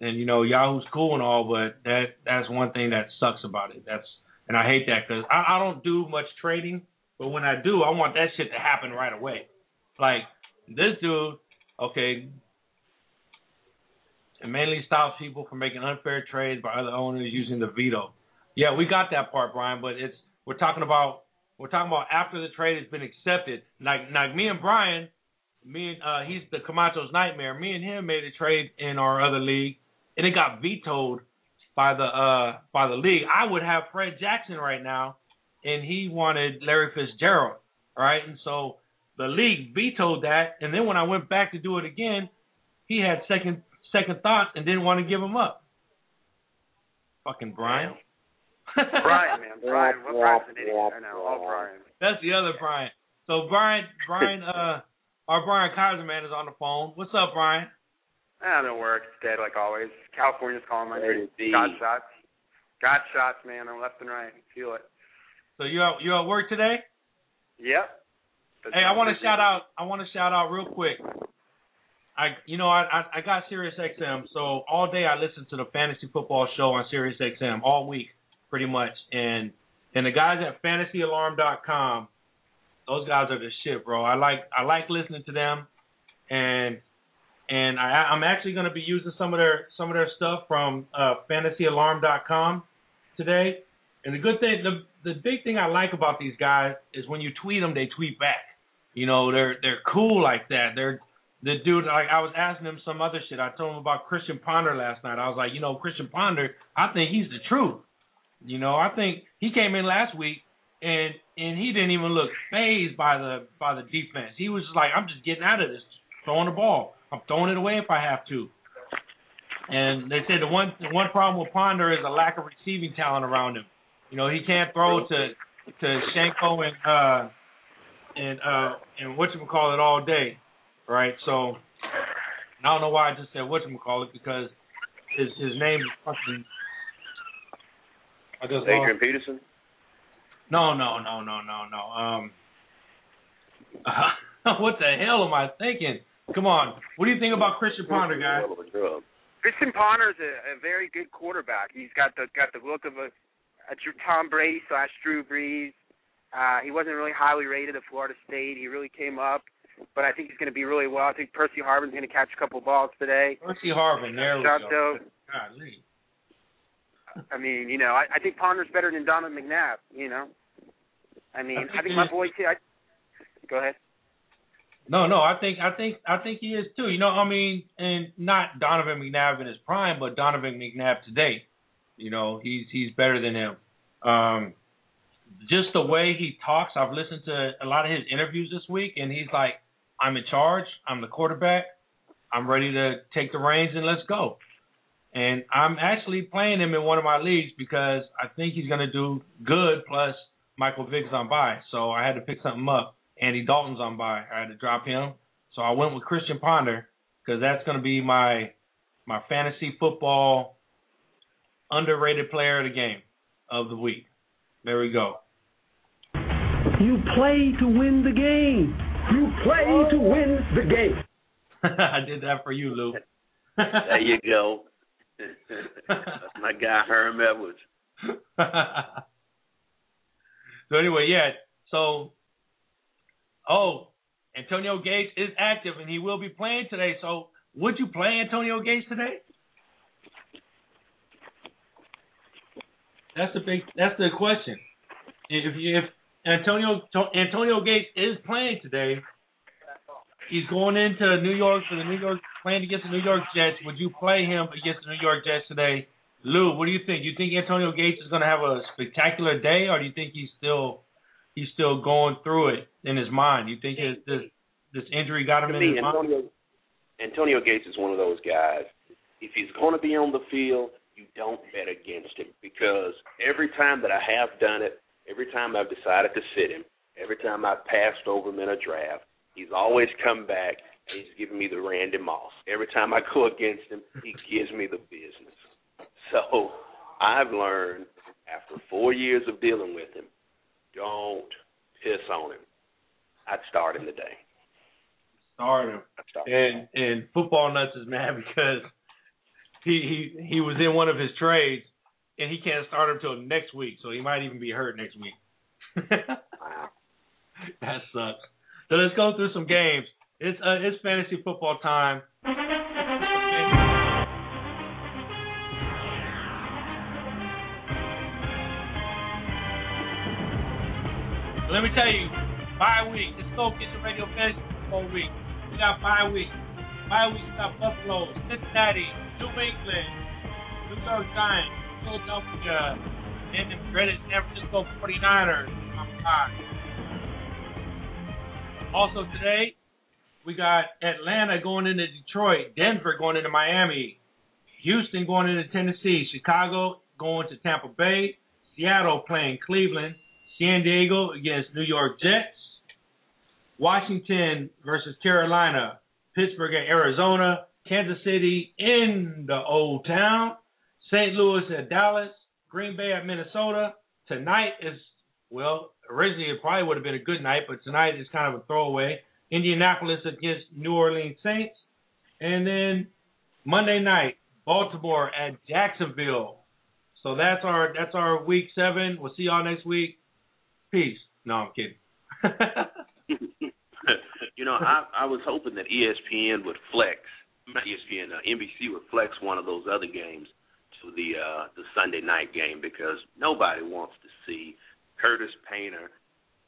and 0.00 0.18
you 0.18 0.26
know, 0.26 0.42
Yahoo's 0.42 0.84
cool 0.92 1.14
and 1.14 1.22
all, 1.22 1.44
but 1.44 1.82
that 1.84 2.16
that's 2.24 2.50
one 2.50 2.72
thing 2.72 2.90
that 2.90 3.06
sucks 3.18 3.40
about 3.44 3.74
it. 3.74 3.84
That's 3.86 4.06
and 4.48 4.56
I 4.56 4.64
hate 4.64 4.86
that 4.86 5.08
because 5.08 5.24
I, 5.30 5.56
I 5.56 5.58
don't 5.58 5.82
do 5.82 6.08
much 6.08 6.26
trading, 6.40 6.82
but 7.18 7.28
when 7.28 7.44
I 7.44 7.62
do, 7.62 7.82
I 7.82 7.90
want 7.90 8.14
that 8.14 8.28
shit 8.36 8.50
to 8.50 8.58
happen 8.58 8.90
right 8.90 9.12
away. 9.12 9.46
Like 9.98 10.22
this 10.68 10.98
dude, 11.00 11.34
okay, 11.80 12.28
it 14.40 14.46
mainly 14.46 14.82
stops 14.86 15.16
people 15.18 15.46
from 15.48 15.58
making 15.58 15.82
unfair 15.82 16.24
trades 16.30 16.62
by 16.62 16.74
other 16.74 16.90
owners 16.90 17.28
using 17.32 17.58
the 17.58 17.68
veto. 17.68 18.12
Yeah, 18.56 18.74
we 18.74 18.86
got 18.86 19.10
that 19.12 19.30
part, 19.30 19.52
Brian, 19.52 19.80
but 19.80 19.92
it's 19.92 20.14
we're 20.44 20.58
talking 20.58 20.82
about 20.82 21.22
we're 21.58 21.68
talking 21.68 21.90
about 21.90 22.06
after 22.10 22.40
the 22.40 22.48
trade 22.54 22.78
has 22.78 22.90
been 22.90 23.02
accepted. 23.02 23.62
Like 23.80 24.02
like 24.14 24.34
me 24.34 24.48
and 24.48 24.60
Brian, 24.60 25.08
me 25.64 25.90
and 25.90 26.02
uh 26.02 26.26
he's 26.26 26.42
the 26.50 26.58
Camacho's 26.64 27.12
nightmare. 27.12 27.58
Me 27.58 27.72
and 27.72 27.84
him 27.84 28.06
made 28.06 28.24
a 28.24 28.30
trade 28.30 28.70
in 28.78 28.98
our 28.98 29.24
other 29.24 29.40
league 29.40 29.76
and 30.18 30.26
it 30.26 30.34
got 30.34 30.60
vetoed 30.60 31.20
by 31.74 31.94
the 31.94 32.04
uh 32.04 32.58
by 32.72 32.88
the 32.88 32.96
league, 32.96 33.22
I 33.32 33.50
would 33.50 33.62
have 33.62 33.84
Fred 33.92 34.14
Jackson 34.20 34.56
right 34.56 34.82
now, 34.82 35.16
and 35.64 35.84
he 35.84 36.08
wanted 36.10 36.62
Larry 36.66 36.90
Fitzgerald, 36.94 37.58
right? 37.96 38.20
And 38.26 38.36
so 38.44 38.78
the 39.16 39.28
league 39.28 39.74
vetoed 39.74 40.24
that, 40.24 40.56
and 40.60 40.74
then 40.74 40.86
when 40.86 40.96
I 40.96 41.04
went 41.04 41.28
back 41.28 41.52
to 41.52 41.58
do 41.58 41.78
it 41.78 41.84
again, 41.84 42.28
he 42.86 42.98
had 43.00 43.22
second 43.28 43.62
second 43.92 44.22
thoughts 44.22 44.50
and 44.56 44.66
didn't 44.66 44.82
want 44.82 45.00
to 45.00 45.08
give 45.08 45.22
him 45.22 45.36
up. 45.36 45.64
Fucking 47.24 47.52
Brian. 47.52 47.94
Brian, 48.74 49.40
man, 49.40 49.58
Brian. 49.64 49.96
What 50.04 50.18
Brian's 50.18 50.48
an 50.50 50.56
idiot. 50.60 50.76
I 50.76 51.00
know, 51.00 51.24
all 51.24 51.44
Brian. 51.46 51.80
That's 52.00 52.20
the 52.22 52.32
other 52.34 52.52
Brian. 52.58 52.90
So 53.26 53.46
Brian, 53.48 53.84
Brian, 54.06 54.42
uh, 54.42 54.80
our 55.28 55.44
Brian 55.44 55.70
Kaiser 55.74 56.04
man 56.04 56.24
is 56.24 56.32
on 56.32 56.46
the 56.46 56.56
phone. 56.58 56.92
What's 56.94 57.12
up, 57.12 57.34
Brian? 57.34 57.68
Ah, 58.42 58.62
no 58.62 58.76
work. 58.76 59.02
It's 59.08 59.20
dead 59.22 59.42
like 59.42 59.56
always. 59.56 59.90
California's 60.14 60.62
calling 60.68 60.90
my 60.90 61.00
name. 61.00 61.28
Got 61.52 61.70
shots. 61.78 62.08
Got 62.80 63.00
shots, 63.12 63.38
man. 63.44 63.68
I'm 63.68 63.80
left 63.80 64.00
and 64.00 64.08
right. 64.08 64.32
Feel 64.54 64.74
it. 64.74 64.82
So 65.58 65.64
you 65.64 65.82
at 65.82 66.00
you 66.00 66.14
at 66.14 66.22
work 66.26 66.48
today? 66.48 66.76
Yep. 67.58 67.90
That's 68.64 68.74
hey, 68.74 68.82
I 68.86 68.96
want 68.96 69.10
to 69.10 69.22
shout 69.22 69.40
out. 69.40 69.62
I 69.76 69.84
want 69.84 70.02
to 70.02 70.08
shout 70.14 70.32
out 70.32 70.50
real 70.50 70.66
quick. 70.66 70.98
I, 72.16 72.34
you 72.46 72.56
know, 72.56 72.68
I, 72.68 72.82
I 72.82 73.18
I 73.18 73.20
got 73.24 73.44
Sirius 73.48 73.74
XM, 73.78 74.24
so 74.32 74.62
all 74.70 74.90
day 74.90 75.04
I 75.06 75.14
listen 75.18 75.46
to 75.50 75.56
the 75.56 75.66
fantasy 75.72 76.08
football 76.12 76.48
show 76.56 76.70
on 76.74 76.84
Sirius 76.90 77.18
XM 77.20 77.62
all 77.62 77.86
week, 77.86 78.08
pretty 78.50 78.66
much. 78.66 78.92
And 79.12 79.52
and 79.94 80.06
the 80.06 80.12
guys 80.12 80.38
at 80.46 80.62
FantasyAlarm.com, 80.62 82.08
those 82.86 83.08
guys 83.08 83.28
are 83.30 83.38
the 83.38 83.50
shit, 83.64 83.84
bro. 83.84 84.04
I 84.04 84.14
like 84.14 84.40
I 84.56 84.62
like 84.62 84.84
listening 84.88 85.22
to 85.26 85.32
them, 85.32 85.66
and 86.30 86.78
and 87.48 87.78
I, 87.78 88.10
I'm 88.12 88.22
actually 88.22 88.52
going 88.52 88.66
to 88.66 88.72
be 88.72 88.82
using 88.82 89.12
some 89.16 89.32
of 89.32 89.38
their 89.38 89.68
some 89.76 89.90
of 89.90 89.94
their 89.94 90.08
stuff 90.16 90.44
from 90.48 90.86
uh, 90.94 91.14
FantasyAlarm.com 91.30 92.62
today. 93.16 93.60
And 94.04 94.14
the 94.14 94.18
good 94.18 94.40
thing, 94.40 94.62
the 94.62 94.82
the 95.04 95.20
big 95.22 95.44
thing 95.44 95.58
I 95.58 95.66
like 95.66 95.92
about 95.92 96.18
these 96.18 96.34
guys 96.38 96.74
is 96.94 97.08
when 97.08 97.20
you 97.20 97.30
tweet 97.42 97.62
them, 97.62 97.74
they 97.74 97.88
tweet 97.96 98.18
back. 98.18 98.44
You 98.94 99.06
know, 99.06 99.32
they're 99.32 99.56
they're 99.62 99.80
cool 99.90 100.22
like 100.22 100.48
that. 100.48 100.72
They're 100.74 101.00
the 101.42 101.56
dude. 101.64 101.84
Like 101.84 102.08
I 102.10 102.20
was 102.20 102.32
asking 102.36 102.66
him 102.66 102.80
some 102.84 103.00
other 103.00 103.20
shit. 103.28 103.38
I 103.38 103.50
told 103.56 103.72
him 103.72 103.78
about 103.78 104.06
Christian 104.06 104.38
Ponder 104.38 104.74
last 104.74 105.02
night. 105.04 105.18
I 105.18 105.28
was 105.28 105.36
like, 105.36 105.52
you 105.54 105.60
know, 105.60 105.76
Christian 105.76 106.08
Ponder. 106.08 106.54
I 106.76 106.92
think 106.92 107.10
he's 107.10 107.28
the 107.30 107.38
truth. 107.48 107.80
You 108.44 108.58
know, 108.58 108.76
I 108.76 108.90
think 108.94 109.24
he 109.40 109.52
came 109.52 109.74
in 109.74 109.84
last 109.84 110.16
week 110.16 110.38
and 110.82 111.14
and 111.36 111.58
he 111.58 111.72
didn't 111.72 111.90
even 111.90 112.14
look 112.14 112.30
phased 112.50 112.96
by 112.96 113.18
the 113.18 113.48
by 113.58 113.74
the 113.74 113.82
defense. 113.82 114.34
He 114.36 114.48
was 114.48 114.62
just 114.62 114.76
like, 114.76 114.90
I'm 114.94 115.08
just 115.08 115.24
getting 115.24 115.42
out 115.42 115.60
of 115.62 115.68
this, 115.68 115.82
throwing 116.24 116.46
the 116.46 116.54
ball. 116.54 116.94
I'm 117.12 117.20
throwing 117.26 117.50
it 117.50 117.56
away 117.56 117.78
if 117.82 117.90
I 117.90 118.00
have 118.02 118.26
to. 118.28 118.48
And 119.68 120.10
they 120.10 120.20
said 120.26 120.40
the 120.40 120.46
one 120.46 120.72
the 120.80 120.88
one 120.92 121.10
problem 121.10 121.42
with 121.42 121.52
Ponder 121.52 121.92
is 121.92 121.98
a 122.06 122.10
lack 122.10 122.38
of 122.38 122.44
receiving 122.46 122.94
talent 122.94 123.24
around 123.24 123.56
him. 123.56 123.64
You 124.10 124.16
know, 124.16 124.28
he 124.28 124.40
can't 124.46 124.72
throw 124.72 125.06
to 125.06 125.28
to 125.80 126.00
Shiancoe 126.14 126.64
and 126.64 126.76
uh 126.86 127.28
and 128.16 128.40
uh 128.40 128.72
and 129.00 129.18
what 129.18 129.30
you 129.34 129.44
call 129.46 129.74
it 129.74 129.80
all 129.80 130.04
day, 130.04 130.38
right? 130.88 131.14
So 131.26 131.56
I 132.64 132.72
don't 132.72 132.80
know 132.80 132.88
why 132.88 133.10
I 133.10 133.14
just 133.14 133.32
said 133.32 133.42
what 133.42 133.62
you 133.68 133.78
call 133.78 134.04
it 134.04 134.10
because 134.12 134.48
his 135.16 135.28
his 135.38 135.58
name 135.58 135.80
is 135.80 135.90
fucking. 136.04 136.44
I 138.42 138.46
just 138.46 138.62
Adrian 138.62 138.96
lost. 138.96 139.00
Peterson. 139.00 139.40
No, 140.50 140.74
no, 140.74 140.98
no, 140.98 141.20
no, 141.20 141.40
no, 141.42 141.68
no. 141.70 141.82
Um, 141.92 142.30
uh, 143.84 144.54
what 144.60 144.78
the 144.78 144.96
hell 145.04 145.24
am 145.24 145.34
I 145.34 145.50
thinking? 145.58 146.00
Come 146.34 146.46
on. 146.46 146.80
What 146.96 147.06
do 147.06 147.12
you 147.12 147.20
think 147.20 147.34
about 147.34 147.58
Christian 147.58 147.86
Ponder, 147.86 148.18
guys? 148.18 148.44
Christian 149.40 149.72
Ponder 149.72 150.10
is 150.10 150.20
a, 150.20 150.56
a 150.56 150.60
very 150.60 150.90
good 150.92 151.10
quarterback. 151.10 151.70
He's 151.72 151.92
got 151.96 152.14
the 152.16 152.26
got 152.34 152.52
the 152.52 152.60
look 152.66 152.84
of 152.84 152.96
a, 152.98 153.08
a 153.70 153.74
Tom 154.04 154.28
Brady 154.28 154.60
slash 154.68 154.90
Drew 155.02 155.24
Brees. 155.24 155.72
Uh, 156.36 156.60
he 156.62 156.70
wasn't 156.70 156.96
really 156.96 157.16
highly 157.16 157.46
rated 157.46 157.76
at 157.76 157.82
Florida 157.90 158.14
State. 158.26 158.58
He 158.58 158.68
really 158.68 158.90
came 158.90 159.18
up, 159.18 159.42
but 159.94 160.04
I 160.04 160.12
think 160.12 160.28
he's 160.28 160.36
going 160.36 160.52
to 160.52 160.54
be 160.54 160.64
really 160.64 160.86
well. 160.86 161.06
I 161.06 161.14
think 161.14 161.32
Percy 161.32 161.64
Harvin's 161.64 161.92
going 161.92 162.06
to 162.06 162.12
catch 162.12 162.28
a 162.36 162.38
couple 162.38 162.60
balls 162.60 162.90
today. 162.98 163.38
Percy 163.40 163.72
Harvin, 163.72 164.14
there 164.14 164.36
we 164.36 164.44
Shot 164.44 164.60
go. 164.68 164.98
Golly. 165.32 165.80
I 167.30 167.38
mean, 167.38 167.68
you 167.68 167.78
know, 167.78 167.92
I, 167.92 168.04
I 168.14 168.18
think 168.18 168.36
Ponder's 168.36 168.68
better 168.72 168.90
than 168.90 169.04
Donovan 169.04 169.36
McNabb. 169.36 169.76
You 169.90 170.08
know, 170.08 170.28
I 171.34 171.42
mean, 171.42 171.68
I 171.76 171.82
think, 171.82 171.94
my 171.94 172.08
boy. 172.08 172.26
I, 172.38 172.54
go 173.48 173.58
ahead. 173.58 173.74
No, 174.88 175.06
no, 175.06 175.16
I 175.16 175.36
think 175.40 175.58
I 175.58 175.72
think 175.76 175.98
I 176.06 176.18
think 176.18 176.38
he 176.40 176.48
is 176.48 176.66
too. 176.76 176.88
You 176.88 176.98
know, 176.98 177.08
I 177.08 177.28
mean, 177.28 177.64
and 177.78 178.08
not 178.16 178.58
Donovan 178.58 179.00
McNabb 179.00 179.40
in 179.40 179.46
his 179.46 179.56
prime, 179.66 180.00
but 180.00 180.16
Donovan 180.16 180.58
McNabb 180.58 181.04
today. 181.04 181.44
You 181.96 182.10
know, 182.10 182.40
he's 182.42 182.66
he's 182.72 182.94
better 182.94 183.20
than 183.20 183.34
him. 183.34 183.56
Um, 184.02 184.54
just 185.50 185.68
the 185.74 185.82
way 185.82 186.16
he 186.18 186.38
talks, 186.44 186.72
I've 186.74 186.92
listened 186.92 187.22
to 187.26 187.50
a 187.62 187.66
lot 187.66 187.84
of 187.84 187.90
his 187.92 188.00
interviews 188.10 188.50
this 188.50 188.66
week, 188.68 188.94
and 188.96 189.12
he's 189.12 189.26
like, 189.32 189.54
"I'm 190.00 190.16
in 190.16 190.24
charge. 190.30 190.64
I'm 190.86 191.00
the 191.00 191.08
quarterback. 191.08 191.64
I'm 192.32 192.48
ready 192.48 192.72
to 192.72 192.96
take 193.12 193.32
the 193.32 193.38
reins 193.38 193.72
and 193.74 193.84
let's 193.84 194.02
go." 194.08 194.38
And 195.18 195.42
I'm 195.52 195.78
actually 195.80 196.22
playing 196.22 196.60
him 196.60 196.74
in 196.74 196.84
one 196.84 196.96
of 196.96 197.02
my 197.02 197.18
leagues 197.18 197.50
because 197.58 198.04
I 198.22 198.28
think 198.36 198.54
he's 198.54 198.68
going 198.68 198.78
to 198.78 198.92
do 198.92 199.20
good. 199.44 199.84
Plus, 199.88 200.14
Michael 200.56 200.86
Vick's 200.86 201.08
on 201.10 201.28
bye, 201.28 201.58
so 201.72 201.90
I 201.90 202.06
had 202.06 202.12
to 202.12 202.20
pick 202.20 202.38
something 202.40 202.68
up. 202.68 202.96
Andy 203.20 203.44
Dalton's 203.44 203.80
on 203.80 203.96
bye. 203.96 204.22
I 204.32 204.38
had 204.42 204.46
to 204.46 204.54
drop 204.54 204.86
him, 204.86 205.14
so 205.54 205.62
I 205.62 205.72
went 205.72 205.92
with 205.92 206.04
Christian 206.04 206.38
Ponder 206.38 206.86
because 207.26 207.40
that's 207.40 207.64
going 207.64 207.76
to 207.76 207.82
be 207.82 208.00
my 208.00 208.52
my 209.08 209.20
fantasy 209.28 209.76
football 209.80 210.60
underrated 211.68 212.30
player 212.30 212.60
of 212.64 212.70
the 212.70 212.74
game 212.76 213.02
of 213.50 213.70
the 213.70 213.76
week. 213.76 214.06
There 214.62 214.78
we 214.78 214.92
go. 214.92 215.14
You 216.14 216.98
play 217.16 217.54
to 217.58 217.66
win 217.66 218.04
the 218.04 218.12
game. 218.12 218.78
You 219.10 219.32
play 219.42 219.64
to 219.90 219.98
win 219.98 220.38
the 220.54 220.62
game. 220.62 221.02
I 221.64 222.06
did 222.06 222.20
that 222.20 222.44
for 222.44 222.52
you, 222.52 222.72
Lou. 222.72 222.92
there 223.56 224.00
you 224.00 224.18
go. 224.24 224.67
my 226.40 226.52
guy 226.52 226.82
Herm 226.86 227.20
Edwards. 227.20 227.58
so 230.68 230.76
anyway, 230.76 231.06
yeah. 231.08 231.30
So 231.70 232.12
oh, 233.48 233.88
Antonio 234.36 234.78
Gates 234.78 235.12
is 235.16 235.30
active 235.38 235.74
and 235.80 235.88
he 235.88 235.98
will 235.98 236.20
be 236.20 236.28
playing 236.28 236.66
today. 236.70 236.96
So 237.00 237.28
would 237.54 237.78
you 237.78 237.88
play 237.88 238.20
Antonio 238.24 238.60
Gates 238.60 238.86
today? 238.88 239.18
That's 243.16 243.34
the 243.34 243.40
big. 243.40 243.62
That's 243.76 243.98
the 243.98 244.10
question. 244.16 244.56
If 245.28 245.54
if 245.56 245.84
Antonio 246.24 246.82
Antonio 247.14 247.64
Gates 247.64 247.88
is 247.96 248.16
playing 248.24 248.60
today, 248.62 249.02
he's 250.30 250.46
going 250.46 250.76
into 250.76 251.20
New 251.22 251.34
York 251.34 251.64
for 251.68 251.76
the 251.76 251.84
New 251.84 251.98
York 251.98 252.20
playing 252.42 252.64
against 252.64 252.84
the 252.84 252.90
New 252.90 253.02
York 253.02 253.22
Jets. 253.34 253.56
Would 253.64 253.78
you 253.78 253.90
play 253.90 254.24
him 254.24 254.48
against 254.48 254.84
the 254.84 254.92
New 254.92 255.00
York 255.00 255.24
Jets 255.24 255.48
today? 255.48 255.88
Lou, 256.24 256.56
what 256.56 256.66
do 256.66 256.72
you 256.72 256.80
think? 256.84 257.04
You 257.04 257.12
think 257.16 257.32
Antonio 257.34 257.70
Gates 257.72 258.02
is 258.02 258.10
going 258.10 258.22
to 258.22 258.28
have 258.28 258.40
a 258.40 258.62
spectacular 258.74 259.40
day, 259.40 259.68
or 259.70 259.78
do 259.78 259.86
you 259.86 259.92
think 259.92 260.12
he's 260.12 260.30
still 260.36 260.82
he's 261.38 261.48
still 261.54 261.80
going 261.82 262.16
through 262.24 262.58
it 262.58 262.68
in 262.84 262.96
his 262.96 263.10
mind. 263.10 263.48
You 263.48 263.56
think 263.62 263.78
his, 263.78 263.96
this 264.06 264.22
this 264.74 264.84
injury 264.92 265.24
got 265.24 265.44
him 265.44 265.50
to 265.50 265.56
in 265.56 265.60
me, 265.60 265.76
his 265.76 265.84
Antonio, 265.84 266.18
mind? 266.18 266.30
Antonio 267.00 267.40
Gates 267.40 267.64
is 267.66 267.78
one 267.78 267.92
of 267.92 267.98
those 267.98 268.18
guys. 268.26 268.66
If 269.20 269.30
he's 269.34 269.50
going 269.58 269.74
to 269.74 269.80
be 269.80 269.96
on 269.96 270.12
the 270.12 270.22
field, 270.30 270.70
you 270.96 271.06
don't 271.14 271.40
bet 271.54 271.70
against 271.70 272.18
him 272.18 272.34
because 272.42 272.92
every 273.22 273.48
time 273.56 273.82
that 273.82 273.90
I 273.90 274.00
have 274.02 274.38
done 274.40 274.62
it, 274.62 274.82
every 275.08 275.30
time 275.30 275.54
I've 275.54 275.70
decided 275.70 276.10
to 276.14 276.20
sit 276.34 276.50
him, 276.50 276.64
every 277.00 277.16
time 277.16 277.44
I've 277.44 277.64
passed 277.64 278.06
over 278.06 278.30
him 278.30 278.40
in 278.40 278.50
a 278.50 278.58
draft, 278.58 279.06
he's 279.38 279.52
always 279.54 279.88
come 280.02 280.26
back 280.26 280.56
and 280.90 280.98
he's 280.98 281.14
giving 281.16 281.38
me 281.38 281.48
the 281.48 281.60
Randy 281.60 281.98
Moss. 281.98 282.32
Every 282.52 282.66
time 282.74 282.92
I 282.92 283.00
go 283.14 283.26
against 283.26 283.70
him, 283.70 283.80
he 284.02 284.14
gives 284.30 284.50
me 284.52 284.66
the 284.66 284.78
business. 284.90 285.36
So 286.10 286.50
I've 287.00 287.30
learned 287.30 287.86
after 288.26 288.62
four 288.68 288.92
years 288.92 289.22
of 289.28 289.40
dealing 289.40 289.74
with 289.74 289.94
him, 289.94 290.04
don't 290.74 291.30
piss 291.82 292.02
on 292.12 292.32
him. 292.32 292.40
I'd 293.28 293.38
start 293.48 293.76
him 293.76 293.84
today. 293.84 294.16
Start 295.34 295.68
him. 295.68 295.82
And 296.26 296.68
and 296.74 297.04
football 297.14 297.52
nuts 297.52 297.76
is 297.76 297.86
mad 297.86 298.16
because 298.16 298.62
he 299.64 300.12
he 300.18 300.26
he 300.26 300.40
was 300.40 300.56
in 300.58 300.74
one 300.74 300.88
of 300.88 300.98
his 300.98 301.10
trades 301.18 301.64
and 302.18 302.30
he 302.30 302.38
can't 302.40 302.66
start 302.66 302.90
him 302.90 302.98
till 303.00 303.20
next 303.22 303.54
week, 303.54 303.76
so 303.82 303.90
he 303.90 304.00
might 304.00 304.24
even 304.24 304.40
be 304.40 304.50
hurt 304.50 304.76
next 304.76 304.96
week. 304.98 305.14
wow. 305.90 306.70
That 307.60 307.80
sucks. 307.92 308.18
So 308.68 308.76
let's 308.76 308.94
go 308.96 309.16
through 309.16 309.32
some 309.32 309.46
games. 309.46 309.88
It's 310.20 310.36
uh, 310.44 310.60
it's 310.60 310.76
fantasy 310.82 311.16
football 311.24 311.56
time. 311.62 312.02
Let 321.48 321.64
me 321.64 321.72
tell 321.72 321.88
you, 321.88 322.12
bye 322.60 322.84
week. 322.92 323.16
It's 323.16 323.32
Soul 323.32 323.56
Kitchen 323.56 323.80
Radio 323.80 324.04
Fantasy 324.12 324.44
Football 324.60 324.84
Week. 324.92 325.08
We 325.48 325.56
got 325.56 325.80
bye 325.80 326.04
week. 326.12 326.28
Bye 326.92 327.08
week, 327.08 327.24
we 327.24 327.32
got 327.40 327.56
Buffalo, 327.56 328.12
Cincinnati, 328.28 328.84
New 329.16 329.32
England, 329.32 329.92
New 330.68 330.76
York 330.84 331.08
Giants, 331.16 331.56
Philadelphia, 331.88 332.76
and 333.32 333.48
the 333.48 333.56
dreaded 333.72 333.96
San 334.12 334.20
Francisco 334.28 334.68
49ers. 334.84 336.47
Also 338.74 339.04
today, 339.14 339.56
we 340.26 340.34
got 340.34 340.66
Atlanta 340.82 341.40
going 341.42 341.66
into 341.66 341.86
Detroit, 341.86 342.54
Denver 342.54 342.96
going 342.98 343.16
into 343.16 343.30
Miami, 343.30 343.98
Houston 344.62 345.06
going 345.06 345.26
into 345.28 345.48
Tennessee, 345.48 346.06
Chicago 346.12 346.80
going 346.98 347.28
to 347.28 347.36
Tampa 347.38 347.68
Bay, 347.68 348.18
Seattle 348.56 349.04
playing 349.06 349.38
Cleveland, 349.44 349.94
San 350.38 350.62
Diego 350.62 351.12
against 351.12 351.54
New 351.54 351.62
York 351.62 351.98
Jets, 352.00 352.36
Washington 353.58 354.50
versus 354.64 354.94
Carolina, 355.02 355.80
Pittsburgh 356.14 356.52
at 356.54 356.68
Arizona, 356.68 357.46
Kansas 357.66 357.98
City 358.04 358.52
in 358.58 359.24
the 359.26 359.42
old 359.48 359.86
town, 359.86 360.36
St. 360.92 361.14
Louis 361.14 361.42
at 361.56 361.70
Dallas, 361.70 362.10
Green 362.50 362.76
Bay 362.76 362.92
at 362.92 363.06
Minnesota. 363.06 363.74
Tonight 364.08 364.52
is, 364.60 364.78
well, 365.30 365.70
originally 365.90 366.30
it 366.30 366.40
probably 366.40 366.66
would 366.66 366.76
have 366.76 366.84
been 366.84 366.94
a 366.94 366.98
good 367.02 367.22
night, 367.22 367.42
but 367.48 367.62
tonight 367.64 367.98
is 367.98 368.06
kind 368.12 368.34
of 368.34 368.40
a 368.40 368.44
throwaway. 368.44 369.00
Indianapolis 369.30 370.00
against 370.04 370.46
New 370.56 370.74
Orleans 370.74 371.16
Saints. 371.22 371.54
And 372.20 372.46
then 372.46 372.88
Monday 373.44 373.80
night, 373.80 374.16
Baltimore 374.44 375.10
at 375.14 375.36
Jacksonville. 375.48 376.38
So 377.02 377.14
that's 377.14 377.44
our 377.44 377.72
that's 377.78 377.94
our 377.94 378.24
week 378.24 378.46
seven. 378.54 378.98
We'll 379.00 379.12
see 379.16 379.24
y'all 379.24 379.44
next 379.44 379.64
week. 379.64 379.98
Peace. 380.70 380.98
No, 381.24 381.34
I'm 381.34 381.50
kidding. 381.54 381.74
you 384.36 384.44
know, 384.44 384.56
I 384.58 384.84
I 384.98 385.04
was 385.04 385.20
hoping 385.24 385.54
that 385.54 385.66
ESPN 385.66 386.44
would 386.44 386.56
flex, 386.72 386.98
ESPN, 387.48 388.10
uh, 388.10 388.20
NBC 388.26 388.72
would 388.72 388.82
flex 388.90 389.12
one 389.22 389.38
of 389.38 389.46
those 389.46 389.64
other 389.70 389.86
games 389.86 390.26
to 390.82 390.90
the 390.96 391.18
uh 391.18 391.46
the 391.56 391.62
Sunday 391.74 392.00
night 392.00 392.32
game 392.34 392.60
because 392.60 392.98
nobody 393.18 393.62
wants 393.62 393.94
to 394.02 394.08
see 394.26 394.56
Curtis 395.00 395.32
Painter 395.48 395.90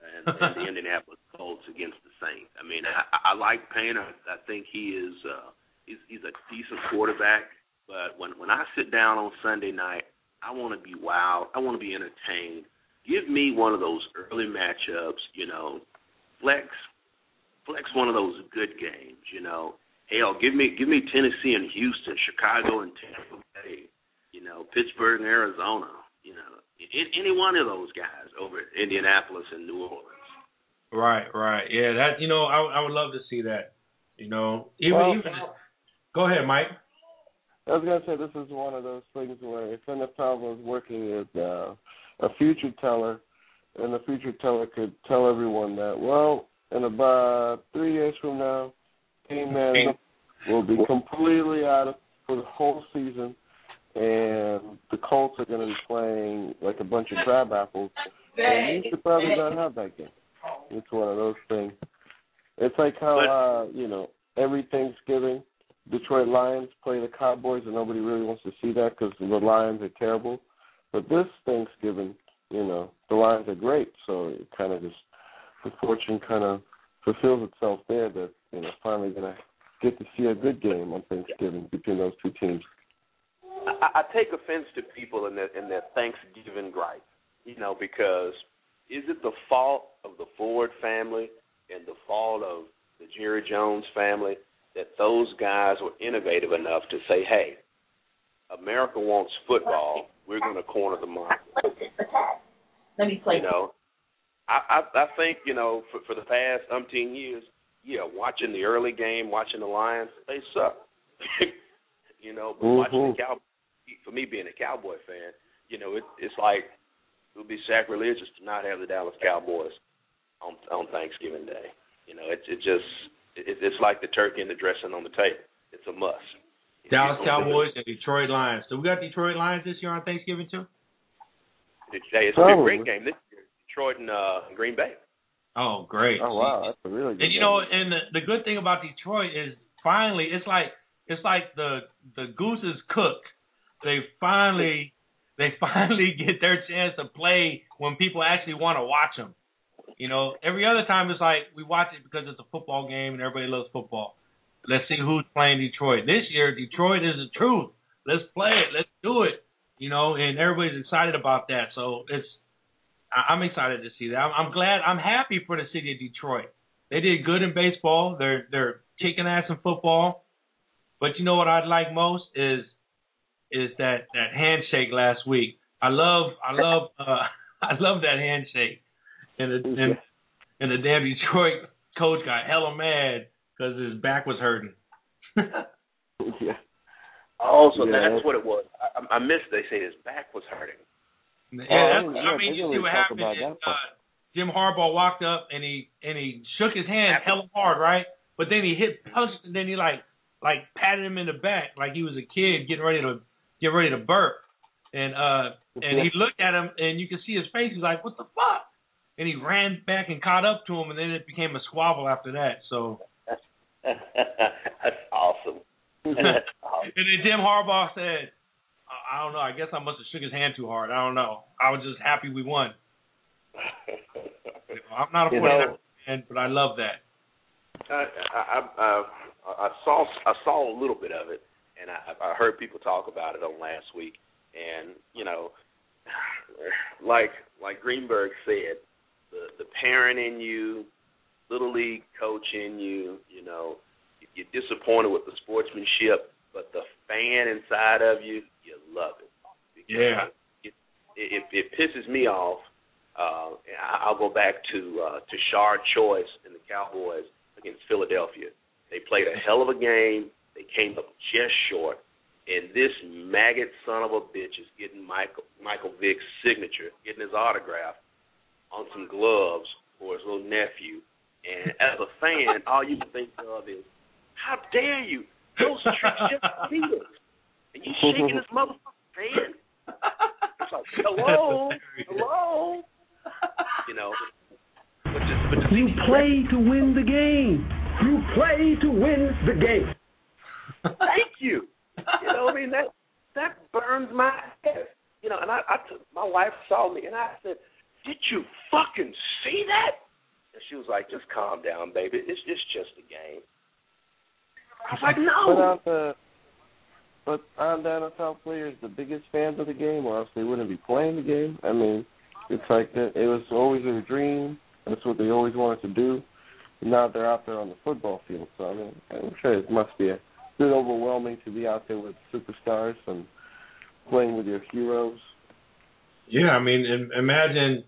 and, 0.03 0.27
and 0.29 0.57
the 0.57 0.67
Indianapolis 0.69 1.19
Colts 1.35 1.65
against 1.71 1.99
the 2.05 2.13
Saints. 2.21 2.51
I 2.59 2.67
mean, 2.67 2.83
I, 2.85 3.33
I 3.33 3.33
like 3.35 3.65
Painter. 3.71 4.05
I 4.05 4.39
think 4.47 4.67
he 4.71 4.99
is 4.99 5.15
uh 5.27 5.51
he's 5.87 6.01
he's 6.09 6.25
a 6.27 6.35
decent 6.51 6.81
quarterback, 6.91 7.51
but 7.87 8.19
when 8.19 8.37
when 8.39 8.51
I 8.51 8.65
sit 8.77 8.91
down 8.91 9.19
on 9.19 9.31
Sunday 9.43 9.73
night, 9.73 10.05
I 10.43 10.53
want 10.53 10.75
to 10.75 10.81
be 10.83 10.95
wild. 10.95 11.49
I 11.55 11.59
want 11.59 11.79
to 11.79 11.83
be 11.83 11.95
entertained 11.95 12.67
give 13.07 13.29
me 13.29 13.53
one 13.53 13.73
of 13.73 13.81
those 13.81 14.01
early 14.15 14.45
matchups, 14.45 15.23
you 15.35 15.47
know, 15.47 15.81
flex 16.41 16.67
flex 17.67 17.85
one 17.95 18.09
of 18.09 18.15
those 18.15 18.35
good 18.53 18.71
games, 18.81 19.21
you 19.33 19.41
know. 19.41 19.75
Hell, 20.07 20.35
give 20.41 20.55
me 20.55 20.75
give 20.77 20.89
me 20.89 21.03
Tennessee 21.13 21.55
and 21.55 21.71
Houston, 21.73 22.17
Chicago 22.27 22.81
and 22.81 22.93
Tampa 22.99 23.43
Bay, 23.55 23.87
you 24.33 24.43
know, 24.43 24.67
Pittsburgh 24.75 25.21
and 25.21 25.29
Arizona, 25.29 25.91
any 26.93 27.31
one 27.37 27.57
of 27.57 27.67
those 27.67 27.93
guys 27.93 28.29
over 28.41 28.59
at 28.59 28.81
Indianapolis 28.81 29.45
and 29.53 29.67
New 29.67 29.83
Orleans. 29.85 30.07
Right, 30.93 31.27
right, 31.35 31.65
yeah. 31.71 31.93
That 31.93 32.21
you 32.21 32.29
know, 32.29 32.45
I 32.45 32.79
I 32.79 32.81
would 32.81 32.93
love 32.93 33.13
to 33.13 33.21
see 33.29 33.43
that. 33.43 33.75
You 34.17 34.29
know, 34.29 34.69
even 34.81 34.99
well, 34.99 35.15
even. 35.15 35.33
Go 36.15 36.27
ahead, 36.27 36.47
Mike. 36.47 36.67
I 37.67 37.73
was 37.73 37.85
gonna 37.85 38.01
say 38.07 38.17
this 38.17 38.43
is 38.43 38.51
one 38.51 38.75
of 38.75 38.83
those 38.83 39.03
things 39.15 39.37
where 39.41 39.73
if 39.73 39.81
NFL 39.87 40.41
was 40.41 40.59
working 40.63 41.17
with 41.17 41.29
uh, 41.37 41.75
a 42.21 42.35
future 42.37 42.73
teller, 42.81 43.21
and 43.79 43.95
the 43.95 44.01
future 44.01 44.33
teller 44.33 44.67
could 44.67 44.93
tell 45.07 45.29
everyone 45.29 45.77
that, 45.77 45.97
well, 45.99 46.49
in 46.73 46.85
about 46.85 47.65
three 47.73 47.93
years 47.93 48.15
from 48.21 48.39
now, 48.39 48.73
Team 49.29 49.55
Man 49.55 49.95
will 50.49 50.63
be 50.63 50.77
completely 50.87 51.65
out 51.65 51.89
of 51.89 51.95
for 52.27 52.37
the 52.37 52.43
whole 52.43 52.85
season, 52.93 53.35
and 53.95 54.79
the 54.91 54.99
Colts 55.03 55.35
are 55.39 55.45
going 55.45 55.61
to 55.61 55.67
be 55.67 55.77
playing 55.87 56.55
like 56.63 56.81
a 56.81 56.85
bunch 56.85 57.09
of 57.11 57.19
crab 57.25 57.53
apples. 57.53 57.91
And 58.37 58.85
you 58.85 58.91
should 58.91 59.03
probably 59.03 59.35
not 59.37 59.57
have 59.57 59.75
that 59.75 59.97
game. 59.99 60.09
It's 60.71 60.91
one 60.91 61.09
of 61.09 61.17
those 61.17 61.35
things. 61.49 61.73
It's 62.59 62.79
like 62.79 62.95
how 63.01 63.19
uh, 63.69 63.73
you 63.73 63.89
know 63.89 64.11
every 64.37 64.67
Thanksgiving, 64.71 65.43
Detroit 65.91 66.29
Lions 66.29 66.69
play 66.85 67.01
the 67.01 67.09
Cowboys, 67.09 67.63
and 67.65 67.75
nobody 67.75 68.01
really 68.01 68.25
wants 68.25 68.43
to 68.45 68.53
see 68.63 68.73
that 68.75 68.91
because 68.91 69.13
the 69.19 69.27
Lions 69.27 69.83
are 69.83 69.91
terrible. 69.99 70.41
But 70.93 71.09
this 71.09 71.27
Thanksgiving, 71.47 72.15
you 72.51 72.65
know, 72.65 72.91
the 73.09 73.17
Lions 73.17 73.49
are 73.49 73.55
great, 73.55 73.93
so 74.07 74.29
it 74.29 74.49
kind 74.57 74.73
of 74.73 74.83
just 74.83 74.97
the 75.65 75.73
fortune 75.81 76.21
kind 76.27 76.45
of 76.45 76.63
fulfills 77.05 77.49
itself 77.51 77.81
there 77.89 78.09
that 78.11 78.31
you 78.53 78.61
know 78.61 78.71
finally 78.83 79.11
gonna 79.11 79.37
get 79.83 79.99
to 79.99 80.05
see 80.17 80.27
a 80.27 80.35
good 80.35 80.63
game 80.63 80.93
on 80.93 81.03
Thanksgiving 81.09 81.69
between 81.71 81.99
those 81.99 82.13
two 82.23 82.33
teams. 82.41 82.63
I, 83.67 84.01
I 84.01 84.03
take 84.13 84.29
offense 84.29 84.67
to 84.75 84.83
people 84.83 85.27
in 85.27 85.35
that 85.37 85.55
in 85.57 85.69
that 85.71 85.93
Thanksgiving 85.95 86.71
gripe, 86.71 87.03
you 87.45 87.57
know, 87.57 87.77
because 87.79 88.33
is 88.89 89.05
it 89.09 89.23
the 89.23 89.33
fault 89.49 89.85
of 90.05 90.13
the 90.19 90.27
Ford 90.37 90.71
family 90.81 91.31
and 91.75 91.87
the 91.87 91.95
fault 92.07 92.43
of 92.43 92.65
the 92.99 93.07
Jerry 93.17 93.43
Jones 93.49 93.85
family 93.95 94.35
that 94.75 94.89
those 94.99 95.29
guys 95.39 95.77
were 95.83 95.93
innovative 96.01 96.53
enough 96.53 96.83
to 96.91 96.99
say, 97.09 97.25
"Hey, 97.25 97.59
America 98.59 98.99
wants 98.99 99.33
football. 99.47 100.11
We're 100.27 100.41
going 100.41 100.57
to 100.57 100.63
corner 100.63 101.01
the 101.01 101.07
market." 101.07 101.41
Let 102.99 103.09
me 103.09 103.21
play. 103.23 103.37
You 103.37 103.43
know, 103.43 103.75
I 104.49 104.83
I, 104.95 104.99
I 105.03 105.07
think 105.17 105.39
you 105.47 105.55
know 105.55 105.83
for 105.91 106.01
for 106.07 106.15
the 106.15 106.23
past 106.23 106.63
umpteen 106.73 107.17
years, 107.17 107.43
yeah, 107.85 108.01
watching 108.15 108.53
the 108.53 108.65
early 108.65 108.93
game, 108.93 109.31
watching 109.31 109.61
the 109.61 109.67
Lions, 109.67 110.11
they 110.27 110.39
suck. 110.55 110.77
you 112.21 112.35
know, 112.35 112.55
but 112.59 112.67
mm-hmm. 112.67 112.77
watching 112.77 113.13
the 113.13 113.17
Cow 113.17 113.39
for 114.05 114.13
me 114.13 114.25
being 114.25 114.47
a 114.47 114.57
Cowboy 114.57 114.97
fan, 115.07 115.33
you 115.69 115.79
know, 115.79 115.97
it, 115.97 116.05
it's 116.19 116.35
like 116.39 116.67
it 117.35 117.39
would 117.39 117.49
be 117.49 117.61
sacrilegious 117.69 118.29
to 118.39 118.45
not 118.45 118.65
have 118.65 118.81
the 118.81 118.87
Dallas 118.87 119.15
Cowboys 119.23 119.73
on 120.43 120.55
on 120.71 120.87
Thanksgiving 120.91 121.47
Day. 121.47 121.71
You 122.07 122.15
know, 122.15 122.27
it's 122.27 122.45
it 122.49 122.57
just 122.57 122.89
it, 123.37 123.59
it's 123.61 123.81
like 123.81 124.01
the 124.01 124.09
turkey 124.09 124.43
and 124.43 124.51
the 124.51 124.59
dressing 124.59 124.95
on 124.95 125.05
the 125.05 125.15
table. 125.15 125.45
It's 125.73 125.87
a 125.87 125.93
must. 125.93 126.19
Dallas 126.91 127.23
Cowboys 127.25 127.71
and 127.77 127.85
Detroit 127.85 128.31
Lions. 128.31 128.65
So 128.69 128.77
we 128.77 128.83
got 128.83 129.01
Detroit 129.01 129.37
Lions 129.37 129.63
this 129.65 129.77
year 129.81 129.93
on 129.93 130.03
Thanksgiving 130.03 130.49
too. 130.51 130.67
It's, 131.93 132.07
it's 132.13 132.39
a 132.39 132.63
great 132.63 132.85
game 132.85 133.05
this 133.05 133.15
year. 133.31 133.43
Detroit 133.67 133.99
and 133.99 134.11
uh, 134.11 134.51
Green 134.57 134.75
Bay. 134.75 134.95
Oh, 135.57 135.87
great! 135.89 136.21
Oh 136.23 136.35
wow, 136.35 136.63
that's 136.67 136.79
a 136.85 136.89
really 136.89 137.15
good. 137.15 137.23
And 137.25 137.33
you 137.33 137.41
game. 137.41 137.47
know, 137.47 137.59
and 137.59 137.91
the, 137.91 138.21
the 138.21 138.27
good 138.27 138.45
thing 138.45 138.57
about 138.57 138.83
Detroit 138.83 139.31
is 139.35 139.55
finally, 139.83 140.29
it's 140.31 140.47
like 140.47 140.71
it's 141.07 141.23
like 141.25 141.55
the 141.57 141.81
the 142.15 142.27
goose 142.37 142.61
is 142.63 142.79
cooked. 142.89 143.27
They 143.83 143.99
finally 144.19 144.93
they 145.39 145.55
finally 145.61 146.15
get 146.19 146.41
their 146.41 146.63
chance 146.69 146.95
to 146.99 147.07
play 147.07 147.65
when 147.79 147.97
people 147.97 148.23
actually 148.23 148.55
want 148.55 148.79
to 148.79 148.85
watch 148.85 149.17
them. 149.17 149.35
You 149.99 150.09
know, 150.09 150.35
every 150.43 150.65
other 150.65 150.85
time 150.87 151.11
it's 151.11 151.21
like 151.21 151.53
we 151.57 151.63
watch 151.63 151.89
it 151.97 152.05
because 152.05 152.29
it's 152.29 152.39
a 152.39 152.49
football 152.53 152.89
game 152.89 153.15
and 153.15 153.23
everybody 153.23 153.47
loves 153.47 153.69
football. 153.73 154.17
Let's 154.69 154.85
see 154.89 154.99
who's 155.01 155.25
playing 155.35 155.59
Detroit. 155.61 156.05
This 156.07 156.29
year, 156.31 156.55
Detroit 156.55 157.03
is 157.03 157.17
the 157.17 157.29
truth. 157.37 157.71
Let's 158.07 158.23
play 158.35 158.51
it. 158.51 158.77
Let's 158.77 158.89
do 159.03 159.23
it. 159.23 159.45
You 159.79 159.89
know, 159.89 160.15
and 160.15 160.39
everybody's 160.39 160.79
excited 160.81 161.15
about 161.15 161.49
that. 161.49 161.69
So 161.75 162.05
it's, 162.09 162.27
I'm 163.11 163.43
excited 163.43 163.83
to 163.83 163.89
see 163.99 164.11
that. 164.11 164.19
I'm, 164.19 164.53
glad. 164.53 164.81
I'm 164.87 164.99
happy 164.99 165.43
for 165.47 165.57
the 165.57 165.65
city 165.73 165.93
of 165.93 165.99
Detroit. 165.99 166.53
They 166.91 167.01
did 167.01 167.25
good 167.25 167.43
in 167.43 167.55
baseball. 167.55 168.17
They're 168.19 168.47
they're 168.51 168.81
kicking 169.01 169.27
ass 169.27 169.45
in 169.49 169.57
football. 169.57 170.25
But 171.01 171.19
you 171.19 171.25
know 171.25 171.37
what 171.37 171.49
I'd 171.49 171.67
like 171.67 171.95
most 171.95 172.25
is 172.35 172.65
is 173.53 173.71
that 173.79 174.07
that 174.15 174.33
handshake 174.35 174.89
last 174.93 175.27
week. 175.27 175.59
I 175.83 175.89
love 175.89 176.33
I 176.45 176.53
love 176.53 176.89
uh 176.99 177.27
I 177.63 177.75
love 177.79 178.03
that 178.03 178.19
handshake. 178.19 178.83
And 179.39 179.51
the 179.53 179.69
and, 179.83 179.99
and 180.61 180.71
the 180.71 180.79
damn 180.79 181.05
Detroit 181.05 181.69
coach 181.99 182.25
got 182.25 182.47
hella 182.47 182.77
mad 182.77 183.27
because 183.57 183.79
his 183.81 184.01
back 184.01 184.27
was 184.27 184.37
hurting. 184.41 184.73
yeah. 185.37 186.53
Also, 187.39 187.85
Yeah. 187.87 188.09
that's 188.11 188.25
what 188.25 188.35
it 188.35 188.45
was. 188.45 188.65
I, 188.81 189.17
I 189.17 189.19
missed. 189.19 189.49
They 189.51 189.63
say 189.71 189.83
his 189.83 189.95
back 190.05 190.33
was 190.35 190.45
hurting. 190.51 190.77
Yeah, 191.53 191.65
Oh, 192.05 192.13
yeah, 192.15 192.21
I 192.21 192.37
mean, 192.37 192.55
you 192.55 192.71
see 192.73 192.79
what 192.79 192.93
happened. 192.93 193.21
about 193.21 193.37
is, 193.37 193.57
uh, 193.67 193.73
Jim 194.37 194.49
Harbaugh 194.55 194.95
walked 194.95 195.25
up 195.25 195.49
and 195.51 195.65
he 195.65 195.89
and 196.03 196.17
he 196.17 196.45
shook 196.59 196.73
his 196.75 196.87
hand 196.87 197.23
hella 197.25 197.49
hard, 197.55 197.81
right? 197.81 198.07
But 198.39 198.49
then 198.51 198.63
he 198.63 198.75
hit 198.75 199.03
punched 199.13 199.45
and 199.45 199.55
then 199.55 199.67
he 199.67 199.75
like 199.77 200.05
like 200.43 200.59
patted 200.77 201.05
him 201.05 201.19
in 201.19 201.27
the 201.27 201.33
back 201.33 201.71
like 201.77 201.93
he 201.93 202.03
was 202.03 202.15
a 202.17 202.23
kid 202.23 202.69
getting 202.69 202.85
ready 202.85 203.01
to 203.03 203.21
get 203.61 203.69
ready 203.69 203.91
to 203.91 203.99
burp. 203.99 204.37
And 204.93 205.15
uh 205.15 205.51
and 205.77 205.99
he 206.03 206.11
looked 206.15 206.41
at 206.41 206.55
him 206.55 206.71
and 206.79 206.99
you 207.01 207.07
could 207.09 207.21
see 207.27 207.35
his 207.37 207.47
face. 207.53 207.73
He's 207.73 207.83
like, 207.83 208.05
"What 208.05 208.17
the 208.17 208.25
fuck?" 208.35 208.67
And 209.19 209.29
he 209.29 209.37
ran 209.37 209.83
back 209.87 210.09
and 210.09 210.21
caught 210.23 210.45
up 210.45 210.67
to 210.67 210.75
him, 210.75 210.91
and 210.91 210.99
then 210.99 211.11
it 211.11 211.27
became 211.27 211.55
a 211.55 211.61
squabble 211.69 212.09
after 212.09 212.33
that. 212.33 212.59
So 212.69 213.01
that's 213.85 214.97
awesome. 215.13 215.61
That's 216.05 216.49
awesome. 216.63 216.93
And 216.97 217.07
then 217.07 217.21
Jim 217.23 217.41
Harbaugh 217.41 217.89
said, 217.95 218.33
I, 218.89 219.17
I 219.21 219.23
don't 219.23 219.35
know. 219.35 219.39
I 219.41 219.53
guess 219.53 219.69
I 219.73 219.79
must 219.79 219.99
have 219.99 220.07
shook 220.11 220.23
his 220.23 220.33
hand 220.33 220.55
too 220.57 220.67
hard. 220.67 220.91
I 220.91 220.97
don't 221.05 221.15
know. 221.15 221.45
I 221.61 221.71
was 221.71 221.83
just 221.85 222.01
happy 222.03 222.31
we 222.31 222.43
won. 222.43 222.73
I'm 224.97 225.13
not 225.13 225.31
a 225.31 225.37
You 225.37 225.41
49 225.43 225.59
know- 225.69 225.79
fan, 226.07 226.25
but 226.29 226.39
I 226.39 226.47
love 226.47 226.77
that. 226.79 227.05
I, 227.91 228.05
I, 228.35 228.61
I, 228.79 229.03
I 229.59 229.69
saw 229.85 230.05
I 230.27 230.33
saw 230.45 230.73
a 230.73 230.81
little 230.81 230.97
bit 230.97 231.13
of 231.13 231.29
it, 231.31 231.43
and 231.81 231.91
I, 231.91 232.33
I 232.33 232.35
heard 232.35 232.59
people 232.59 232.79
talk 232.79 233.07
about 233.09 233.35
it 233.35 233.43
on 233.43 233.61
last 233.61 233.87
week. 233.97 234.15
And 234.55 234.95
you 235.15 235.25
know, 235.25 235.51
like 237.05 237.31
like 237.63 237.81
Greenberg 237.81 238.33
said, 238.45 238.79
the 239.31 239.49
the 239.59 239.65
parent 239.81 240.19
in 240.19 240.41
you, 240.41 240.85
little 241.51 241.73
league 241.73 242.03
coach 242.19 242.47
in 242.55 242.79
you, 242.79 243.19
you 243.29 243.45
know, 243.45 243.77
you're 244.35 244.47
disappointed 244.53 245.09
with 245.09 245.25
the 245.27 245.33
sportsmanship, 245.43 246.33
but 246.53 246.71
the 246.73 246.83
fan 247.09 247.49
inside 247.49 248.03
of 248.03 248.23
you, 248.23 248.43
you 248.65 248.77
love 248.95 249.15
it. 249.21 249.31
Yeah. 249.89 250.27
It 250.63 250.75
it, 251.17 251.43
it 251.53 251.67
pisses 251.79 252.09
me 252.09 252.27
off. 252.27 252.61
Uh, 253.19 253.59
I'll 254.01 254.17
go 254.17 254.31
back 254.31 254.55
to 254.73 255.07
uh, 255.07 255.19
to 255.21 255.37
Tashard 255.51 255.81
Choice 255.95 256.31
and 256.45 256.55
the 256.55 256.61
Cowboys 256.69 257.27
against 257.59 257.81
Philadelphia. 257.89 258.49
They 258.91 258.99
played 259.09 259.27
a 259.27 259.39
hell 259.47 259.63
of 259.63 259.69
a 259.69 259.79
game. 259.79 260.31
They 260.61 260.69
came 260.77 260.93
up 260.99 261.09
just 261.33 261.57
short, 261.73 262.05
and 262.45 262.69
this 262.77 262.93
maggot 263.09 263.73
son 263.87 264.03
of 264.05 264.13
a 264.13 264.21
bitch 264.21 264.61
is 264.61 264.69
getting 264.77 265.01
Michael 265.01 265.49
Michael 265.57 265.97
Vick's 265.97 266.21
signature, 266.45 266.93
getting 267.01 267.25
his 267.25 267.33
autograph 267.33 267.97
on 268.69 268.85
some 268.93 269.09
gloves 269.09 269.65
for 269.97 270.13
his 270.13 270.23
little 270.29 270.45
nephew. 270.45 271.01
And 271.49 271.73
as 271.81 271.97
a 271.97 272.13
fan, 272.21 272.61
all 272.69 272.85
you 272.85 272.99
can 273.01 273.09
think 273.09 273.31
of 273.41 273.73
is, 273.73 273.81
how 274.37 274.61
dare 274.71 275.01
you? 275.01 275.25
Those 275.57 275.81
tricks 275.97 276.29
just 276.29 276.45
beat 276.71 276.85
us. 276.85 277.09
And 277.73 277.81
you 277.81 277.93
shaking 278.05 278.37
this 278.37 278.45
motherfucking 278.53 279.17
hand? 279.17 279.55
It's 279.89 280.73
like, 280.77 280.85
hello, 281.01 281.71
hello. 282.07 282.83
You 283.89 283.95
know, 283.95 284.13
but 285.05 285.25
just, 285.25 285.41
but 285.49 285.57
just 285.65 285.73
You 285.73 285.89
play 286.05 286.45
to 286.53 286.59
win 286.61 286.93
the 286.93 287.07
game. 287.09 287.65
You 288.05 288.21
play 288.37 288.77
to 288.83 288.91
win 288.91 289.33
the 289.49 289.57
game. 289.57 289.95
Thank 290.83 291.41
you. 291.41 291.67
You 291.99 292.33
know, 292.33 292.49
I 292.49 292.55
mean 292.55 292.71
that 292.71 292.93
that 293.35 293.59
burns 293.73 294.09
my 294.15 294.33
head. 294.65 294.89
You 295.23 295.29
know, 295.29 295.39
and 295.41 295.51
I, 295.51 295.61
I 295.69 295.77
took, 295.89 296.01
my 296.15 296.25
wife 296.25 296.53
saw 296.69 296.93
me 296.93 297.03
and 297.07 297.15
I 297.15 297.33
said, 297.43 297.57
"Did 298.07 298.17
you 298.31 298.43
fucking 298.71 299.13
see 299.45 299.65
that?" 299.67 300.01
And 300.55 300.63
she 300.69 300.77
was 300.77 300.87
like, 300.89 301.11
"Just 301.11 301.25
calm 301.33 301.63
down, 301.63 301.93
baby. 301.93 302.19
It's 302.19 302.41
it's 302.47 302.61
just 302.73 302.91
a 302.99 303.03
game." 303.03 303.43
I 304.89 304.95
was 304.95 305.03
like, 305.03 305.19
"No." 305.19 305.61
aren't 305.61 305.85
the 305.85 306.15
but 307.27 307.43
aren't 307.59 307.83
the 307.83 308.11
NFL 308.19 308.37
players 308.43 308.75
the 308.81 308.89
biggest 308.89 309.25
fans 309.31 309.61
of 309.61 309.67
the 309.67 309.75
game, 309.75 310.07
or 310.07 310.19
else 310.19 310.29
they 310.35 310.43
wouldn't 310.43 310.69
be 310.69 310.79
playing 310.79 311.17
the 311.17 311.23
game? 311.23 311.59
I 311.63 311.73
mean, 311.73 312.07
it's 312.49 312.65
like 312.71 312.93
that. 312.95 313.13
It 313.15 313.27
was 313.27 313.43
always 313.53 313.85
their 313.85 314.03
dream. 314.03 314.59
That's 314.87 315.05
what 315.05 315.19
they 315.19 315.31
always 315.31 315.55
wanted 315.55 315.83
to 315.83 315.89
do. 315.89 316.23
And 316.81 316.91
now 316.91 317.09
they're 317.09 317.31
out 317.31 317.45
there 317.45 317.61
on 317.61 317.69
the 317.69 317.77
football 317.85 318.23
field. 318.27 318.49
So 318.57 318.65
I 318.65 318.75
mean, 318.75 318.95
I'm 319.11 319.35
sure 319.43 319.55
it 319.59 319.71
must 319.71 319.97
be 319.99 320.09
a 320.09 320.19
bit 320.61 320.73
overwhelming 320.73 321.39
to 321.47 321.51
be 321.51 321.67
out 321.67 321.89
there 321.89 321.99
with 321.99 322.15
superstars 322.33 322.95
and 323.07 323.25
playing 324.11 324.37
with 324.37 324.47
your 324.47 324.61
heroes. 324.71 325.19
Yeah, 326.29 326.51
I 326.51 326.61
mean, 326.63 327.11
imagine, 327.19 327.83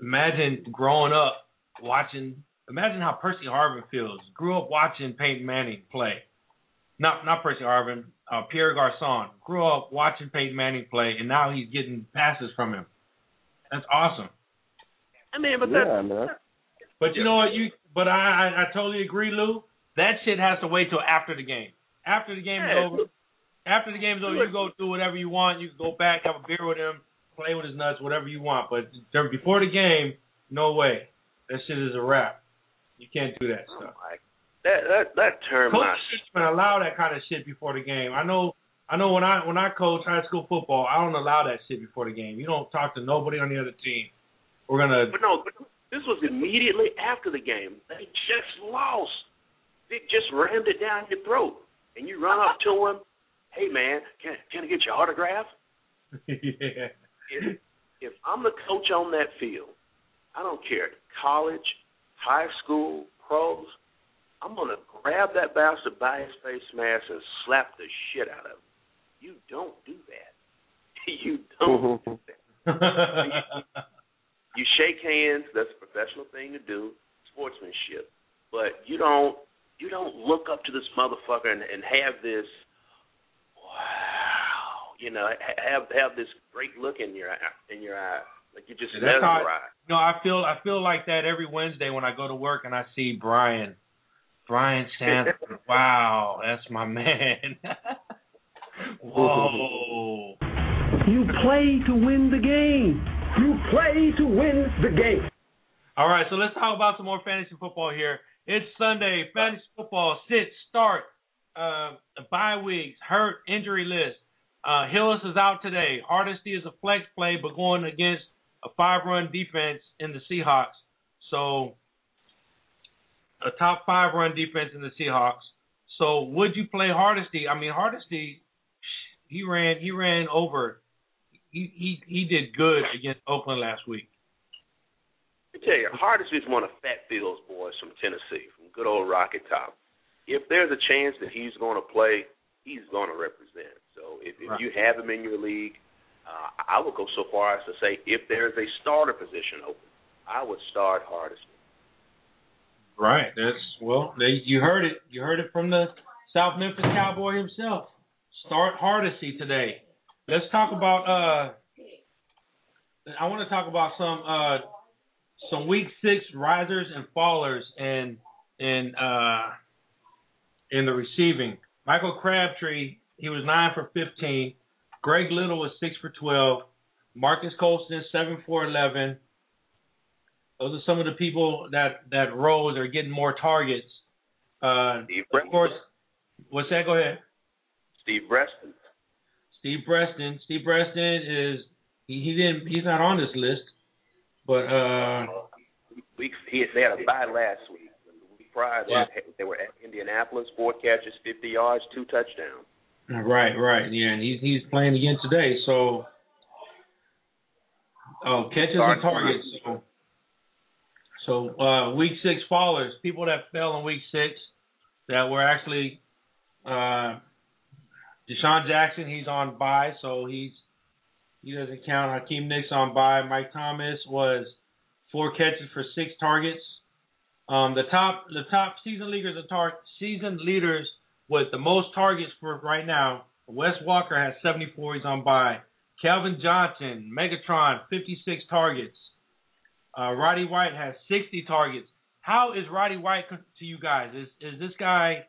imagine 0.00 0.64
growing 0.70 1.12
up 1.12 1.48
watching. 1.82 2.36
Imagine 2.70 3.00
how 3.00 3.18
Percy 3.20 3.46
Harvin 3.46 3.82
feels. 3.90 4.20
Grew 4.32 4.56
up 4.56 4.70
watching 4.70 5.14
Peyton 5.14 5.44
Manning 5.44 5.82
play. 5.90 6.14
Not 7.00 7.26
not 7.26 7.42
Percy 7.42 7.62
Harvin, 7.62 8.04
uh, 8.30 8.42
Pierre 8.50 8.74
Garcon. 8.74 9.30
Grew 9.44 9.66
up 9.66 9.92
watching 9.92 10.30
Peyton 10.30 10.54
Manning 10.54 10.86
play, 10.90 11.16
and 11.18 11.28
now 11.28 11.52
he's 11.52 11.68
getting 11.70 12.06
passes 12.14 12.50
from 12.54 12.72
him. 12.72 12.86
That's 13.72 13.84
awesome. 13.92 14.28
I 15.32 15.40
mean, 15.40 15.58
but 15.58 15.68
yeah, 15.68 15.84
that, 15.84 15.90
I 15.90 16.02
mean, 16.02 16.28
But 17.00 17.16
you 17.16 17.24
know 17.24 17.36
what? 17.36 17.52
You 17.52 17.70
but 17.92 18.06
I, 18.06 18.12
I 18.12 18.62
I 18.62 18.64
totally 18.72 19.02
agree, 19.02 19.32
Lou. 19.32 19.64
That 19.96 20.12
shit 20.24 20.38
has 20.38 20.60
to 20.60 20.68
wait 20.68 20.90
till 20.90 21.00
after 21.00 21.34
the 21.34 21.42
game. 21.42 21.72
After 22.06 22.34
the 22.34 22.42
game 22.42 22.62
is 22.62 22.76
over. 22.84 23.04
After 23.66 23.92
the 23.92 23.98
game's 23.98 24.22
over, 24.22 24.44
you 24.44 24.52
go 24.52 24.68
do 24.78 24.86
whatever 24.86 25.16
you 25.16 25.30
want. 25.30 25.60
You 25.60 25.68
can 25.68 25.78
go 25.78 25.96
back, 25.96 26.22
have 26.24 26.36
a 26.36 26.46
beer 26.46 26.60
with 26.60 26.76
him, 26.76 27.00
play 27.34 27.54
with 27.54 27.64
his 27.64 27.74
nuts, 27.74 28.00
whatever 28.00 28.28
you 28.28 28.42
want. 28.42 28.68
But 28.68 28.90
there- 29.12 29.28
before 29.30 29.60
the 29.60 29.70
game, 29.70 30.14
no 30.50 30.74
way. 30.74 31.08
That 31.48 31.60
shit 31.66 31.78
is 31.78 31.94
a 31.94 32.00
wrap. 32.00 32.42
You 32.98 33.08
can't 33.12 33.38
do 33.38 33.48
that 33.48 33.64
oh, 33.68 33.76
stuff. 33.80 33.94
like 34.04 34.20
that 34.64 34.84
that 34.88 35.04
that 35.16 35.32
my 35.50 35.68
Coaches 35.70 36.20
shouldn't 36.32 36.52
allow 36.52 36.78
that 36.80 36.96
kind 36.96 37.14
of 37.14 37.22
shit 37.28 37.44
before 37.44 37.74
the 37.74 37.84
game. 37.84 38.12
I 38.12 38.22
know. 38.22 38.54
I 38.88 38.96
know 38.96 39.12
when 39.12 39.24
I 39.24 39.46
when 39.46 39.56
I 39.56 39.70
coach 39.70 40.02
high 40.04 40.22
school 40.28 40.46
football, 40.48 40.86
I 40.86 41.00
don't 41.00 41.14
allow 41.14 41.44
that 41.44 41.60
shit 41.68 41.80
before 41.80 42.04
the 42.04 42.12
game. 42.12 42.38
You 42.38 42.46
don't 42.46 42.70
talk 42.70 42.94
to 42.96 43.02
nobody 43.02 43.38
on 43.38 43.48
the 43.48 43.58
other 43.58 43.72
team. 43.84 44.08
We're 44.68 44.78
gonna 44.78 45.06
But 45.10 45.20
no, 45.20 45.42
but 45.44 45.54
this 45.90 46.02
was 46.06 46.20
immediately 46.22 46.92
after 47.00 47.30
the 47.30 47.40
game. 47.40 47.80
They 47.88 48.04
just 48.28 48.52
lost. 48.60 49.12
They 49.88 50.00
just 50.12 50.28
rammed 50.32 50.68
it 50.68 50.80
down 50.80 51.04
your 51.08 51.24
throat, 51.24 51.63
and 51.96 52.08
you 52.08 52.22
run 52.22 52.38
up 52.38 52.58
to 52.64 52.86
him. 52.86 52.96
Hey 53.50 53.68
man, 53.68 54.00
can 54.22 54.34
can 54.52 54.64
I 54.64 54.66
get 54.66 54.84
your 54.84 54.94
autograph? 54.94 55.46
yeah. 56.28 56.90
If, 57.30 57.58
if 58.00 58.12
I'm 58.26 58.42
the 58.42 58.52
coach 58.68 58.90
on 58.90 59.10
that 59.12 59.28
field, 59.40 59.70
I 60.34 60.42
don't 60.42 60.60
care 60.68 60.88
college, 61.22 61.66
high 62.16 62.46
school, 62.62 63.06
pros. 63.26 63.66
I'm 64.42 64.54
gonna 64.54 64.76
grab 65.02 65.30
that 65.34 65.54
bastard 65.54 65.98
by 65.98 66.20
his 66.20 66.34
face 66.44 66.68
mask 66.74 67.04
and 67.08 67.20
slap 67.46 67.78
the 67.78 67.84
shit 68.12 68.28
out 68.28 68.44
of 68.44 68.58
him. 68.58 68.64
You 69.20 69.34
don't 69.48 69.74
do 69.86 69.94
that. 70.08 70.34
you 71.24 71.38
don't 71.58 72.04
do 72.04 72.18
that. 72.26 73.84
You 74.56 74.64
shake 74.78 75.02
hands. 75.02 75.44
That's 75.54 75.70
a 75.74 75.78
professional 75.82 76.26
thing 76.30 76.52
to 76.54 76.62
do. 76.62 76.94
Sportsmanship. 77.32 78.10
But 78.52 78.86
you 78.86 78.98
don't 78.98 79.36
you 79.84 79.90
don't 79.90 80.16
look 80.16 80.46
up 80.50 80.64
to 80.64 80.72
this 80.72 80.82
motherfucker 80.98 81.52
and, 81.52 81.60
and 81.62 81.84
have 81.84 82.14
this 82.22 82.46
wow, 83.54 84.96
you 84.98 85.10
know, 85.10 85.28
have 85.58 85.82
have 85.94 86.16
this 86.16 86.26
great 86.52 86.76
look 86.80 86.96
in 87.00 87.14
your 87.14 87.30
eye, 87.30 87.36
in 87.74 87.82
your 87.82 87.98
eye, 87.98 88.20
like 88.54 88.64
you 88.66 88.74
just 88.74 88.92
Yeah, 88.94 89.00
that's 89.12 89.22
how 89.22 89.30
I- 89.30 89.38
mesmerized. 89.38 89.72
No, 89.88 89.96
I 89.96 90.14
feel 90.22 90.38
I 90.44 90.58
feel 90.64 90.82
like 90.82 91.04
that 91.06 91.24
every 91.26 91.46
Wednesday 91.46 91.90
when 91.90 92.04
I 92.04 92.16
go 92.16 92.26
to 92.26 92.34
work 92.34 92.62
and 92.64 92.74
I 92.74 92.84
see 92.96 93.18
Brian, 93.20 93.74
Brian 94.48 94.86
Stanford. 94.96 95.58
wow, 95.68 96.40
that's 96.42 96.62
my 96.70 96.86
man. 96.86 97.58
Whoa. 99.02 100.34
You 101.06 101.24
play 101.42 101.80
to 101.86 101.94
win 101.94 102.30
the 102.30 102.38
game. 102.40 103.04
You 103.38 103.56
play 103.70 104.12
to 104.16 104.24
win 104.24 104.66
the 104.82 104.88
game. 104.90 105.28
All 105.96 106.08
right, 106.08 106.26
so 106.30 106.36
let's 106.36 106.54
talk 106.54 106.74
about 106.74 106.96
some 106.96 107.06
more 107.06 107.20
fantasy 107.24 107.54
football 107.60 107.92
here. 107.94 108.20
It's 108.46 108.66
Sunday, 108.76 109.30
fantasy 109.32 109.62
football, 109.74 110.20
sit, 110.28 110.48
start, 110.68 111.04
uh, 111.56 111.92
bye 112.30 112.60
weeks, 112.62 112.98
hurt, 113.06 113.36
injury 113.48 113.86
list. 113.86 114.18
Uh, 114.62 114.86
Hillis 114.88 115.20
is 115.24 115.36
out 115.36 115.60
today. 115.62 116.00
Hardesty 116.06 116.54
is 116.54 116.64
a 116.66 116.72
flex 116.82 117.04
play, 117.16 117.38
but 117.40 117.56
going 117.56 117.84
against 117.84 118.24
a 118.62 118.68
five-run 118.76 119.30
defense 119.32 119.80
in 119.98 120.12
the 120.12 120.20
Seahawks. 120.30 120.76
So 121.30 121.74
a 123.40 123.50
top 123.58 123.84
five-run 123.86 124.34
defense 124.34 124.72
in 124.74 124.82
the 124.82 124.90
Seahawks. 125.00 125.44
So 125.98 126.24
would 126.24 126.54
you 126.54 126.66
play 126.66 126.88
Hardesty? 126.88 127.48
I 127.48 127.58
mean, 127.58 127.72
Hardesty, 127.72 128.42
he 129.26 129.42
ran, 129.42 129.78
he 129.80 129.90
ran 129.90 130.28
over. 130.28 130.82
He 131.50 131.72
he 131.74 132.02
he 132.06 132.24
did 132.24 132.56
good 132.56 132.82
against 132.94 133.20
Oakland 133.28 133.60
last 133.60 133.86
week. 133.86 134.08
Let 135.54 135.60
me 135.62 135.66
tell 135.70 135.78
you, 135.78 135.88
Hardesty 135.94 136.36
is 136.36 136.42
one 136.50 136.64
of 136.66 136.70
Fat 136.82 137.06
Phil's 137.08 137.38
boys 137.46 137.72
from 137.78 137.94
Tennessee, 138.02 138.50
from 138.58 138.66
good 138.74 138.90
old 138.90 139.08
Rocky 139.08 139.38
Top. 139.48 139.78
If 140.26 140.42
there's 140.50 140.70
a 140.74 140.80
chance 140.90 141.14
that 141.22 141.30
he's 141.30 141.54
going 141.62 141.78
to 141.78 141.86
play, 141.94 142.26
he's 142.66 142.82
going 142.90 143.06
to 143.06 143.14
represent. 143.14 143.78
So 143.94 144.18
if, 144.20 144.34
if 144.42 144.50
Right. 144.50 144.60
you 144.60 144.70
have 144.74 144.98
him 144.98 145.10
in 145.10 145.22
your 145.22 145.38
league, 145.38 145.78
Uh, 146.26 146.48
I 146.66 146.80
would 146.80 146.94
go 146.96 147.04
so 147.14 147.24
far 147.30 147.58
as 147.58 147.64
to 147.66 147.72
say 147.84 148.00
if 148.06 148.26
there 148.32 148.48
is 148.48 148.56
a 148.56 148.64
starter 148.80 149.12
position 149.12 149.60
open, 149.62 149.88
I 150.26 150.42
would 150.42 150.58
start 150.70 151.02
Hardesty. 151.06 151.52
Right. 152.96 153.28
That's 153.36 153.60
well. 153.82 154.14
They 154.18 154.40
you 154.42 154.60
heard 154.60 154.86
it. 154.86 155.02
You 155.10 155.20
heard 155.20 155.38
it 155.38 155.52
from 155.52 155.68
the 155.68 155.84
South 156.32 156.58
Memphis 156.58 156.82
Cowboy 156.96 157.36
himself. 157.36 157.90
Start 158.46 158.76
Hardesty 158.80 159.36
today. 159.36 159.82
Let's 160.26 160.46
talk 160.50 160.72
about. 160.72 161.04
uh 161.04 161.52
I 163.20 163.26
want 163.28 163.44
to 163.46 163.50
talk 163.54 163.68
about 163.68 163.92
some 163.98 164.18
uh 164.24 164.56
some 165.50 165.66
week 165.66 165.86
six 166.02 166.24
risers 166.34 166.86
and 166.94 167.04
fallers 167.16 167.62
and 167.78 168.18
in 168.58 168.94
uh 168.94 169.50
in 170.70 170.86
the 170.86 170.92
receiving. 170.92 171.58
Michael 171.86 172.18
Crabtree, 172.20 172.96
he 173.16 173.28
was 173.28 173.44
nine 173.44 173.72
for 173.74 173.90
fifteen. 173.94 174.54
Greg 175.02 175.30
Little 175.30 175.58
was 175.58 175.70
six 175.80 175.96
for 176.00 176.12
twelve. 176.18 176.62
Marques 177.14 177.52
Colston 177.60 178.02
seven 178.10 178.38
for 178.46 178.64
eleven. 178.64 179.18
Those 180.58 180.80
are 180.80 180.82
some 180.86 180.98
of 180.98 181.06
the 181.06 181.12
people 181.12 181.68
that 181.72 182.02
that 182.10 182.34
rose 182.34 182.78
are 182.78 182.86
getting 182.86 183.10
more 183.10 183.34
targets. 183.34 183.86
Uh, 184.62 185.02
of 185.02 185.50
course, 185.50 185.72
what's 186.48 186.70
that? 186.70 186.86
Go 186.86 186.94
ahead. 186.94 187.18
Steve 188.02 188.22
Breaston. 188.28 188.72
Steve 189.58 189.80
Breaston. 189.86 190.40
Steve 190.44 190.64
Breaston 190.64 191.22
is 191.26 191.60
he, 192.06 192.22
he 192.22 192.34
didn't 192.34 192.66
he's 192.66 192.84
not 192.84 193.00
on 193.00 193.18
this 193.18 193.34
list, 193.34 193.62
but 194.46 194.64
uh, 194.66 195.26
we 196.18 196.32
he 196.50 196.64
they 196.74 196.82
had 196.82 196.92
a 196.92 197.04
bye 197.04 197.24
last 197.24 197.60
week. 197.72 197.90
The 198.06 198.12
week 198.38 198.52
prior, 198.52 198.84
Yeah. 198.88 199.04
they, 199.38 199.44
were 199.44 199.56
at 199.56 199.68
Indianapolis, 199.84 200.46
four 200.56 200.74
catches, 200.74 201.14
fifty 201.24 201.50
yards, 201.50 201.84
two 201.94 202.04
touchdowns. 202.06 202.66
Right, 203.08 203.52
right, 203.52 203.92
yeah, 203.92 204.12
and 204.12 204.22
he's 204.22 204.40
he's 204.40 204.62
playing 204.70 204.94
again 204.94 205.16
today. 205.22 205.56
So, 205.66 206.06
oh, 208.24 208.48
catches 208.48 208.76
and 208.76 209.02
targets. 209.02 209.44
So, 209.64 209.82
so 211.26 211.60
uh, 211.60 211.94
week 211.94 212.12
six 212.22 212.40
fallers, 212.50 212.90
people 213.02 213.26
that 213.26 213.50
fell 213.52 213.78
in 213.78 213.84
week 213.84 214.00
six, 214.10 214.34
that 215.08 215.24
were 215.28 215.42
actually 215.42 216.00
uh, 216.64 217.18
DeSean 218.30 218.68
Jackson. 218.68 219.06
He's 219.08 219.28
on 219.28 219.58
bye, 219.58 219.92
so 220.00 220.24
he's 220.26 220.52
he 221.44 221.52
doesn't 221.54 221.84
count. 221.84 222.20
Hakeem 222.20 222.48
Nicks 222.48 222.68
on 222.70 222.94
bye. 222.94 223.22
Mike 223.22 223.52
Thomas 223.52 223.98
was 224.08 224.46
four 225.12 225.32
catches 225.32 225.68
for 225.72 225.84
six 225.94 226.10
targets. 226.18 226.62
Um, 227.48 227.74
the 227.74 227.82
top 227.90 228.24
the 228.28 228.44
top 228.50 228.76
season 228.82 229.10
leaders 229.10 229.36
are 229.36 229.46
tar- 229.46 229.78
season 229.98 230.38
leaders 230.42 230.88
with 231.28 231.48
the 231.52 231.58
most 231.58 231.88
targets 231.94 232.32
for 232.40 232.58
right 232.60 232.86
now. 232.86 233.24
Wes 233.46 233.74
Welker 233.86 234.16
has 234.16 234.34
74. 234.42 234.94
He's 234.94 235.04
on 235.04 235.22
bye. 235.22 235.58
Calvin 236.00 236.38
Johnson, 236.42 237.12
Megatron, 237.16 237.80
56 237.90 238.42
targets. 238.48 238.96
Uh, 239.96 240.12
Roddy 240.12 240.46
White 240.46 240.72
has 240.74 240.94
60 241.08 241.44
targets. 241.46 241.88
How 242.20 242.52
is 242.52 242.64
Roddy 242.72 242.96
White 242.96 243.28
to 243.28 243.64
you 243.64 243.78
guys? 243.78 244.10
Is 244.14 244.28
is 244.40 244.58
this 244.58 244.72
guy 244.78 245.26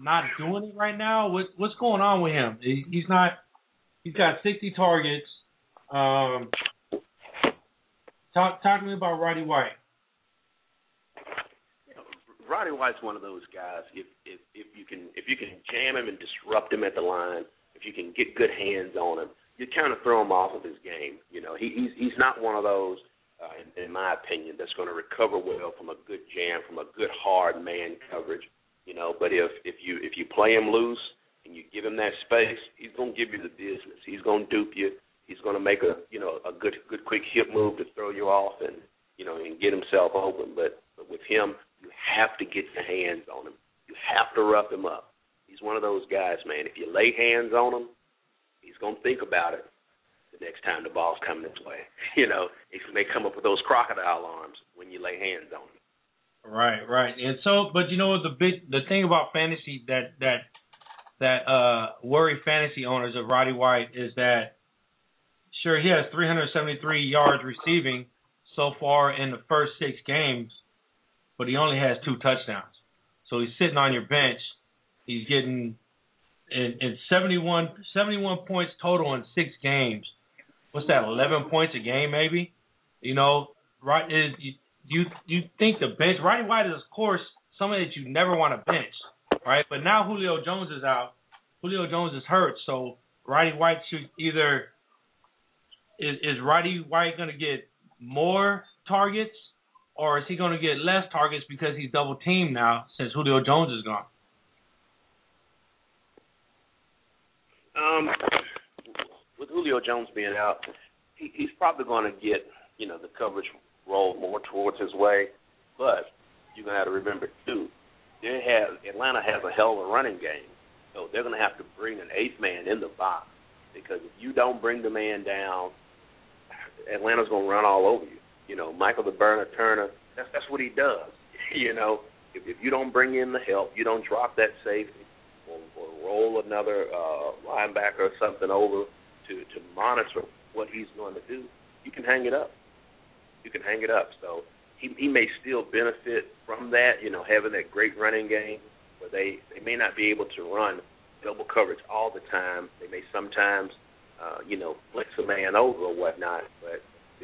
not 0.00 0.24
doing 0.38 0.64
it 0.64 0.76
right 0.76 0.96
now? 0.96 1.28
What 1.28 1.46
what's 1.56 1.74
going 1.78 2.00
on 2.00 2.22
with 2.22 2.32
him? 2.32 2.58
He, 2.62 2.84
he's 2.90 3.08
not. 3.08 3.32
He's 4.02 4.14
got 4.14 4.36
60 4.42 4.72
targets. 4.76 5.26
Um, 5.90 6.48
talk 8.32 8.62
talk 8.62 8.80
to 8.80 8.86
me 8.86 8.94
about 8.94 9.20
Roddy 9.20 9.42
White. 9.42 9.76
Roddy 12.48 12.70
White's 12.70 13.02
one 13.02 13.16
of 13.16 13.22
those 13.22 13.42
guys. 13.54 13.82
If 13.94 14.06
if 14.24 14.40
if 14.54 14.66
you 14.76 14.84
can 14.84 15.08
if 15.14 15.28
you 15.28 15.36
can 15.36 15.48
jam 15.70 15.96
him 15.96 16.08
and 16.08 16.18
disrupt 16.18 16.72
him 16.72 16.84
at 16.84 16.94
the 16.94 17.00
line, 17.00 17.44
if 17.74 17.84
you 17.84 17.92
can 17.92 18.12
get 18.16 18.34
good 18.36 18.50
hands 18.50 18.96
on 18.96 19.18
him, 19.18 19.28
you 19.56 19.66
kind 19.74 19.92
of 19.92 19.98
throw 20.02 20.22
him 20.22 20.32
off 20.32 20.52
of 20.54 20.62
his 20.62 20.76
game. 20.84 21.18
You 21.30 21.40
know, 21.40 21.56
he, 21.56 21.72
he's 21.74 21.90
he's 21.96 22.18
not 22.18 22.40
one 22.40 22.56
of 22.56 22.64
those, 22.64 22.98
uh, 23.42 23.52
in, 23.60 23.84
in 23.84 23.92
my 23.92 24.14
opinion, 24.14 24.56
that's 24.58 24.72
going 24.74 24.88
to 24.88 24.94
recover 24.94 25.38
well 25.38 25.72
from 25.78 25.88
a 25.88 25.96
good 26.06 26.20
jam, 26.34 26.60
from 26.66 26.78
a 26.78 26.88
good 26.96 27.10
hard 27.12 27.62
man 27.62 27.96
coverage. 28.10 28.44
You 28.86 28.94
know, 28.94 29.14
but 29.18 29.32
if 29.32 29.50
if 29.64 29.76
you 29.84 29.98
if 30.02 30.16
you 30.16 30.26
play 30.26 30.54
him 30.54 30.70
loose 30.70 31.00
and 31.44 31.54
you 31.54 31.64
give 31.72 31.84
him 31.84 31.96
that 31.96 32.12
space, 32.26 32.60
he's 32.76 32.92
going 32.96 33.14
to 33.14 33.18
give 33.18 33.32
you 33.32 33.40
the 33.42 33.52
business. 33.52 34.00
He's 34.04 34.20
going 34.22 34.46
to 34.46 34.50
dupe 34.50 34.76
you. 34.76 34.92
He's 35.26 35.40
going 35.42 35.56
to 35.56 35.62
make 35.62 35.82
a 35.82 35.96
you 36.10 36.20
know 36.20 36.38
a 36.44 36.52
good 36.52 36.74
good 36.88 37.04
quick 37.04 37.22
hip 37.32 37.46
move 37.52 37.78
to 37.78 37.84
throw 37.94 38.10
you 38.10 38.28
off 38.28 38.60
and 38.60 38.76
you 39.16 39.24
know 39.24 39.36
and 39.36 39.60
get 39.60 39.72
himself 39.72 40.12
open. 40.14 40.52
But, 40.54 40.82
but 40.96 41.10
with 41.10 41.22
him, 41.28 41.54
you 41.80 41.90
have 42.16 42.36
to 42.38 42.44
get 42.44 42.64
your 42.74 42.84
hands 42.84 43.24
on 43.32 43.46
him. 43.46 43.54
You 43.88 43.94
have 44.14 44.34
to 44.34 44.42
rough 44.42 44.72
him 44.72 44.86
up. 44.86 45.14
He's 45.46 45.62
one 45.62 45.76
of 45.76 45.82
those 45.82 46.02
guys, 46.10 46.38
man. 46.46 46.66
If 46.66 46.76
you 46.76 46.92
lay 46.92 47.12
hands 47.16 47.52
on 47.52 47.72
him, 47.74 47.88
he's 48.60 48.76
gonna 48.80 49.00
think 49.02 49.20
about 49.22 49.54
it 49.54 49.64
the 50.32 50.44
next 50.44 50.62
time 50.62 50.82
the 50.82 50.90
ball's 50.90 51.18
coming 51.26 51.44
his 51.44 51.64
way. 51.64 51.86
You 52.16 52.28
know, 52.28 52.46
he 52.70 52.78
may 52.92 53.02
come 53.12 53.26
up 53.26 53.34
with 53.34 53.42
those 53.42 53.60
crocodile 53.66 54.24
arms 54.24 54.56
when 54.74 54.90
you 54.90 55.02
lay 55.02 55.18
hands 55.18 55.50
on 55.50 55.66
him. 55.66 55.82
Right, 56.46 56.82
right. 56.88 57.14
And 57.18 57.38
so, 57.42 57.70
but 57.72 57.88
you 57.90 57.96
know 57.96 58.22
the 58.22 58.36
big 58.38 58.70
the 58.70 58.80
thing 58.88 59.04
about 59.04 59.32
fantasy 59.32 59.84
that 59.88 60.14
that 60.20 60.46
that 61.20 61.48
uh 61.50 61.92
worry 62.02 62.38
fantasy 62.44 62.84
owners 62.86 63.16
of 63.16 63.26
Roddy 63.26 63.52
White 63.52 63.88
is 63.94 64.12
that 64.16 64.56
sure 65.64 65.80
he 65.80 65.88
has 65.88 66.04
373 66.12 67.02
yards 67.02 67.42
receiving 67.42 68.06
so 68.54 68.72
far 68.78 69.10
in 69.10 69.32
the 69.32 69.40
first 69.48 69.72
six 69.80 69.98
games, 70.06 70.52
but 71.36 71.48
he 71.48 71.56
only 71.56 71.78
has 71.78 71.96
two 72.04 72.14
touchdowns. 72.16 72.70
So 73.28 73.40
he's 73.40 73.50
sitting 73.58 73.76
on 73.76 73.92
your 73.92 74.02
bench. 74.06 74.38
He's 75.06 75.26
getting 75.26 75.76
in, 76.50 76.74
in 76.80 76.98
71 77.10 77.70
71 77.94 78.38
points 78.46 78.72
total 78.80 79.14
in 79.14 79.24
six 79.34 79.50
games. 79.62 80.04
What's 80.70 80.86
that? 80.88 81.04
11 81.04 81.50
points 81.50 81.74
a 81.74 81.82
game, 81.82 82.10
maybe. 82.12 82.52
You 83.00 83.14
know, 83.14 83.48
right? 83.82 84.04
Is 84.04 84.34
you 84.38 84.52
you 84.86 85.04
you 85.26 85.40
think 85.58 85.80
the 85.80 85.88
bench? 85.98 86.18
Roddy 86.22 86.46
White 86.46 86.66
is, 86.66 86.74
of 86.74 86.94
course, 86.94 87.20
somebody 87.58 87.86
that 87.86 87.96
you 87.96 88.08
never 88.08 88.36
want 88.36 88.52
to 88.58 88.70
bench, 88.70 88.94
right? 89.46 89.64
But 89.68 89.78
now 89.78 90.04
Julio 90.06 90.44
Jones 90.44 90.70
is 90.76 90.84
out. 90.84 91.12
Julio 91.62 91.88
Jones 91.88 92.14
is 92.14 92.22
hurt, 92.28 92.54
so 92.66 92.98
Roddy 93.26 93.52
White 93.56 93.78
should 93.90 94.08
either 94.18 94.68
is 95.98 96.16
is 96.22 96.36
Roddy 96.42 96.84
White 96.88 97.16
going 97.16 97.28
to 97.28 97.36
get 97.36 97.68
more 98.00 98.64
targets, 98.88 99.34
or 99.94 100.18
is 100.18 100.24
he 100.28 100.36
going 100.36 100.52
to 100.52 100.58
get 100.58 100.78
less 100.78 101.04
targets 101.12 101.44
because 101.48 101.76
he's 101.76 101.90
double 101.90 102.16
teamed 102.16 102.52
now 102.52 102.86
since 102.98 103.12
Julio 103.12 103.42
Jones 103.44 103.72
is 103.72 103.82
gone? 103.82 104.04
Um, 107.76 108.08
with 109.38 109.48
Julio 109.48 109.80
Jones 109.84 110.08
being 110.14 110.34
out, 110.38 110.58
he, 111.16 111.32
he's 111.34 111.50
probably 111.58 111.84
going 111.84 112.04
to 112.04 112.20
get 112.20 112.46
you 112.78 112.86
know 112.86 112.98
the 112.98 113.10
coverage 113.16 113.46
rolled 113.88 114.20
more 114.20 114.40
towards 114.52 114.78
his 114.80 114.92
way. 114.94 115.26
But 115.76 116.12
you're 116.54 116.64
going 116.64 116.74
to 116.74 116.78
have 116.78 116.86
to 116.86 116.92
remember 116.92 117.28
too, 117.46 117.68
they 118.22 118.40
have 118.46 118.78
Atlanta 118.88 119.20
has 119.22 119.42
a 119.44 119.52
hell 119.52 119.72
of 119.72 119.88
a 119.88 119.90
running 119.90 120.18
game, 120.18 120.48
so 120.94 121.08
they're 121.12 121.22
going 121.22 121.34
to 121.34 121.40
have 121.40 121.58
to 121.58 121.64
bring 121.78 121.98
an 121.98 122.08
eighth 122.16 122.40
man 122.40 122.68
in 122.68 122.80
the 122.80 122.90
box 122.96 123.26
because 123.74 123.98
if 124.04 124.12
you 124.20 124.32
don't 124.32 124.62
bring 124.62 124.82
the 124.82 124.90
man 124.90 125.24
down, 125.24 125.70
Atlanta's 126.92 127.28
going 127.28 127.44
to 127.44 127.50
run 127.50 127.64
all 127.64 127.86
over 127.86 128.04
you. 128.04 128.18
You 128.48 128.56
know, 128.56 128.72
Michael 128.72 129.04
the 129.04 129.10
Burner 129.10 129.46
Turner, 129.56 129.88
that's 130.16 130.28
that's 130.32 130.44
what 130.50 130.60
he 130.60 130.68
does. 130.68 131.10
you 131.54 131.74
know, 131.74 132.00
if, 132.34 132.42
if 132.46 132.56
you 132.62 132.70
don't 132.70 132.92
bring 132.92 133.14
in 133.14 133.32
the 133.32 133.38
help, 133.40 133.72
you 133.74 133.84
don't 133.84 134.04
drop 134.04 134.36
that 134.36 134.50
safety 134.64 135.04
or, 135.48 135.58
or 135.76 135.88
roll 136.04 136.42
another 136.44 136.86
uh, 136.92 137.32
linebacker 137.48 138.00
or 138.00 138.10
something 138.20 138.50
over 138.50 138.84
to 139.28 139.34
to 139.34 139.60
monitor 139.74 140.22
what 140.52 140.68
he's 140.72 140.86
going 140.96 141.14
to 141.14 141.20
do, 141.28 141.44
you 141.84 141.90
can 141.90 142.04
hang 142.04 142.26
it 142.26 142.34
up. 142.34 142.50
You 143.44 143.50
can 143.50 143.62
hang 143.62 143.82
it 143.82 143.90
up. 143.90 144.10
So 144.20 144.42
he 144.78 144.94
he 144.98 145.08
may 145.08 145.26
still 145.40 145.64
benefit 145.64 146.26
from 146.46 146.70
that, 146.70 147.02
you 147.02 147.10
know, 147.10 147.24
having 147.24 147.52
that 147.52 147.70
great 147.70 147.98
running 147.98 148.28
game, 148.28 148.58
but 149.00 149.12
they 149.12 149.38
they 149.52 149.64
may 149.64 149.76
not 149.76 149.96
be 149.96 150.10
able 150.10 150.26
to 150.36 150.54
run 150.54 150.80
double 151.24 151.44
coverage 151.44 151.80
all 151.90 152.10
the 152.12 152.20
time. 152.30 152.68
They 152.80 152.88
may 152.88 153.00
sometimes, 153.12 153.70
uh, 154.22 154.38
you 154.46 154.56
know, 154.56 154.76
flex 154.92 155.08
a 155.22 155.26
man 155.26 155.56
over 155.56 155.78
or 155.78 155.94
whatnot, 155.94 156.42
but 156.60 156.82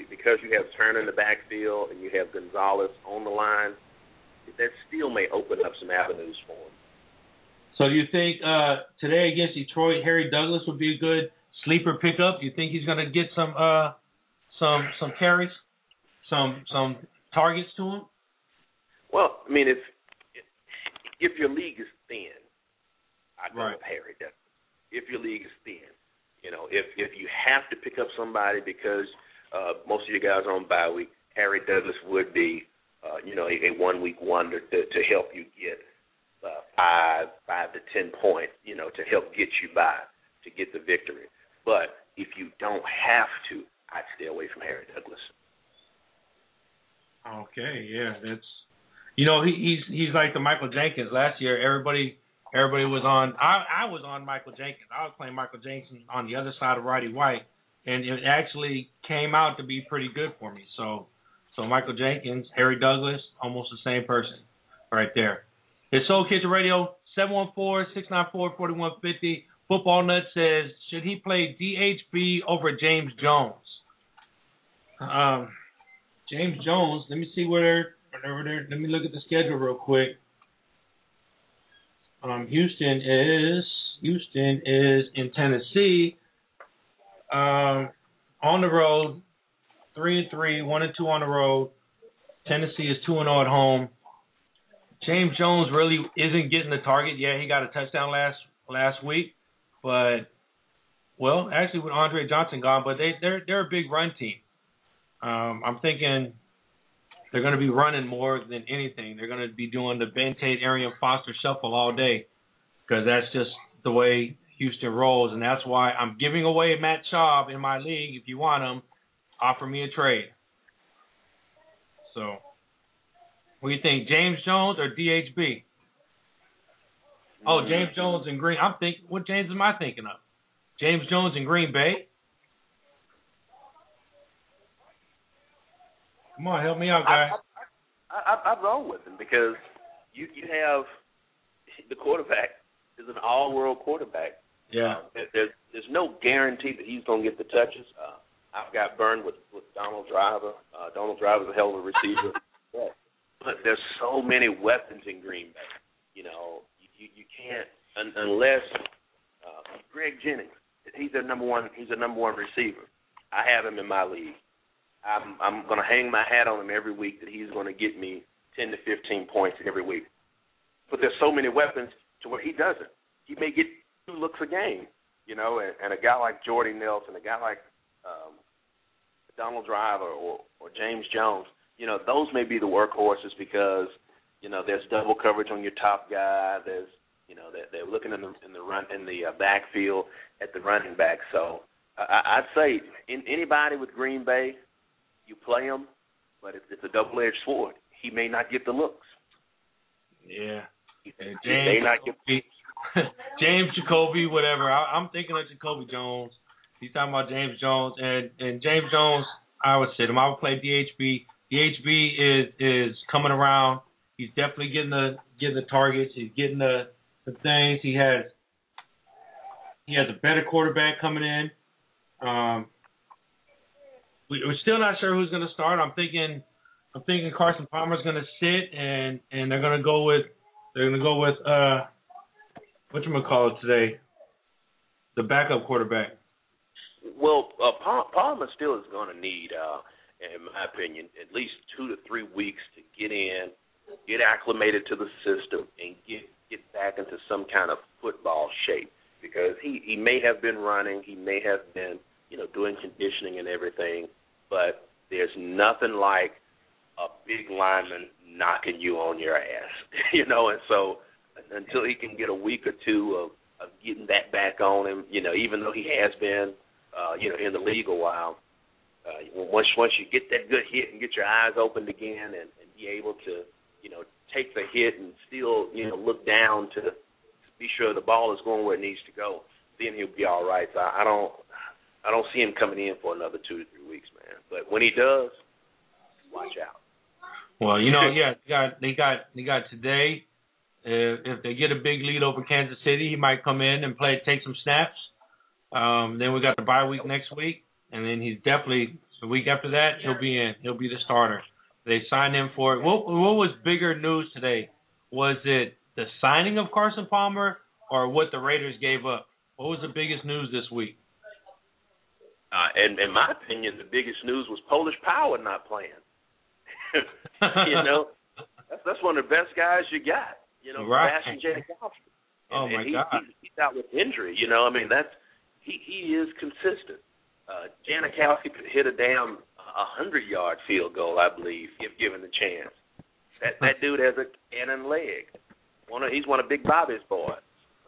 because 0.09 0.39
you 0.43 0.53
have 0.57 0.67
Turner 0.77 1.01
in 1.01 1.07
the 1.07 1.13
backfield 1.13 1.91
and 1.91 2.01
you 2.01 2.11
have 2.17 2.33
Gonzalez 2.33 2.91
on 3.07 3.25
the 3.25 3.31
line, 3.31 3.73
that 4.59 4.71
still 4.89 5.11
may 5.11 5.27
open 5.33 5.59
up 5.65 5.73
some 5.81 5.91
avenues 5.91 6.37
for 6.47 6.53
him. 6.57 6.73
So 7.79 7.87
you 7.87 8.05
think 8.13 8.41
uh, 8.45 8.85
today 9.01 9.31
against 9.33 9.55
Detroit, 9.55 10.05
Harry 10.05 10.31
Douglas 10.31 10.63
would 10.67 10.79
be 10.79 10.97
a 10.97 10.99
good 10.99 11.31
sleeper 11.65 11.95
pickup? 12.01 12.39
You 12.43 12.53
think 12.55 12.73
he's 12.73 12.85
going 12.85 12.99
to 12.99 13.11
get 13.11 13.27
some 13.35 13.55
uh, 13.57 13.93
some 14.59 14.89
some 15.01 15.13
carries, 15.19 15.51
some 16.29 16.65
some 16.73 16.97
targets 17.33 17.69
to 17.77 17.83
him? 17.89 18.03
Well, 19.13 19.41
I 19.49 19.53
mean, 19.53 19.69
if 19.69 19.79
if 21.21 21.39
your 21.39 21.49
league 21.49 21.81
is 21.81 21.87
thin, 22.09 22.37
I 23.39 23.53
go 23.55 23.61
Right. 23.61 23.77
with 23.77 23.85
Harry 23.85 24.15
Douglas. 24.19 24.35
If 24.91 25.09
your 25.09 25.21
league 25.21 25.43
is 25.43 25.53
thin, 25.65 25.89
you 26.43 26.51
know, 26.51 26.67
if 26.71 26.87
if 26.97 27.13
you 27.19 27.29
have 27.29 27.69
to 27.71 27.77
pick 27.77 27.99
up 27.99 28.09
somebody 28.17 28.61
because 28.65 29.07
uh, 29.53 29.85
most 29.87 30.09
of 30.09 30.15
you 30.15 30.21
guys 30.21 30.43
are 30.47 30.53
on 30.57 30.67
bye 30.69 30.91
week, 30.91 31.11
Harry 31.37 31.61
Douglas 31.61 31.97
would 32.09 32.33
be, 32.33 32.65
uh, 33.05 33.19
you 33.25 33.35
know, 33.35 33.47
a, 33.47 33.57
a 33.69 33.79
one 33.79 34.01
week 34.01 34.17
wonder 34.21 34.61
to 34.61 34.79
to 34.87 35.01
help 35.11 35.29
you 35.35 35.45
get 35.59 35.79
uh, 36.45 36.61
five 36.77 37.29
five 37.47 37.73
to 37.73 37.81
ten 37.93 38.13
points, 38.21 38.53
you 38.65 38.77
know, 38.77 38.89
to 38.91 39.03
help 39.11 39.35
get 39.37 39.49
you 39.63 39.69
by 39.75 39.97
to 40.45 40.51
get 40.51 40.73
the 40.73 40.79
victory. 40.81 41.29
But 41.65 42.07
if 42.17 42.29
you 42.39 42.51
don't 42.59 42.85
have 42.85 43.29
to, 43.51 43.65
I'd 43.93 44.09
stay 44.17 44.27
away 44.27 44.49
from 44.53 44.63
Harry 44.63 44.85
Douglas. 44.95 45.21
Okay, 47.27 47.87
yeah, 47.91 48.15
that's 48.25 48.49
you 49.17 49.27
know 49.27 49.45
he, 49.45 49.53
he's 49.53 49.85
he's 49.95 50.15
like 50.15 50.33
the 50.33 50.41
Michael 50.41 50.71
Jenkins 50.71 51.11
last 51.13 51.41
year. 51.41 51.61
Everybody 51.61 52.17
everybody 52.55 52.85
was 52.85 53.03
on. 53.05 53.35
I 53.41 53.65
I 53.83 53.91
was 53.91 54.03
on 54.05 54.25
Michael 54.25 54.53
Jenkins. 54.53 54.89
I 54.91 55.05
was 55.05 55.13
playing 55.17 55.35
Michael 55.35 55.59
Jenkins 55.59 56.03
on 56.13 56.27
the 56.27 56.37
other 56.37 56.53
side 56.59 56.79
of 56.79 56.85
Roddy 56.85 57.13
White, 57.13 57.43
and 57.87 58.05
it 58.05 58.21
actually 58.27 58.89
came 59.07 59.35
out 59.35 59.57
to 59.59 59.65
be 59.65 59.85
pretty 59.89 60.11
good 60.15 60.31
for 60.39 60.53
me. 60.53 60.63
So 60.77 61.07
so 61.57 61.67
Michael 61.67 61.97
Jenkins, 61.97 62.47
Harry 62.57 62.79
Douglas, 62.79 63.21
almost 63.43 63.71
the 63.71 63.79
same 63.85 64.07
person, 64.07 64.39
right 64.93 65.11
there. 65.15 65.45
It's 65.93 66.07
Soul 66.07 66.25
Kitchen 66.29 66.49
Radio, 66.49 66.95
714-694-4150. 67.19 69.43
Football 69.67 70.05
Nut 70.05 70.23
says, 70.35 70.71
should 70.91 71.03
he 71.03 71.17
play 71.17 71.57
DHB 71.61 72.43
over 72.47 72.71
James 72.77 73.13
Jones? 73.21 73.55
Um, 75.01 75.49
James 76.31 76.65
Jones, 76.65 77.07
let 77.11 77.19
me 77.19 77.29
see 77.35 77.45
where 77.45 77.97
let 78.25 78.79
me 78.79 78.89
look 78.89 79.05
at 79.05 79.13
the 79.13 79.21
schedule 79.27 79.57
real 79.57 79.75
quick. 79.75 80.11
Um, 82.23 82.47
Houston 82.49 83.01
is 83.01 83.65
Houston 84.03 84.63
is 84.65 85.05
in 85.15 85.31
Tennessee. 85.33 86.17
Um, 87.33 87.91
on 88.43 88.61
the 88.61 88.69
road, 88.69 89.23
three 89.95 90.21
and 90.21 90.31
three, 90.31 90.63
one 90.63 90.83
and 90.83 90.93
two 90.97 91.09
on 91.09 91.21
the 91.21 91.27
road. 91.27 91.71
Tennessee 92.47 92.85
is 92.85 92.97
two 93.07 93.19
and 93.19 93.27
zero 93.27 93.41
at 93.43 93.47
home. 93.47 93.89
James 95.07 95.37
Jones 95.39 95.71
really 95.73 95.99
isn't 96.17 96.51
getting 96.51 96.71
the 96.71 96.79
target. 96.85 97.19
Yeah, 97.19 97.41
he 97.41 97.49
got 97.49 97.63
a 97.63 97.69
touchdown 97.69 98.11
last 98.11 98.37
last 98.69 99.05
week, 99.05 99.35
but 99.83 100.31
well, 101.17 101.51
actually 101.53 101.81
with 101.81 101.93
Andre 101.93 102.29
Johnson 102.29 102.61
gone, 102.61 102.83
but 102.85 102.97
they 102.99 103.13
they're 103.21 103.43
they're 103.47 103.67
a 103.67 103.71
big 103.71 103.91
run 103.91 104.13
team. 104.19 104.37
Um, 105.23 105.63
I'm 105.65 105.79
thinking 105.81 106.33
they're 107.33 107.43
going 107.43 107.55
to 107.55 107.61
be 107.61 107.71
running 107.71 108.07
more 108.07 108.41
than 108.41 108.65
anything. 108.69 109.17
They're 109.17 109.29
going 109.29 109.49
to 109.49 109.55
be 109.55 109.71
doing 109.71 109.99
the 109.99 110.07
Ben 110.07 110.35
Tate, 110.41 110.63
Arian 110.63 110.93
Foster 111.01 111.35
shuffle 111.43 111.75
all 111.75 111.95
day 111.95 112.27
because 112.87 113.05
that's 113.07 113.27
just 113.33 113.51
the 113.85 113.93
way 113.93 114.37
Houston 114.59 114.91
rolls, 114.91 115.33
and 115.33 115.41
that's 115.41 115.65
why 115.65 115.93
I'm 115.93 116.17
giving 116.21 116.45
away 116.45 116.77
Matt 116.79 117.01
Schaub 117.13 117.53
in 117.53 117.61
my 117.61 117.79
league. 117.79 118.17
If 118.21 118.27
you 118.27 118.37
want 118.37 118.63
him, 118.63 118.83
offer 119.41 119.67
me 119.67 119.83
a 119.85 119.89
trade. 119.89 120.27
So, 122.15 122.37
what 123.61 123.71
do 123.71 123.75
you 123.75 123.81
think, 123.81 124.09
James 124.09 124.39
Jones 124.45 124.79
or 124.79 124.91
DHB? 124.95 125.63
Oh, 127.47 127.63
James 127.67 127.95
Jones 127.97 128.27
and 128.27 128.39
Green. 128.39 128.59
I'm 128.61 128.75
thinking. 128.81 129.05
What 129.09 129.27
James 129.27 129.51
am 129.51 129.63
I 129.63 129.73
thinking 129.79 130.05
of? 130.05 130.19
James 130.79 131.03
Jones 131.09 131.35
and 131.37 131.47
Green 131.47 131.73
Bay. 131.73 132.09
Come 136.41 136.49
on, 136.49 136.65
help 136.65 136.79
me 136.79 136.89
out, 136.89 137.05
guy. 137.05 137.29
I, 138.09 138.33
I, 138.33 138.55
I, 138.57 138.63
roll 138.65 138.89
with 138.89 139.05
him 139.05 139.13
because 139.19 139.61
you 140.15 140.25
you 140.33 140.49
have 140.49 140.89
the 141.91 141.95
quarterback 141.95 142.65
is 142.97 143.05
an 143.11 143.21
all-world 143.23 143.81
quarterback. 143.81 144.41
Yeah. 144.73 145.05
Uh, 145.13 145.29
there's 145.35 145.51
there's 145.75 145.85
no 145.91 146.15
guarantee 146.23 146.73
that 146.79 146.87
he's 146.87 147.05
going 147.05 147.23
to 147.23 147.29
get 147.29 147.37
the 147.37 147.45
touches. 147.45 147.85
Uh, 147.93 148.25
I've 148.57 148.73
got 148.73 148.97
burned 148.97 149.23
with 149.23 149.35
with 149.53 149.65
Donald 149.75 150.07
Driver. 150.11 150.57
Uh, 150.73 150.89
Donald 150.95 151.19
Driver's 151.19 151.49
a 151.51 151.53
hell 151.53 151.77
of 151.77 151.85
a 151.85 151.93
receiver. 151.93 152.33
but, 152.73 152.97
but 153.45 153.55
there's 153.63 153.85
so 154.01 154.23
many 154.23 154.49
weapons 154.49 155.03
in 155.07 155.21
Green 155.21 155.49
Bay. 155.49 155.71
You 156.15 156.23
know, 156.25 156.65
you 156.81 157.09
you 157.15 157.25
can't 157.37 157.69
un, 158.01 158.15
unless 158.17 158.65
uh, 159.45 159.77
Greg 159.93 160.15
Jennings. 160.25 160.57
He's 160.97 161.13
their 161.13 161.23
number 161.23 161.45
one. 161.45 161.69
He's 161.77 161.91
a 161.91 162.01
number 162.01 162.19
one 162.19 162.33
receiver. 162.33 162.89
I 163.31 163.45
have 163.45 163.71
him 163.71 163.79
in 163.79 163.87
my 163.87 164.05
league. 164.05 164.41
I'm 165.05 165.37
I'm 165.41 165.63
to 165.79 165.89
hang 165.89 166.11
my 166.11 166.25
hat 166.29 166.49
on 166.49 166.61
him 166.61 166.71
every 166.75 166.93
week 166.93 167.21
that 167.21 167.29
he's 167.29 167.49
to 167.67 167.73
get 167.73 167.99
me 167.99 168.23
10 168.57 168.71
to 168.71 168.77
15 168.85 169.27
points 169.33 169.57
every 169.67 169.83
week. 169.83 170.05
But 170.91 171.01
there's 171.01 171.15
so 171.21 171.33
many 171.33 171.49
weapons 171.49 171.91
to 172.23 172.29
where 172.29 172.43
he 172.43 172.53
doesn't. 172.53 172.91
He 173.25 173.35
may 173.37 173.53
get 173.53 173.67
two 174.07 174.15
looks 174.15 174.41
a 174.43 174.47
game, 174.47 174.87
you 175.27 175.37
know, 175.37 175.61
and, 175.61 175.73
and 175.83 175.93
a 175.93 176.03
guy 176.03 176.17
like 176.17 176.45
Jordy 176.45 176.73
Nelson, 176.73 177.17
a 177.17 177.21
guy 177.21 177.41
like 177.41 177.59
um, 178.05 178.35
Donald 179.37 179.67
Driver 179.67 180.05
or 180.05 180.41
or 180.59 180.69
James 180.77 181.07
Jones, 181.15 181.47
you 181.79 181.87
know, 181.87 181.99
those 182.07 182.29
may 182.35 182.45
be 182.45 182.59
the 182.59 182.67
workhorses 182.67 183.33
because 183.39 183.89
you 184.43 184.49
know 184.49 184.63
there's 184.67 184.83
double 184.91 185.15
coverage 185.15 185.51
on 185.51 185.63
your 185.63 185.73
top 185.81 186.11
guy. 186.11 186.59
There's 186.65 186.89
you 187.27 187.35
know 187.35 187.49
they're, 187.53 187.67
they're 187.73 187.91
looking 187.91 188.13
in 188.13 188.21
the 188.21 188.33
in 188.45 188.53
the 188.53 188.61
run 188.61 188.85
in 188.95 189.07
the 189.07 189.27
uh, 189.27 189.33
backfield 189.39 190.05
at 190.43 190.53
the 190.53 190.61
running 190.61 190.95
back. 190.95 191.19
So 191.33 191.63
I, 191.97 192.39
I'd 192.39 192.47
say 192.55 192.81
in, 193.09 193.23
anybody 193.27 193.77
with 193.77 193.93
Green 193.95 194.25
Bay, 194.25 194.57
you 195.31 195.37
play 195.37 195.65
him, 195.65 195.87
but 196.43 196.55
it's, 196.55 196.67
it's 196.71 196.83
a 196.85 196.89
double-edged 196.89 197.37
sword. 197.45 197.77
He 198.03 198.11
may 198.11 198.29
not 198.29 198.51
get 198.51 198.67
the 198.67 198.73
looks. 198.73 199.07
Yeah. 200.27 200.63
James, 201.07 201.39
he 201.43 201.51
may 201.51 201.81
not 201.83 202.05
get 202.05 202.15
James 203.41 203.71
Jacoby, 203.75 204.27
whatever. 204.27 204.71
I, 204.71 204.93
I'm 204.93 205.09
thinking 205.11 205.37
of 205.37 205.49
Jacoby 205.49 205.87
Jones. 205.91 206.33
He's 206.81 206.93
talking 206.93 207.11
about 207.11 207.29
James 207.29 207.61
Jones 207.61 207.95
and 207.99 208.31
and 208.39 208.63
James 208.63 208.91
Jones. 208.91 209.25
I 209.63 209.77
would 209.77 209.91
sit 209.97 210.09
him. 210.09 210.19
I 210.19 210.29
would 210.29 210.41
play 210.41 210.61
DHB. 210.61 211.27
DHB 211.53 211.89
is 212.19 212.55
is 212.59 212.97
coming 213.11 213.33
around. 213.33 213.81
He's 214.17 214.31
definitely 214.31 214.71
getting 214.71 214.91
the 214.91 215.17
getting 215.39 215.57
the 215.57 215.69
targets. 215.71 216.13
He's 216.15 216.33
getting 216.37 216.59
the 216.59 216.89
the 217.27 217.33
things. 217.43 217.81
He 217.83 217.95
has 217.95 218.25
he 219.87 219.95
has 219.95 220.07
a 220.09 220.21
better 220.21 220.45
quarterback 220.49 221.01
coming 221.01 221.25
in. 221.25 221.51
Um, 222.27 222.67
we, 224.31 224.43
we're 224.47 224.57
still 224.63 224.79
not 224.79 224.95
sure 225.01 225.15
who's 225.15 225.31
going 225.31 225.47
to 225.47 225.53
start. 225.53 225.81
I'm 225.81 225.93
thinking, 225.95 226.43
I'm 226.95 227.03
thinking 227.03 227.33
Carson 227.37 227.67
Palmer's 227.71 228.03
going 228.05 228.17
to 228.17 228.29
sit, 228.39 228.79
and 228.79 229.21
and 229.31 229.51
they're 229.51 229.61
going 229.61 229.77
to 229.77 229.85
go 229.85 230.05
with 230.05 230.27
they're 230.75 230.89
going 230.89 231.01
to 231.01 231.05
go 231.05 231.21
with 231.21 231.35
uh, 231.45 231.91
what 232.93 233.05
you 233.05 233.13
gonna 233.13 233.27
call 233.27 233.49
it 233.49 233.61
today, 233.61 233.99
the 235.17 235.23
backup 235.23 235.67
quarterback. 235.67 236.17
Well, 237.19 237.49
uh, 237.63 237.73
Palmer 237.83 238.47
still 238.57 238.79
is 238.79 238.85
going 238.93 239.15
to 239.15 239.21
need, 239.21 239.51
uh, 239.53 239.81
in 240.21 240.45
my 240.45 240.67
opinion, 240.73 241.09
at 241.21 241.35
least 241.35 241.53
two 241.77 241.89
to 241.89 241.97
three 242.07 242.27
weeks 242.37 242.61
to 242.77 242.83
get 242.99 243.11
in, 243.11 243.49
get 244.07 244.21
acclimated 244.21 244.87
to 244.89 244.97
the 244.97 245.09
system, 245.25 245.67
and 245.83 245.97
get 246.07 246.23
get 246.51 246.61
back 246.73 246.99
into 246.99 247.17
some 247.29 247.47
kind 247.53 247.71
of 247.71 247.79
football 248.01 248.49
shape. 248.67 248.91
Because 249.23 249.57
he 249.63 249.83
he 249.85 249.97
may 249.97 250.21
have 250.25 250.41
been 250.41 250.57
running, 250.57 251.03
he 251.05 251.15
may 251.15 251.41
have 251.45 251.61
been 251.75 251.99
you 252.29 252.37
know 252.37 252.47
doing 252.55 252.77
conditioning 252.81 253.39
and 253.39 253.49
everything, 253.49 254.07
but 254.51 254.89
there's 255.11 255.31
nothing 255.39 255.95
like 255.95 256.33
a 256.99 257.07
big 257.27 257.51
lineman 257.51 258.09
knocking 258.27 258.81
you 258.81 258.97
on 258.97 259.19
your 259.19 259.37
ass, 259.37 259.73
you 260.13 260.27
know. 260.27 260.51
And 260.51 260.61
so 260.69 260.99
until 261.55 261.85
he 261.85 261.95
can 261.95 262.17
get 262.17 262.29
a 262.29 262.35
week 262.35 262.67
or 262.67 262.73
two 262.85 263.17
of 263.17 263.31
of 263.61 263.69
getting 263.85 264.07
that 264.09 264.33
back 264.33 264.61
on 264.61 264.87
him, 264.87 265.05
you 265.11 265.21
know, 265.21 265.35
even 265.35 265.61
though 265.61 265.73
he 265.73 265.85
has 266.01 266.13
been, 266.19 266.55
uh, 266.97 267.13
you 267.21 267.29
know, 267.29 267.37
in 267.37 267.53
the 267.53 267.59
league 267.59 267.89
a 267.89 267.95
while, 267.95 268.39
uh, 269.05 269.21
once 269.35 269.67
once 269.77 269.93
you 269.99 270.07
get 270.11 270.29
that 270.31 270.49
good 270.49 270.65
hit 270.73 270.93
and 270.93 271.01
get 271.01 271.15
your 271.15 271.27
eyes 271.27 271.53
opened 271.59 271.89
again 271.89 272.33
and, 272.33 272.49
and 272.57 272.69
be 272.77 272.89
able 272.89 273.15
to, 273.25 273.45
you 273.83 273.91
know, 273.91 274.03
take 274.35 274.55
the 274.55 274.63
hit 274.73 274.99
and 274.99 275.13
still, 275.29 275.69
you 275.75 275.89
know, 275.89 275.97
look 275.97 276.25
down 276.27 276.69
to 276.75 276.93
be 277.59 277.69
sure 277.77 277.93
the 277.93 278.01
ball 278.01 278.33
is 278.33 278.41
going 278.45 278.65
where 278.65 278.77
it 278.77 278.81
needs 278.81 279.01
to 279.07 279.13
go, 279.13 279.43
then 279.79 279.95
he'll 279.95 280.17
be 280.17 280.25
all 280.25 280.49
right. 280.49 280.69
So 280.73 280.81
I, 280.81 281.03
I 281.03 281.05
don't, 281.05 281.33
I 282.05 282.11
don't 282.11 282.27
see 282.33 282.41
him 282.41 282.55
coming 282.59 282.81
in 282.81 282.95
for 283.03 283.15
another 283.15 283.39
two 283.47 283.59
to 283.59 283.65
three 283.71 283.89
weeks, 283.89 284.09
man. 284.17 284.20
But 284.49 284.71
when 284.71 284.83
he 284.83 284.91
does, 284.91 285.31
watch 286.33 286.53
out. 286.61 286.81
Well, 287.61 287.81
you 287.81 287.93
know, 287.93 288.11
yeah, 288.15 288.35
they 288.35 288.49
got 288.49 288.81
they 288.81 288.93
got 288.93 289.17
they 289.35 289.43
got 289.43 289.63
today. 289.71 290.25
If, 290.83 291.21
if 291.27 291.43
they 291.43 291.55
get 291.55 291.73
a 291.73 291.77
big 291.77 292.01
lead 292.03 292.23
over 292.23 292.43
Kansas 292.43 292.79
City, 292.85 293.11
he 293.11 293.17
might 293.17 293.45
come 293.45 293.61
in 293.61 293.85
and 293.85 293.99
play, 293.99 294.21
take 294.25 294.43
some 294.43 294.55
snaps. 294.65 294.97
Um, 295.73 296.19
then 296.19 296.33
we 296.33 296.41
got 296.41 296.57
the 296.57 296.63
bye 296.63 296.87
week 296.87 297.05
next 297.05 297.37
week, 297.37 297.65
and 297.93 298.05
then 298.05 298.23
he's 298.23 298.39
definitely 298.39 298.99
the 299.21 299.29
week 299.29 299.47
after 299.47 299.71
that 299.73 300.01
he'll 300.03 300.19
be 300.19 300.39
in. 300.39 300.55
He'll 300.63 300.79
be 300.79 300.89
the 300.89 300.97
starter. 301.05 301.43
They 301.87 302.01
signed 302.09 302.35
him 302.35 302.51
for 302.57 302.75
it. 302.75 302.83
What, 302.83 303.07
what 303.07 303.35
was 303.35 303.51
bigger 303.65 303.99
news 303.99 304.31
today? 304.35 304.71
Was 305.11 305.37
it 305.45 305.75
the 305.97 306.05
signing 306.21 306.59
of 306.59 306.67
Carson 306.73 307.07
Palmer 307.09 307.59
or 307.91 308.09
what 308.09 308.29
the 308.33 308.39
Raiders 308.39 308.77
gave 308.81 309.07
up? 309.07 309.27
What 309.57 309.69
was 309.69 309.79
the 309.83 309.89
biggest 309.89 310.25
news 310.25 310.49
this 310.53 310.71
week? 310.71 310.99
Uh, 312.51 312.69
and 312.75 312.99
in 312.99 313.15
my 313.15 313.31
opinion, 313.31 313.79
the 313.79 313.87
biggest 313.87 314.19
news 314.27 314.47
was 314.51 314.59
Polish 314.69 314.99
Power 315.07 315.39
not 315.39 315.67
playing. 315.67 316.03
you 317.71 317.79
know, 317.87 318.11
that's 318.69 318.83
that's 318.85 319.03
one 319.03 319.17
of 319.17 319.25
the 319.25 319.31
best 319.31 319.55
guys 319.55 319.87
you 319.95 320.03
got. 320.03 320.43
You 320.63 320.75
know, 320.75 320.85
right. 320.85 321.15
Sebastian 321.23 321.39
Janikowski. 321.39 322.11
Oh 322.51 322.67
my 322.67 322.83
and 322.83 322.87
he, 322.87 322.93
God. 322.93 323.07
He, 323.13 323.47
he's 323.47 323.59
out 323.63 323.75
with 323.75 323.87
injury. 323.95 324.35
You 324.35 324.49
know, 324.49 324.67
I 324.67 324.71
mean 324.71 324.91
that's 324.91 325.15
he 325.61 325.79
he 325.87 326.19
is 326.19 326.29
consistent. 326.43 326.99
Uh, 327.47 327.71
Janikowski 327.87 328.51
could 328.51 328.67
hit 328.71 328.87
a 328.87 328.93
damn 328.93 329.39
a 329.59 329.87
hundred 329.87 330.27
yard 330.27 330.59
field 330.67 330.95
goal, 330.95 331.19
I 331.19 331.31
believe, 331.35 331.69
if 331.79 331.97
given 331.99 332.21
the 332.21 332.31
chance. 332.35 332.75
That 333.43 333.55
that 333.61 333.79
dude 333.81 334.01
has 334.01 334.15
a 334.19 334.27
cannon 334.51 334.89
leg. 334.89 335.31
One 335.89 336.03
of 336.03 336.11
he's 336.11 336.27
one 336.27 336.41
of 336.41 336.49
Big 336.49 336.63
Bobby's 336.63 337.03
boys. 337.09 337.39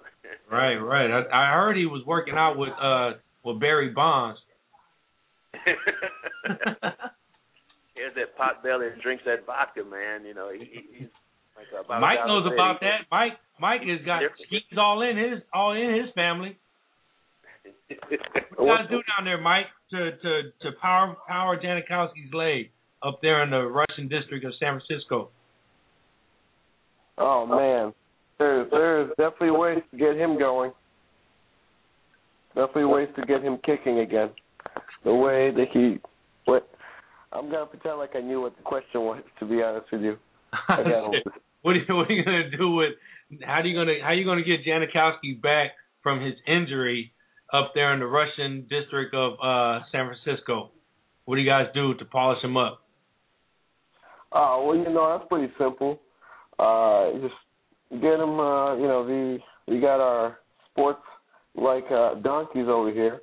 right, 0.51 0.77
right. 0.77 1.11
I, 1.11 1.51
I 1.51 1.53
heard 1.55 1.77
he 1.77 1.87
was 1.87 2.03
working 2.07 2.35
out 2.35 2.57
with 2.57 2.71
uh 2.81 3.19
with 3.45 3.61
Barry 3.61 3.91
Bonds. 3.91 4.39
he 7.95 8.03
has 8.03 8.15
that 8.17 8.37
pot 8.37 8.63
belly 8.63 8.89
and 8.93 9.01
drinks 9.03 9.25
that 9.27 9.47
vodka, 9.47 9.85
man. 9.85 10.25
You 10.25 10.35
know, 10.35 10.51
he, 10.53 10.67
he's 10.99 11.09
like 11.57 11.67
about 11.85 12.01
Mike 12.01 12.19
knows 12.27 12.45
thousand 12.45 12.55
about 12.55 12.81
that. 12.81 13.07
Mike 13.11 13.39
Mike 13.61 13.83
has 13.83 14.05
got 14.05 14.23
schemes 14.47 14.79
all 14.79 15.03
in 15.03 15.17
his 15.17 15.43
all 15.53 15.73
in 15.73 15.95
his 15.95 16.13
family. 16.15 16.59
What 18.57 18.67
you 18.67 18.77
guys 18.79 18.91
do 18.91 19.03
down 19.17 19.25
there, 19.25 19.41
Mike, 19.41 19.67
to 19.91 20.13
to 20.13 20.43
to 20.63 20.73
power 20.81 21.17
power 21.27 21.59
Janikowski's 21.59 22.33
leg 22.33 22.71
up 23.03 23.21
there 23.23 23.43
in 23.43 23.51
the 23.51 23.63
Russian 23.63 24.09
district 24.09 24.45
of 24.45 24.53
San 24.61 24.79
Francisco? 24.79 25.31
Oh 27.19 27.47
man, 27.47 27.93
there's 28.39 28.71
there's 28.71 29.09
definitely 29.11 29.53
ways 29.53 29.79
to 29.91 29.97
get 29.97 30.17
him 30.17 30.39
going. 30.39 30.73
Definitely 32.55 32.85
ways 32.85 33.09
to 33.17 33.27
get 33.27 33.43
him 33.43 33.59
kicking 33.65 34.01
again. 34.01 34.31
The 35.05 35.15
way 35.15 35.51
that 35.51 35.67
he, 35.73 35.99
what? 36.45 36.69
I'm 37.33 37.51
gonna 37.51 37.67
pretend 37.67 37.99
like 37.99 38.15
I 38.15 38.21
knew 38.21 38.41
what 38.41 38.57
the 38.57 38.63
question 38.63 39.01
was. 39.01 39.23
To 39.41 39.47
be 39.47 39.63
honest 39.63 39.87
with 39.91 40.03
you, 40.03 40.17
I 40.69 40.83
got 40.83 41.13
what 41.63 41.73
are 41.73 41.77
you 41.77 41.95
what 41.95 42.09
are 42.09 42.13
you 42.13 42.25
gonna 42.25 42.51
do 42.57 42.71
with 42.73 42.93
how 43.43 43.55
are 43.55 43.67
you 43.67 43.77
gonna 43.77 43.95
how 44.03 44.09
are 44.09 44.15
you 44.15 44.25
gonna 44.25 44.45
get 44.45 44.65
Janikowski 44.65 45.41
back 45.41 45.71
from 46.03 46.21
his 46.21 46.35
injury 46.47 47.13
up 47.53 47.73
there 47.75 47.93
in 47.95 48.01
the 48.01 48.07
Russian 48.07 48.67
district 48.69 49.15
of 49.15 49.33
uh 49.43 49.81
San 49.91 50.11
Francisco? 50.11 50.71
What 51.25 51.37
do 51.37 51.41
you 51.41 51.49
guys 51.49 51.67
do 51.75 51.95
to 51.95 52.05
polish 52.05 52.43
him 52.43 52.57
up? 52.57 52.83
Oh 54.33 54.67
well, 54.67 54.77
you 54.77 54.93
know 54.93 55.17
that's 55.17 55.29
pretty 55.29 55.53
simple. 55.59 56.01
Uh, 56.59 57.13
just 57.21 58.01
get 58.03 58.21
him. 58.21 58.39
Uh, 58.39 58.77
you 58.77 58.87
know, 58.87 59.07
the 59.07 59.39
we 59.69 59.81
got 59.81 60.01
our 60.01 60.39
sports 60.71 61.03
like 61.55 61.85
uh, 61.91 62.15
donkeys 62.17 62.67
over 62.69 62.93
here 62.93 63.21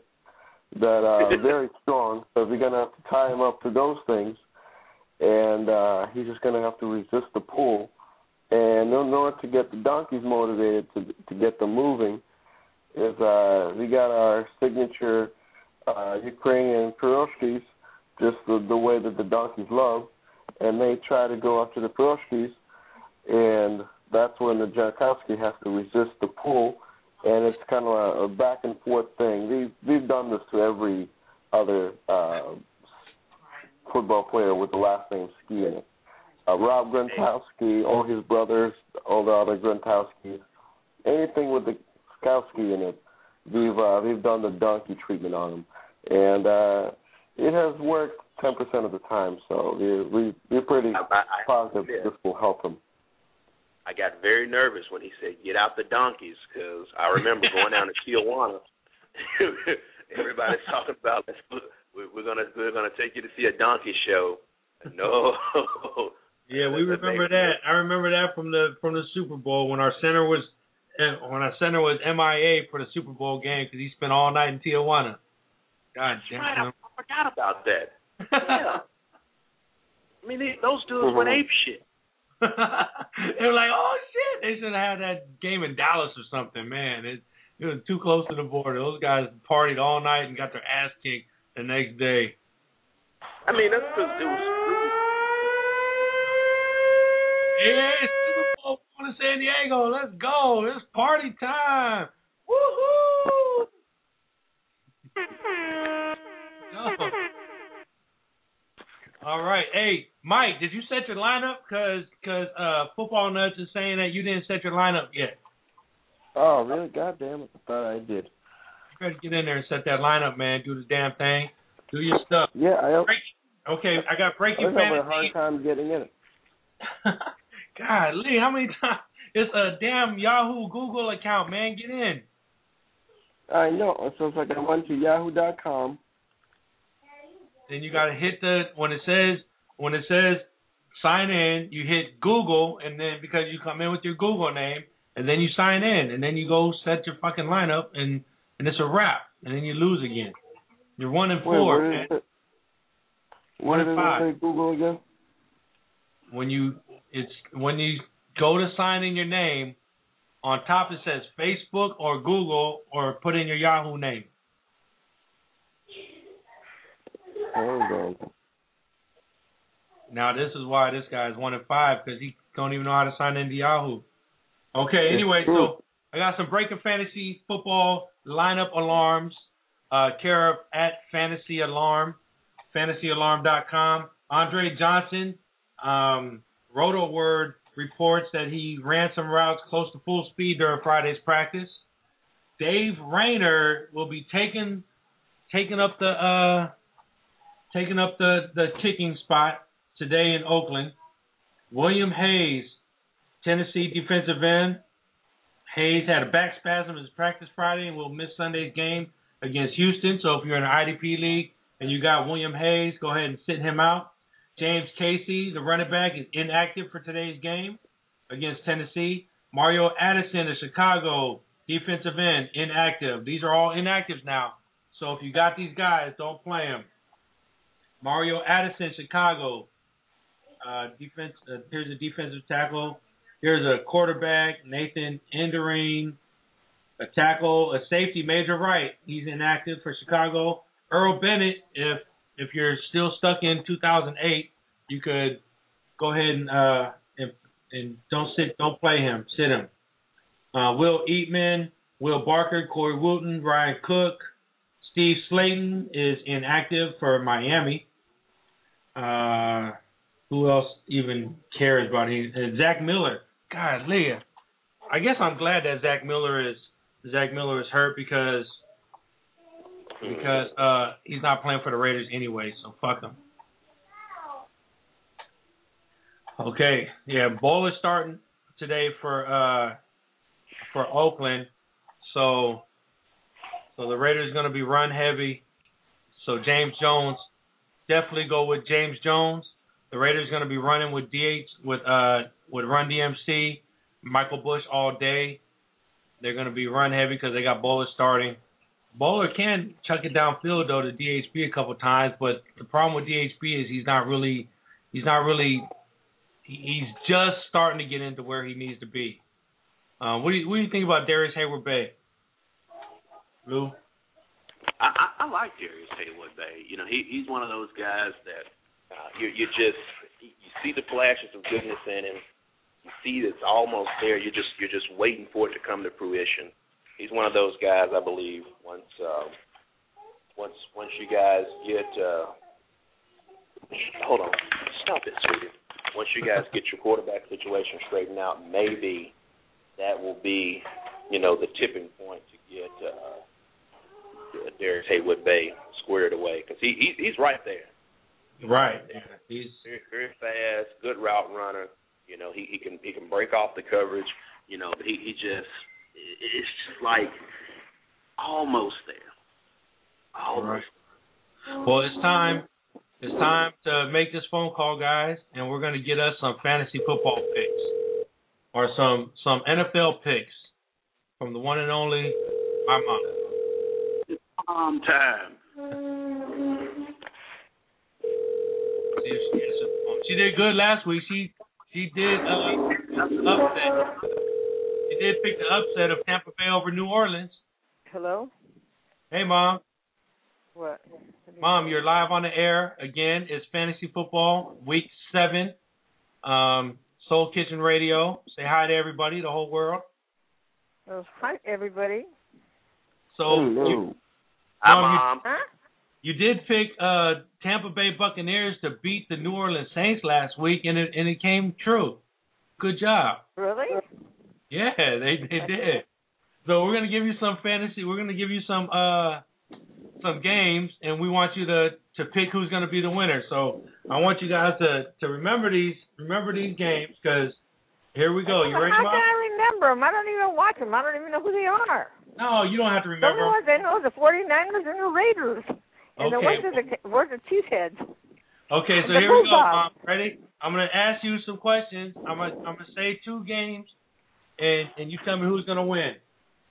that 0.76 1.04
are 1.04 1.38
very 1.42 1.70
strong. 1.82 2.24
So 2.34 2.46
we're 2.46 2.60
gonna 2.60 2.80
have 2.80 2.96
to 2.96 3.10
tie 3.10 3.32
him 3.32 3.42
up 3.42 3.62
to 3.64 3.70
those 3.70 3.98
things, 4.08 4.38
and 5.20 5.70
uh, 5.70 6.08
he's 6.14 6.26
just 6.26 6.42
gonna 6.42 6.62
have 6.62 6.80
to 6.80 6.86
resist 6.86 7.32
the 7.34 7.40
pull. 7.40 7.90
And 8.52 8.90
in 8.90 9.14
order 9.14 9.38
to 9.42 9.48
get 9.48 9.70
the 9.70 9.78
donkeys 9.78 10.22
motivated 10.24 10.88
to 10.94 11.06
to 11.30 11.36
get 11.40 11.60
them 11.60 11.76
moving, 11.76 12.22
is 12.96 13.20
uh, 13.20 13.74
we 13.78 13.88
got 13.88 14.12
our 14.12 14.48
signature 14.60 15.30
uh, 15.88 16.18
Ukrainian 16.24 16.94
piroshkis, 17.02 17.62
just 18.20 18.38
the, 18.48 18.66
the 18.68 18.78
way 18.78 19.00
that 19.02 19.18
the 19.18 19.24
donkeys 19.24 19.68
love, 19.70 20.08
and 20.60 20.80
they 20.80 20.98
try 21.08 21.28
to 21.28 21.38
go 21.38 21.62
up 21.62 21.74
to 21.76 21.82
the 21.82 21.90
piroshkis, 21.90 22.52
and 23.28 23.84
that's 24.12 24.40
when 24.40 24.60
the 24.60 24.66
Jankowski 24.66 25.38
has 25.40 25.54
to 25.64 25.70
resist 25.70 26.16
the 26.22 26.28
pull, 26.28 26.76
and 27.24 27.46
it's 27.46 27.58
kind 27.70 27.86
of 27.86 27.92
a, 27.94 28.24
a 28.24 28.28
back 28.28 28.60
and 28.64 28.76
forth 28.86 29.08
thing. 29.18 29.50
We've 29.50 29.72
we've 29.88 30.08
done 30.08 30.32
this 30.32 30.42
to 30.52 30.62
every 30.62 31.10
other 31.52 31.94
uh, 32.08 32.56
football 33.92 34.24
player 34.24 34.54
with 34.56 34.72
the 34.72 34.78
last 34.78 35.12
name 35.12 35.30
Ski 35.46 35.66
in 35.66 35.74
it. 35.74 35.86
Uh, 36.48 36.58
Rob 36.58 36.92
Gronkowski, 36.92 37.86
all 37.86 38.04
his 38.08 38.24
brothers, 38.26 38.74
all 39.06 39.24
the 39.26 39.32
other 39.32 39.58
Gronkowskis, 39.58 40.40
anything 41.06 41.52
with 41.52 41.66
the 41.66 41.78
Skowski 42.24 42.74
in 42.74 42.82
it, 42.82 43.02
we've 43.52 43.78
uh, 43.78 44.02
we've 44.04 44.24
done 44.24 44.42
the 44.42 44.50
donkey 44.50 44.98
treatment 45.06 45.36
on 45.36 45.54
him, 45.54 45.66
and 46.10 46.48
uh, 46.48 46.92
it 47.38 47.54
has 47.54 47.80
worked 47.82 48.22
ten 48.42 48.56
percent 48.56 48.86
of 48.86 48.92
the 48.92 49.00
time. 49.10 49.38
So 49.48 49.76
we 49.80 50.04
we 50.04 50.36
we're 50.50 50.62
pretty 50.62 50.94
I, 50.96 51.02
I, 51.12 51.24
positive 51.46 51.86
yeah. 51.90 52.04
this 52.04 52.14
will 52.24 52.36
help 52.38 52.64
him. 52.64 52.78
I 53.90 53.94
got 53.94 54.22
very 54.22 54.46
nervous 54.46 54.86
when 54.92 55.02
he 55.02 55.10
said, 55.20 55.42
"Get 55.44 55.56
out 55.56 55.76
the 55.76 55.84
donkeys," 55.90 56.38
because 56.48 56.86
I 56.94 57.10
remember 57.10 57.48
going 57.50 57.72
down 57.72 57.90
to 57.90 57.94
Tijuana. 58.06 58.62
Everybody's 60.18 60.62
talking 60.70 60.96
about 61.02 61.26
we're 61.96 62.06
we're 62.14 62.24
gonna 62.24 62.46
we're 62.56 62.72
gonna 62.72 62.94
take 62.98 63.16
you 63.16 63.24
to 63.24 63.28
see 63.36 63.46
a 63.46 63.58
donkey 63.58 63.94
show. 64.06 64.38
No. 64.94 65.34
Yeah, 66.52 66.74
we 66.74 66.82
remember 66.82 67.30
that. 67.30 67.62
I 67.64 67.74
remember 67.86 68.10
that 68.10 68.34
from 68.34 68.50
the 68.50 68.70
from 68.82 68.96
the 68.96 69.04
Super 69.14 69.38
Bowl 69.38 69.70
when 69.70 69.80
our 69.80 69.94
center 70.02 70.26
was 70.26 70.44
uh, 70.98 71.30
when 71.30 71.44
our 71.44 71.54
center 71.60 71.80
was 71.80 72.00
MIA 72.04 72.66
for 72.72 72.80
the 72.80 72.88
Super 72.92 73.12
Bowl 73.12 73.40
game 73.40 73.68
because 73.68 73.78
he 73.78 73.92
spent 73.96 74.12
all 74.12 74.34
night 74.34 74.50
in 74.50 74.60
Tijuana. 74.60 75.18
God 75.96 76.18
damn. 76.32 76.40
Right, 76.42 76.58
I. 76.58 76.68
I 76.70 76.72
forgot 76.98 77.32
about 77.32 77.66
that. 77.66 77.94
Yeah. 78.32 78.80
I 80.24 80.28
mean, 80.28 80.40
they, 80.40 80.58
those 80.60 80.84
dudes 80.86 81.16
went 81.16 81.30
ape 81.30 81.48
shit. 81.66 81.86
They 82.42 83.46
were 83.46 83.54
like, 83.54 83.70
"Oh 83.74 83.96
shit!" 84.12 84.42
They 84.42 84.56
should 84.56 84.74
have 84.74 85.00
had 85.00 85.02
that 85.02 85.40
game 85.42 85.64
in 85.64 85.76
Dallas 85.76 86.12
or 86.16 86.24
something. 86.32 86.68
Man, 86.68 87.06
it, 87.06 87.22
it 87.60 87.66
was 87.66 87.80
too 87.86 88.00
close 88.02 88.26
to 88.30 88.36
the 88.36 88.44
border. 88.44 88.80
Those 88.80 89.00
guys 89.02 89.28
partied 89.50 89.80
all 89.80 90.02
night 90.02 90.24
and 90.24 90.38
got 90.38 90.54
their 90.54 90.64
ass 90.64 90.92
kicked 91.04 91.30
the 91.56 91.64
next 91.64 91.98
day. 92.00 92.36
I 93.48 93.52
mean, 93.52 93.72
that's 93.72 93.84
because 93.96 94.22
it 94.22 94.26
was. 94.26 94.40
Yeah, 97.66 97.92
it's 98.04 98.14
Super 98.26 98.46
Bowl 98.64 98.80
going 98.98 99.12
to 99.12 99.18
San 99.20 99.40
Diego. 99.40 99.90
Let's 99.90 100.16
go. 100.22 100.64
It's 100.74 100.86
party 100.94 101.36
time. 101.40 102.08
Woohoo! 102.48 103.68
All 109.26 109.42
right. 109.42 109.66
Hey, 109.74 110.08
Mike, 110.24 110.60
did 110.62 110.72
you 110.72 110.82
set 110.88 111.08
your 111.08 111.18
lineup? 111.18 111.56
Cause, 111.70 112.06
cause 112.24 112.48
uh, 112.58 112.86
football 112.96 113.32
nuts 113.32 113.56
is 113.58 113.68
saying 113.74 113.98
that 113.98 114.10
you 114.14 114.24
didn't 114.24 114.46
set 114.48 114.64
your 114.64 114.74
lineup 114.74 115.08
yet. 115.14 115.38
Oh, 116.36 116.64
really? 116.64 116.88
God 116.90 117.20
damn 117.20 117.42
it! 117.42 117.50
I 117.54 117.60
thought 117.68 117.92
I 117.92 118.00
did. 118.00 118.26
You 118.26 118.98
better 119.00 119.16
get 119.22 119.34
in 119.34 119.46
there 119.46 119.58
and 119.58 119.66
set 119.68 119.84
that 119.86 120.00
lineup, 120.00 120.38
man. 120.38 120.62
Do 120.64 120.76
the 120.76 120.86
damn 120.88 121.16
thing. 121.16 121.50
Do 121.92 122.00
your 122.00 122.20
stuff. 122.26 122.50
Yeah, 122.54 122.76
I. 122.76 123.04
Break, 123.04 123.18
okay, 123.80 123.98
I 124.10 124.18
got 124.18 124.38
breaking 124.38 124.66
was 124.66 124.76
having 124.78 125.00
a 125.00 125.04
hard 125.04 125.34
time 125.34 125.64
getting 125.64 125.88
in 125.88 126.04
it. 126.04 126.14
God, 127.78 128.16
Lee, 128.16 128.38
how 128.40 128.52
many 128.52 128.68
times? 128.68 129.02
It's 129.34 129.54
a 129.54 129.78
damn 129.80 130.18
Yahoo 130.18 130.70
Google 130.70 131.10
account, 131.10 131.52
man. 131.52 131.76
Get 131.76 131.90
in. 131.90 132.22
I 133.54 133.70
know. 133.70 134.14
So 134.18 134.28
it's 134.28 134.38
like 134.38 134.50
I 134.52 134.60
went 134.60 134.88
to 134.88 134.96
Yahoo.com. 134.96 136.00
Then 137.70 137.84
you 137.84 137.92
gotta 137.92 138.14
hit 138.14 138.42
the 138.42 138.64
when 138.76 138.92
it 138.92 139.02
says 139.06 139.44
when 139.78 139.94
it 139.94 140.04
says 140.08 140.38
sign 141.02 141.30
in, 141.30 141.70
you 141.72 141.84
hit 141.86 142.20
Google, 142.20 142.80
and 142.84 143.00
then 143.00 143.18
because 143.22 143.44
you 143.52 143.60
come 143.64 143.82
in 143.82 143.92
with 143.92 144.02
your 144.04 144.16
Google 144.16 144.54
name, 144.54 144.84
and 145.16 145.28
then 145.28 145.40
you 145.40 145.50
sign 145.56 145.84
in, 145.84 146.12
and 146.12 146.22
then 146.22 146.36
you 146.38 146.48
go 146.48 146.74
set 146.84 147.06
your 147.06 147.16
fucking 147.22 147.46
lineup, 147.46 147.88
and 147.94 148.24
and 148.60 148.68
it's 148.68 148.80
a 148.80 148.86
wrap, 148.86 149.22
and 149.44 149.56
then 149.56 149.64
you 149.64 149.74
lose 149.74 150.04
again. 150.04 150.34
You're 150.98 151.12
one 151.12 151.32
and 151.32 151.40
Wait, 151.40 151.46
four, 151.46 151.82
what 151.82 151.90
man. 151.90 152.08
it? 152.12 152.24
One 153.60 153.80
and 153.80 153.96
five. 153.96 154.42
Google 154.42 154.72
again? 154.72 155.00
When 156.32 156.50
you 156.50 156.76
it's 157.12 157.32
when 157.54 157.80
you 157.80 158.00
go 158.40 158.58
to 158.58 158.70
sign 158.76 159.04
in 159.04 159.16
your 159.16 159.26
name, 159.26 159.76
on 160.44 160.64
top 160.66 160.92
it 160.92 161.00
says 161.06 161.22
Facebook 161.40 162.00
or 162.00 162.20
Google 162.20 162.82
or 162.92 163.14
put 163.22 163.36
in 163.36 163.48
your 163.48 163.58
Yahoo 163.58 163.98
name. 163.98 164.26
Now 170.12 170.34
this 170.34 170.50
is 170.56 170.66
why 170.66 170.92
this 170.92 171.04
guy 171.12 171.30
is 171.30 171.38
one 171.38 171.54
and 171.54 171.66
five 171.68 172.00
because 172.04 172.20
he 172.20 172.36
don't 172.56 172.74
even 172.74 172.86
know 172.86 172.92
how 172.92 173.04
to 173.04 173.14
sign 173.18 173.38
into 173.38 173.56
Yahoo. 173.56 174.02
Okay, 174.76 175.10
anyway, 175.14 175.44
so 175.46 175.84
I 176.14 176.18
got 176.18 176.36
some 176.38 176.50
breaking 176.50 176.80
fantasy 176.84 177.42
football 177.48 178.10
lineup 178.26 178.72
alarms. 178.76 179.36
Uh, 179.92 180.10
care 180.22 180.52
of 180.52 180.58
at 180.72 181.00
Fantasy 181.12 181.62
Alarm, 181.62 182.14
FantasyAlarm.com. 182.76 184.10
Andre 184.30 184.76
Johnson, 184.78 185.34
um, 185.84 186.44
Rotoworld 186.76 187.54
reports 187.76 188.28
that 188.34 188.50
he 188.52 188.78
ran 188.84 189.10
some 189.16 189.28
routes 189.28 189.62
close 189.68 189.92
to 189.94 190.00
full 190.06 190.28
speed 190.32 190.60
during 190.60 190.80
Friday's 190.84 191.18
practice. 191.26 191.70
Dave 192.60 192.94
Rayner 193.04 193.90
will 193.92 194.08
be 194.08 194.28
taking 194.32 194.84
taking 195.52 195.80
up 195.80 195.98
the 195.98 196.06
uh, 196.06 196.70
taking 197.74 198.00
up 198.00 198.18
the, 198.18 198.52
the 198.56 198.68
kicking 198.82 199.18
spot 199.24 199.66
today 199.98 200.36
in 200.36 200.44
Oakland. 200.48 200.94
William 201.72 202.12
Hayes, 202.12 202.66
Tennessee 203.44 203.92
defensive 203.94 204.42
end. 204.44 204.80
Hayes 205.76 206.08
had 206.08 206.24
a 206.24 206.32
back 206.32 206.54
spasm 206.60 206.98
in 206.98 207.04
his 207.04 207.14
practice 207.16 207.48
Friday 207.56 207.88
and 207.88 207.96
will 207.96 208.10
miss 208.10 208.30
Sunday's 208.38 208.74
game 208.76 209.12
against 209.42 209.76
Houston. 209.76 210.20
So 210.24 210.36
if 210.36 210.46
you're 210.46 210.58
in 210.58 210.64
an 210.64 210.70
IDP 210.70 211.20
league 211.20 211.52
and 211.80 211.92
you 211.92 212.02
got 212.02 212.28
William 212.28 212.54
Hayes, 212.54 212.96
go 213.00 213.12
ahead 213.12 213.30
and 213.30 213.38
sit 213.46 213.60
him 213.60 213.80
out. 213.80 214.12
James 214.58 214.90
Casey, 214.98 215.54
the 215.54 215.62
running 215.62 215.90
back, 215.90 216.14
is 216.18 216.26
inactive 216.34 216.88
for 216.92 217.00
today's 217.00 217.40
game 217.42 217.78
against 218.30 218.66
Tennessee. 218.66 219.28
Mario 219.54 219.90
Addison 220.00 220.48
of 220.48 220.58
Chicago, 220.60 221.42
defensive 221.68 222.20
end, 222.20 222.50
inactive. 222.54 223.26
These 223.26 223.44
are 223.44 223.54
all 223.54 223.70
inactives 223.70 224.26
now. 224.26 224.54
So 225.00 225.14
if 225.14 225.20
you 225.24 225.32
got 225.32 225.56
these 225.56 225.74
guys, 225.78 226.12
don't 226.18 226.44
play 226.44 226.68
them. 226.68 226.84
Mario 228.02 228.40
Addison, 228.48 228.92
Chicago. 228.96 229.68
Uh, 230.68 230.88
defense. 231.00 231.34
Uh, 231.52 231.60
here's 231.72 231.88
a 231.88 231.96
defensive 231.96 232.46
tackle. 232.48 233.00
Here's 233.42 233.66
a 233.66 233.84
quarterback, 233.86 234.66
Nathan 234.66 235.22
Enderle. 235.34 236.14
a 237.00 237.06
tackle, 237.16 237.74
a 237.74 237.80
safety, 237.90 238.24
Major 238.26 238.58
Wright. 238.58 238.92
He's 239.06 239.26
inactive 239.28 239.78
for 239.84 239.96
Chicago. 240.04 240.64
Earl 240.92 241.20
Bennett, 241.22 241.58
if 241.74 242.00
if 242.38 242.50
you're 242.54 242.76
still 242.90 243.14
stuck 243.18 243.38
in 243.42 243.64
2008, 243.68 244.52
you 244.90 245.02
could 245.02 245.40
go 246.00 246.12
ahead 246.12 246.26
and 246.36 246.50
uh 246.50 246.92
and, 247.18 247.32
and 247.72 247.98
don't 248.12 248.30
sit, 248.36 248.58
don't 248.58 248.80
play 248.80 248.98
him, 248.98 249.26
sit 249.38 249.48
him. 249.48 249.68
Uh, 250.54 250.74
Will 250.76 251.02
Eatman, 251.10 251.72
Will 252.00 252.26
Barker, 252.26 252.68
Corey 252.68 252.98
Wootton, 252.98 253.44
Ryan 253.44 253.78
Cook, 253.84 254.16
Steve 254.92 255.18
Slaton 255.32 255.90
is 255.94 256.18
inactive 256.26 256.94
for 257.00 257.20
Miami. 257.20 257.86
Uh, 258.96 259.72
who 260.30 260.50
else 260.50 260.68
even 260.88 261.36
cares 261.58 261.90
about 261.90 262.10
him? 262.10 262.32
And 262.36 262.58
Zach 262.58 262.82
Miller. 262.82 263.20
God, 263.52 263.88
Leah. 263.88 264.22
I 264.92 265.00
guess 265.00 265.16
I'm 265.20 265.38
glad 265.38 265.64
that 265.66 265.82
Zach 265.82 266.06
Miller 266.06 266.50
is 266.50 266.56
Zach 267.12 267.34
Miller 267.34 267.62
is 267.62 267.68
hurt 267.72 267.96
because 267.96 268.46
because 270.02 270.48
uh 270.58 270.94
he's 271.04 271.22
not 271.22 271.42
playing 271.42 271.60
for 271.64 271.72
the 271.72 271.78
Raiders 271.78 272.08
anyway, 272.14 272.54
so 272.64 272.76
fuck 272.82 273.02
him. 273.02 273.16
Okay, 276.40 276.88
yeah, 277.06 277.30
Bowl 277.42 277.68
is 277.68 277.74
starting 277.80 278.18
today 278.58 278.90
for 279.02 279.26
uh 279.28 279.76
for 280.74 280.88
Oakland, 280.88 281.48
so 282.14 282.64
so 283.76 283.88
the 283.88 283.96
Raiders 283.96 284.34
going 284.34 284.46
to 284.46 284.52
be 284.52 284.62
run 284.62 284.90
heavy. 284.90 285.44
So 286.26 286.38
James 286.46 286.74
Jones, 286.82 287.18
definitely 287.90 288.28
go 288.30 288.46
with 288.46 288.66
James 288.68 288.98
Jones. 289.04 289.44
The 289.92 289.98
Raiders 289.98 290.30
going 290.30 290.44
to 290.44 290.48
be 290.48 290.58
running 290.58 290.94
with 290.94 291.12
DH 291.12 291.50
with 291.66 291.82
uh 291.86 292.30
with 292.50 292.66
Run 292.66 292.88
DMC, 292.88 293.60
Michael 294.04 294.42
Bush 294.42 294.62
all 294.72 294.98
day. 294.98 295.42
They're 296.22 296.34
going 296.36 296.46
to 296.46 296.54
be 296.54 296.68
run 296.68 296.92
heavy 296.92 297.16
because 297.16 297.34
they 297.34 297.44
got 297.44 297.62
Boller 297.62 297.86
starting. 297.94 298.36
Boller 299.00 299.36
can 299.36 299.74
chuck 299.86 300.00
it 300.04 300.14
downfield 300.14 300.68
though 300.68 300.82
to 300.82 300.92
DHB 300.92 301.48
a 301.48 301.52
couple 301.52 301.76
times, 301.76 302.14
but 302.20 302.44
the 302.58 302.64
problem 302.64 302.96
with 302.96 303.10
DHB 303.10 303.64
is 303.64 303.70
he's 303.70 303.86
not 303.86 304.06
really 304.08 304.48
he's 304.92 305.06
not 305.06 305.20
really 305.20 305.62
he's 306.44 306.88
just 307.08 307.38
starting 307.50 307.80
to 307.80 307.86
get 307.86 308.02
into 308.02 308.24
where 308.24 308.46
he 308.46 308.54
needs 308.54 308.80
to 308.80 308.88
be. 308.88 309.20
Uh, 310.00 310.20
what 310.20 310.32
do 310.32 310.38
you 310.38 310.50
what 310.50 310.58
do 310.58 310.62
you 310.62 310.70
think 310.70 310.86
about 310.86 311.08
Darrius 311.08 311.34
Heyward-Bey? 311.36 311.94
Lou? 313.48 313.72
I, 314.80 315.12
I, 315.20 315.26
like 315.28 315.52
Darrius 315.60 315.92
Heyward-Bey. 316.00 316.72
You 316.72 316.80
know, 316.80 316.88
he 316.88 317.04
he's 317.04 317.28
one 317.28 317.44
of 317.44 317.52
those 317.52 317.68
guys 317.76 318.16
that 318.24 318.48
uh, 318.96 319.10
you 319.20 319.28
you 319.28 319.46
just 319.52 319.84
you 320.24 320.50
see 320.64 320.72
the 320.72 320.88
flashes 320.88 321.36
of 321.36 321.44
goodness 321.52 321.80
in 321.84 322.08
him. 322.08 322.20
You 322.88 322.92
see 323.04 323.16
that 323.28 323.36
it's 323.36 323.46
almost 323.46 323.92
there. 324.00 324.16
You're 324.16 324.36
just 324.36 324.56
you're 324.56 324.72
just 324.72 324.88
waiting 324.96 325.28
for 325.36 325.52
it 325.52 325.54
to 325.54 325.62
come 325.68 325.84
to 325.84 325.92
fruition. 326.00 326.56
He's 326.96 327.12
one 327.12 327.28
of 327.28 327.36
those 327.36 327.54
guys. 327.60 327.92
I 327.92 328.00
believe 328.00 328.48
once 328.64 328.88
uh, 329.04 329.28
once 330.40 330.56
once 330.72 330.92
you 330.96 331.12
guys 331.12 331.44
get 331.68 331.88
uh, 332.00 332.32
hold 334.08 334.24
on, 334.24 334.32
stop 334.88 335.04
it, 335.04 335.14
sweetie. 335.28 335.52
Once 335.96 336.08
you 336.16 336.24
guys 336.24 336.48
get 336.56 336.64
your 336.72 336.80
quarterback 336.80 337.28
situation 337.28 337.84
straightened 337.92 338.20
out, 338.20 338.48
maybe 338.48 339.12
that 339.76 340.00
will 340.00 340.18
be 340.24 340.64
you 341.12 341.20
know 341.20 341.36
the 341.36 341.52
tipping 341.60 341.92
point 342.00 342.24
to 342.32 342.38
get. 342.48 342.72
Uh, 342.80 343.28
Darrius 344.60 344.86
Heyward-Bey 344.92 345.50
squared 345.84 346.14
away 346.14 346.44
because 346.46 346.60
he, 346.62 346.76
he 346.78 347.04
he's 347.04 347.18
right 347.18 347.40
there. 347.46 347.68
Right. 348.48 348.82
He's 349.28 349.48
very, 349.64 349.82
very 349.92 350.10
fast, 350.20 350.74
good 350.82 350.98
route 350.98 351.30
runner. 351.34 351.68
You 352.08 352.18
know, 352.18 352.32
he 352.34 352.48
he 352.50 352.58
can 352.58 352.80
he 352.82 352.92
can 352.94 353.10
break 353.10 353.34
off 353.34 353.52
the 353.56 353.62
coverage. 353.62 354.08
You 354.48 354.58
know, 354.58 354.72
but 354.76 354.86
he 354.86 354.98
he 355.04 355.14
just 355.14 355.50
it's 355.96 356.54
just 356.68 356.84
like 356.84 357.10
almost 358.18 358.76
there. 358.88 358.96
Almost. 360.20 360.66
Right. 361.48 361.66
Well, 361.66 361.82
it's 361.82 362.02
time. 362.02 362.44
It's 363.02 363.14
time 363.14 363.52
to 363.64 363.90
make 363.92 364.12
this 364.12 364.24
phone 364.30 364.54
call, 364.54 364.78
guys, 364.78 365.18
and 365.34 365.50
we're 365.50 365.62
going 365.62 365.74
to 365.74 365.80
get 365.80 366.00
us 366.00 366.14
some 366.20 366.36
fantasy 366.44 366.80
football 366.86 367.24
picks 367.34 367.64
or 368.54 368.70
some 368.76 369.12
some 369.24 369.42
NFL 369.48 370.04
picks 370.04 370.34
from 371.18 371.34
the 371.34 371.40
one 371.40 371.60
and 371.60 371.72
only 371.72 372.14
my 372.68 372.82
mom. 374.50 374.80
Mom 374.80 374.82
time. 374.82 375.38
She 380.08 380.16
did 380.16 380.36
good 380.36 380.56
last 380.56 380.88
week. 380.88 381.04
She 381.08 381.32
she 381.74 381.92
did 381.96 382.20
uh, 382.22 382.68
upset. 383.30 383.98
She 384.90 384.96
did 385.00 385.16
pick 385.24 385.38
the 385.38 385.46
upset 385.52 385.92
of 385.92 386.04
Tampa 386.06 386.32
Bay 386.38 386.50
over 386.52 386.72
New 386.72 386.88
Orleans. 386.88 387.32
Hello. 387.92 388.30
Hey, 389.12 389.24
mom. 389.24 389.60
What? 390.54 390.82
Mom, 391.40 391.68
you're 391.68 391.84
live 391.84 392.12
on 392.12 392.24
the 392.24 392.36
air 392.36 392.76
again. 392.82 393.28
It's 393.30 393.46
fantasy 393.52 393.90
football 393.94 394.58
week 394.66 394.86
seven. 395.12 395.54
Um, 396.24 396.80
Soul 397.08 397.32
Kitchen 397.34 397.60
Radio. 397.60 398.22
Say 398.36 398.44
hi 398.46 398.68
to 398.68 398.74
everybody, 398.74 399.22
the 399.22 399.30
whole 399.30 399.50
world. 399.50 399.82
Oh, 400.90 401.06
hi, 401.22 401.36
everybody. 401.46 402.06
So 403.16 403.24
Hello. 403.24 403.70
you, 403.70 403.96
Hi, 404.62 404.74
Mom, 404.76 404.92
you- 404.92 405.00
mom. 405.00 405.22
Huh? 405.24 405.46
You 406.02 406.14
did 406.14 406.48
pick 406.48 406.68
uh, 406.80 407.26
Tampa 407.44 407.70
Bay 407.70 407.90
Buccaneers 407.98 408.56
to 408.62 408.72
beat 408.82 409.08
the 409.10 409.18
New 409.18 409.34
Orleans 409.34 409.68
Saints 409.76 410.02
last 410.04 410.40
week, 410.40 410.62
and 410.64 410.78
it 410.78 410.92
and 410.96 411.10
it 411.10 411.22
came 411.22 411.54
true. 411.62 411.98
Good 412.60 412.76
job. 412.80 413.18
Really? 413.36 413.68
Yeah, 414.50 414.70
they 414.78 415.18
they 415.30 415.46
did. 415.46 415.84
So 416.48 416.64
we're 416.64 416.74
gonna 416.74 416.88
give 416.90 417.04
you 417.04 417.14
some 417.20 417.38
fantasy. 417.44 417.84
We're 417.84 417.98
gonna 417.98 418.14
give 418.14 418.30
you 418.32 418.40
some 418.48 418.70
uh 418.72 419.20
some 420.02 420.22
games, 420.24 420.72
and 420.82 421.02
we 421.02 421.10
want 421.10 421.36
you 421.36 421.46
to 421.46 421.70
to 421.98 422.06
pick 422.06 422.30
who's 422.32 422.50
gonna 422.50 422.70
be 422.70 422.80
the 422.82 422.90
winner. 422.90 423.22
So 423.30 423.64
I 423.92 424.00
want 424.00 424.22
you 424.22 424.30
guys 424.30 424.54
to 424.60 424.86
to 425.02 425.08
remember 425.10 425.52
these 425.52 425.76
remember 425.98 426.34
these 426.34 426.56
games 426.56 426.96
because 427.04 427.34
here 427.94 428.14
we 428.14 428.24
go. 428.24 428.44
You 428.48 428.56
ready, 428.58 428.72
How 428.72 428.84
Mom? 428.84 428.94
can 428.94 429.02
I 429.04 429.30
remember 429.36 429.68
them? 429.76 429.84
I 429.84 429.92
don't 429.92 430.08
even 430.08 430.36
watch 430.36 430.58
them. 430.60 430.74
I 430.74 430.82
don't 430.82 430.96
even 430.96 431.12
know 431.12 431.22
who 431.22 431.34
they 431.34 431.46
are. 431.46 431.92
No, 432.20 432.44
you 432.44 432.58
don't 432.58 432.72
have 432.72 432.84
to 432.84 432.90
The 432.90 432.96
remember. 433.00 433.24
only 433.24 433.40
ones 433.40 433.48
I 433.48 433.58
know 433.64 433.80
the 433.82 433.96
49ers 433.96 434.68
and 434.68 434.80
the 434.80 434.92
Raiders. 434.92 435.44
And 435.98 436.12
the 436.12 436.18
Okay. 436.18 436.26
ones 436.26 436.44
are 436.44 436.52
the 436.52 436.90
where's 436.90 437.10
the 437.10 437.20
Cheeseheads? 437.32 437.80
Okay, 438.52 438.82
so 438.88 438.94
The 438.94 439.00
here 439.00 439.12
we 439.12 439.24
go. 439.24 439.40
Mom. 439.40 439.72
Ready? 439.86 440.20
I'm 440.42 440.52
gonna 440.54 440.68
ask 440.74 441.04
you 441.04 441.18
some 441.26 441.38
questions. 441.38 441.96
I'm 442.06 442.18
gonna 442.18 442.36
I'm 442.46 442.56
gonna 442.56 442.66
say 442.76 443.00
two 443.06 443.24
games, 443.26 443.68
and 444.40 444.70
and 444.78 444.92
you 444.92 444.98
tell 445.06 445.18
me 445.18 445.28
who's 445.28 445.46
gonna 445.46 445.66
win. 445.66 445.96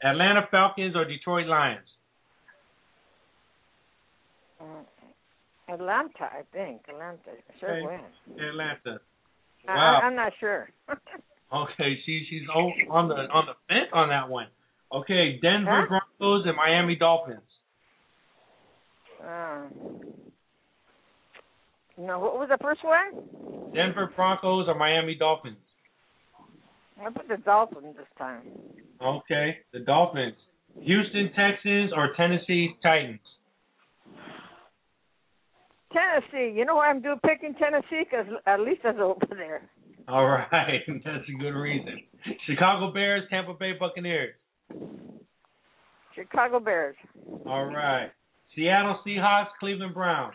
Atlanta 0.02 0.46
Falcons 0.50 0.94
or 0.96 1.04
Detroit 1.04 1.46
Lions? 1.46 1.88
Mm, 4.62 4.84
Atlanta, 5.68 6.22
I 6.22 6.42
think. 6.52 6.82
Atlanta. 6.88 7.18
Sure 7.60 7.70
Okay. 7.76 7.86
win. 7.86 8.48
Atlanta. 8.48 9.00
Wow. 9.66 10.00
I, 10.02 10.06
I'm 10.06 10.14
not 10.14 10.32
sure. 10.40 10.70
Okay, 11.50 11.96
she 12.04 12.26
she's 12.28 12.42
on 12.50 13.08
the 13.08 13.14
on 13.32 13.46
the 13.46 13.54
fence 13.68 13.88
on 13.94 14.10
that 14.10 14.28
one. 14.28 14.48
Okay, 14.93 15.39
Denver 15.43 15.86
Huh? 15.89 16.01
Broncos 16.18 16.47
and 16.47 16.57
Miami 16.57 16.97
Dolphins. 16.97 17.41
um, 19.22 19.68
no, 21.99 22.18
what 22.20 22.39
was 22.39 22.49
the 22.49 22.59
first 22.62 22.82
one? 22.84 23.72
Denver 23.74 24.11
Broncos 24.14 24.68
or 24.68 24.74
Miami 24.76 25.14
Dolphins. 25.16 25.57
I 27.05 27.11
put 27.11 27.28
the 27.28 27.36
Dolphins 27.39 27.97
this 27.97 28.07
time. 28.16 28.43
Okay, 29.03 29.59
the 29.72 29.80
Dolphins. 29.80 30.34
Houston 30.80 31.30
Texans 31.34 31.93
or 31.95 32.14
Tennessee 32.16 32.74
Titans. 32.82 33.18
Tennessee. 35.93 36.55
You 36.57 36.64
know 36.64 36.76
why 36.76 36.89
I'm 36.89 37.01
doing 37.03 37.18
picking 37.26 37.55
Tennessee? 37.55 38.05
Because 38.09 38.26
at 38.47 38.61
least 38.61 38.80
it's 38.84 38.99
over 39.01 39.26
there. 39.30 39.68
All 40.07 40.26
right, 40.26 40.80
that's 41.05 41.28
a 41.28 41.39
good 41.39 41.55
reason. 41.55 42.01
Chicago 42.47 42.93
Bears, 42.93 43.24
Tampa 43.30 43.55
Bay 43.55 43.72
Buccaneers. 43.78 44.34
Chicago 46.14 46.60
Bears. 46.60 46.96
All 47.46 47.66
right. 47.66 48.10
Seattle 48.54 48.98
Seahawks, 49.06 49.48
Cleveland 49.60 49.94
Browns. 49.94 50.34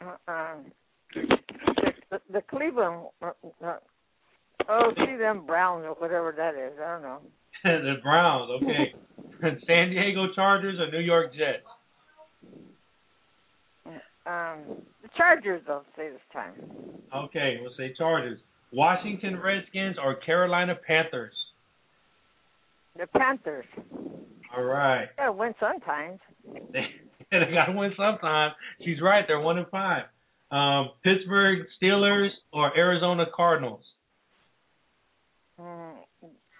Uh, 0.00 0.30
um, 0.30 0.72
the, 1.14 2.20
the, 2.32 2.42
Cleveland. 2.50 3.06
Uh, 3.22 3.30
uh, 3.64 3.76
oh, 4.68 4.92
Cleveland 4.96 5.46
Browns 5.46 5.84
or 5.84 5.94
whatever 5.94 6.34
that 6.36 6.54
is. 6.54 6.72
I 6.82 6.92
don't 6.92 7.02
know. 7.02 7.18
the 7.64 8.00
Browns, 8.02 8.50
okay. 8.62 8.94
San 9.66 9.90
Diego 9.90 10.28
Chargers 10.34 10.78
or 10.80 10.90
New 10.90 11.04
York 11.04 11.32
Jets. 11.32 11.64
Um, 14.26 14.80
the 15.02 15.08
Chargers, 15.16 15.62
I'll 15.68 15.84
say 15.96 16.08
this 16.08 16.20
time. 16.32 16.54
Okay, 17.14 17.58
we'll 17.60 17.74
say 17.76 17.94
Chargers. 17.96 18.40
Washington 18.72 19.38
Redskins 19.38 19.96
or 20.02 20.14
Carolina 20.16 20.74
Panthers. 20.86 21.34
The 22.96 23.06
Panthers. 23.08 23.66
All 24.56 24.62
right. 24.62 25.08
Gotta 25.16 25.32
win 25.32 25.54
sometimes. 25.60 26.20
They, 27.30 27.38
they 27.46 27.52
got 27.52 27.66
to 27.66 27.72
win 27.72 27.90
sometime. 27.96 28.52
She's 28.84 29.00
right. 29.02 29.24
They're 29.26 29.40
one 29.40 29.58
and 29.58 29.66
five. 29.68 30.04
Um, 30.52 30.90
Pittsburgh 31.02 31.66
Steelers 31.82 32.28
or 32.52 32.76
Arizona 32.76 33.24
Cardinals. 33.34 33.80
Mm, 35.58 35.94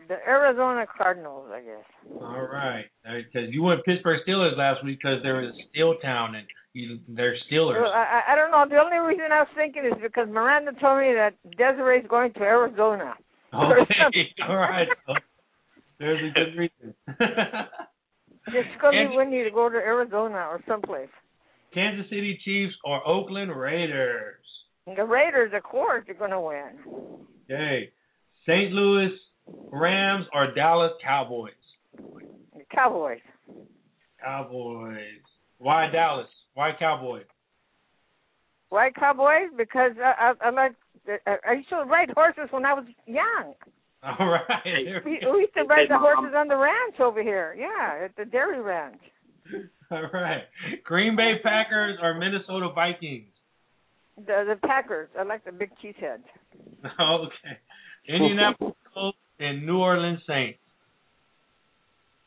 the 0.08 0.14
Arizona 0.26 0.86
Cardinals, 0.96 1.48
I 1.52 1.60
guess. 1.60 2.20
All 2.20 2.48
right, 2.50 2.86
because 3.04 3.50
you 3.50 3.62
went 3.62 3.84
Pittsburgh 3.84 4.20
Steelers 4.26 4.56
last 4.56 4.84
week 4.84 4.98
because 5.00 5.22
there 5.22 5.36
was 5.36 5.52
Steel 5.70 5.96
Town 6.02 6.34
and 6.34 6.46
you, 6.72 6.98
they're 7.08 7.36
Steelers. 7.50 7.80
Well, 7.80 7.92
I, 7.92 8.22
I 8.32 8.34
don't 8.34 8.50
know. 8.50 8.64
The 8.68 8.82
only 8.82 8.98
reason 8.98 9.30
I 9.30 9.40
was 9.40 9.48
thinking 9.54 9.84
is 9.84 9.92
because 10.02 10.28
Miranda 10.28 10.72
told 10.80 11.00
me 11.00 11.14
that 11.14 11.34
Desiree's 11.56 12.06
going 12.08 12.32
to 12.34 12.40
Arizona. 12.40 13.14
Okay, 13.52 14.26
all 14.48 14.56
right. 14.56 14.88
There's 15.98 16.30
a 16.30 16.34
good 16.34 16.58
reason. 16.58 16.94
it's 17.08 18.80
going 18.80 19.04
to 19.04 19.10
be 19.10 19.16
windy 19.16 19.44
to 19.44 19.50
go 19.50 19.68
to 19.68 19.76
Arizona 19.76 20.46
or 20.50 20.60
someplace. 20.68 21.08
Kansas 21.72 22.08
City 22.08 22.38
Chiefs 22.44 22.74
or 22.84 23.06
Oakland 23.06 23.54
Raiders. 23.54 24.36
The 24.86 25.04
Raiders, 25.04 25.52
of 25.54 25.62
course, 25.62 26.04
are 26.08 26.14
going 26.14 26.30
to 26.30 26.40
win. 26.40 27.26
Okay. 27.50 27.90
St. 28.46 28.72
Louis 28.72 29.10
Rams 29.72 30.26
or 30.34 30.52
Dallas 30.54 30.92
Cowboys? 31.02 31.52
Cowboys. 32.74 33.20
Cowboys. 34.22 34.98
Why 35.58 35.88
Dallas? 35.90 36.28
Why 36.54 36.72
Cowboys? 36.78 37.24
Why 38.68 38.90
Cowboys? 38.90 39.50
Because 39.56 39.92
I, 40.02 40.32
I, 40.42 40.48
I 40.48 40.50
like. 40.50 40.72
I 41.26 41.52
used 41.52 41.68
to 41.68 41.84
ride 41.84 42.10
horses 42.14 42.48
when 42.50 42.64
I 42.64 42.72
was 42.72 42.86
young. 43.06 43.54
All 44.18 44.26
right. 44.26 45.04
We, 45.04 45.20
we 45.32 45.40
used 45.40 45.54
to 45.54 45.64
ride 45.64 45.88
the 45.88 45.98
horses 45.98 46.34
on 46.36 46.48
the 46.48 46.56
ranch 46.56 47.00
over 47.00 47.22
here. 47.22 47.56
Yeah, 47.58 48.04
at 48.04 48.16
the 48.16 48.24
dairy 48.24 48.60
ranch. 48.60 49.00
All 49.90 50.08
right. 50.12 50.42
Green 50.84 51.16
Bay 51.16 51.34
Packers 51.42 51.98
or 52.02 52.14
Minnesota 52.14 52.68
Vikings? 52.74 53.26
The 54.16 54.44
the 54.46 54.56
Packers. 54.66 55.08
I 55.18 55.22
like 55.22 55.44
the 55.44 55.52
big 55.52 55.70
cheeseheads. 55.82 56.22
okay. 57.00 57.58
Indianapolis 58.06 58.74
Colts 58.92 59.18
and 59.40 59.64
New 59.64 59.78
Orleans 59.78 60.20
Saints. 60.26 60.58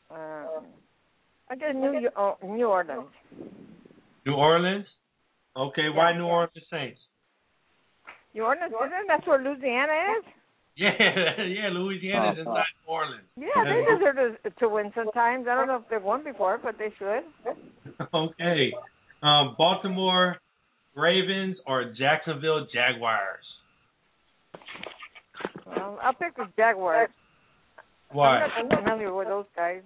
Uh, 0.09 0.61
I 1.49 1.55
guess 1.57 1.73
New 1.75 2.09
oh, 2.17 2.37
New 2.43 2.67
Orleans. 2.67 3.07
New 4.25 4.33
Orleans. 4.33 4.85
Okay. 5.55 5.89
Why 5.93 6.17
New 6.17 6.25
Orleans 6.25 6.51
Saints? 6.71 6.99
New 8.33 8.43
Orleans. 8.43 8.73
Isn't 8.73 9.07
that 9.07 9.27
where 9.27 9.43
Louisiana 9.43 9.93
is? 10.17 10.33
Yeah, 10.77 10.91
yeah. 11.39 11.69
Louisiana 11.71 12.33
is 12.33 12.39
inside 12.39 12.63
New 12.85 12.93
Orleans. 12.93 13.23
Yeah, 13.35 13.63
they 13.63 13.83
deserve 13.83 14.43
to, 14.43 14.49
to 14.59 14.69
win 14.69 14.91
sometimes. 14.95 15.47
I 15.49 15.55
don't 15.55 15.67
know 15.67 15.77
if 15.77 15.89
they've 15.89 16.01
won 16.01 16.23
before, 16.23 16.59
but 16.61 16.75
they 16.77 16.93
should. 16.99 17.23
okay. 18.13 18.71
Um, 19.23 19.55
Baltimore 19.57 20.37
Ravens 20.95 21.57
or 21.65 21.93
Jacksonville 21.97 22.67
Jaguars? 22.71 23.43
Well, 25.65 25.99
I'll 26.01 26.13
pick 26.13 26.35
the 26.35 26.45
Jaguars. 26.55 27.09
Why? 28.11 28.47
I'm 28.57 28.69
not 28.69 28.83
familiar 28.83 29.13
with 29.13 29.27
those 29.27 29.45
guys. 29.55 29.81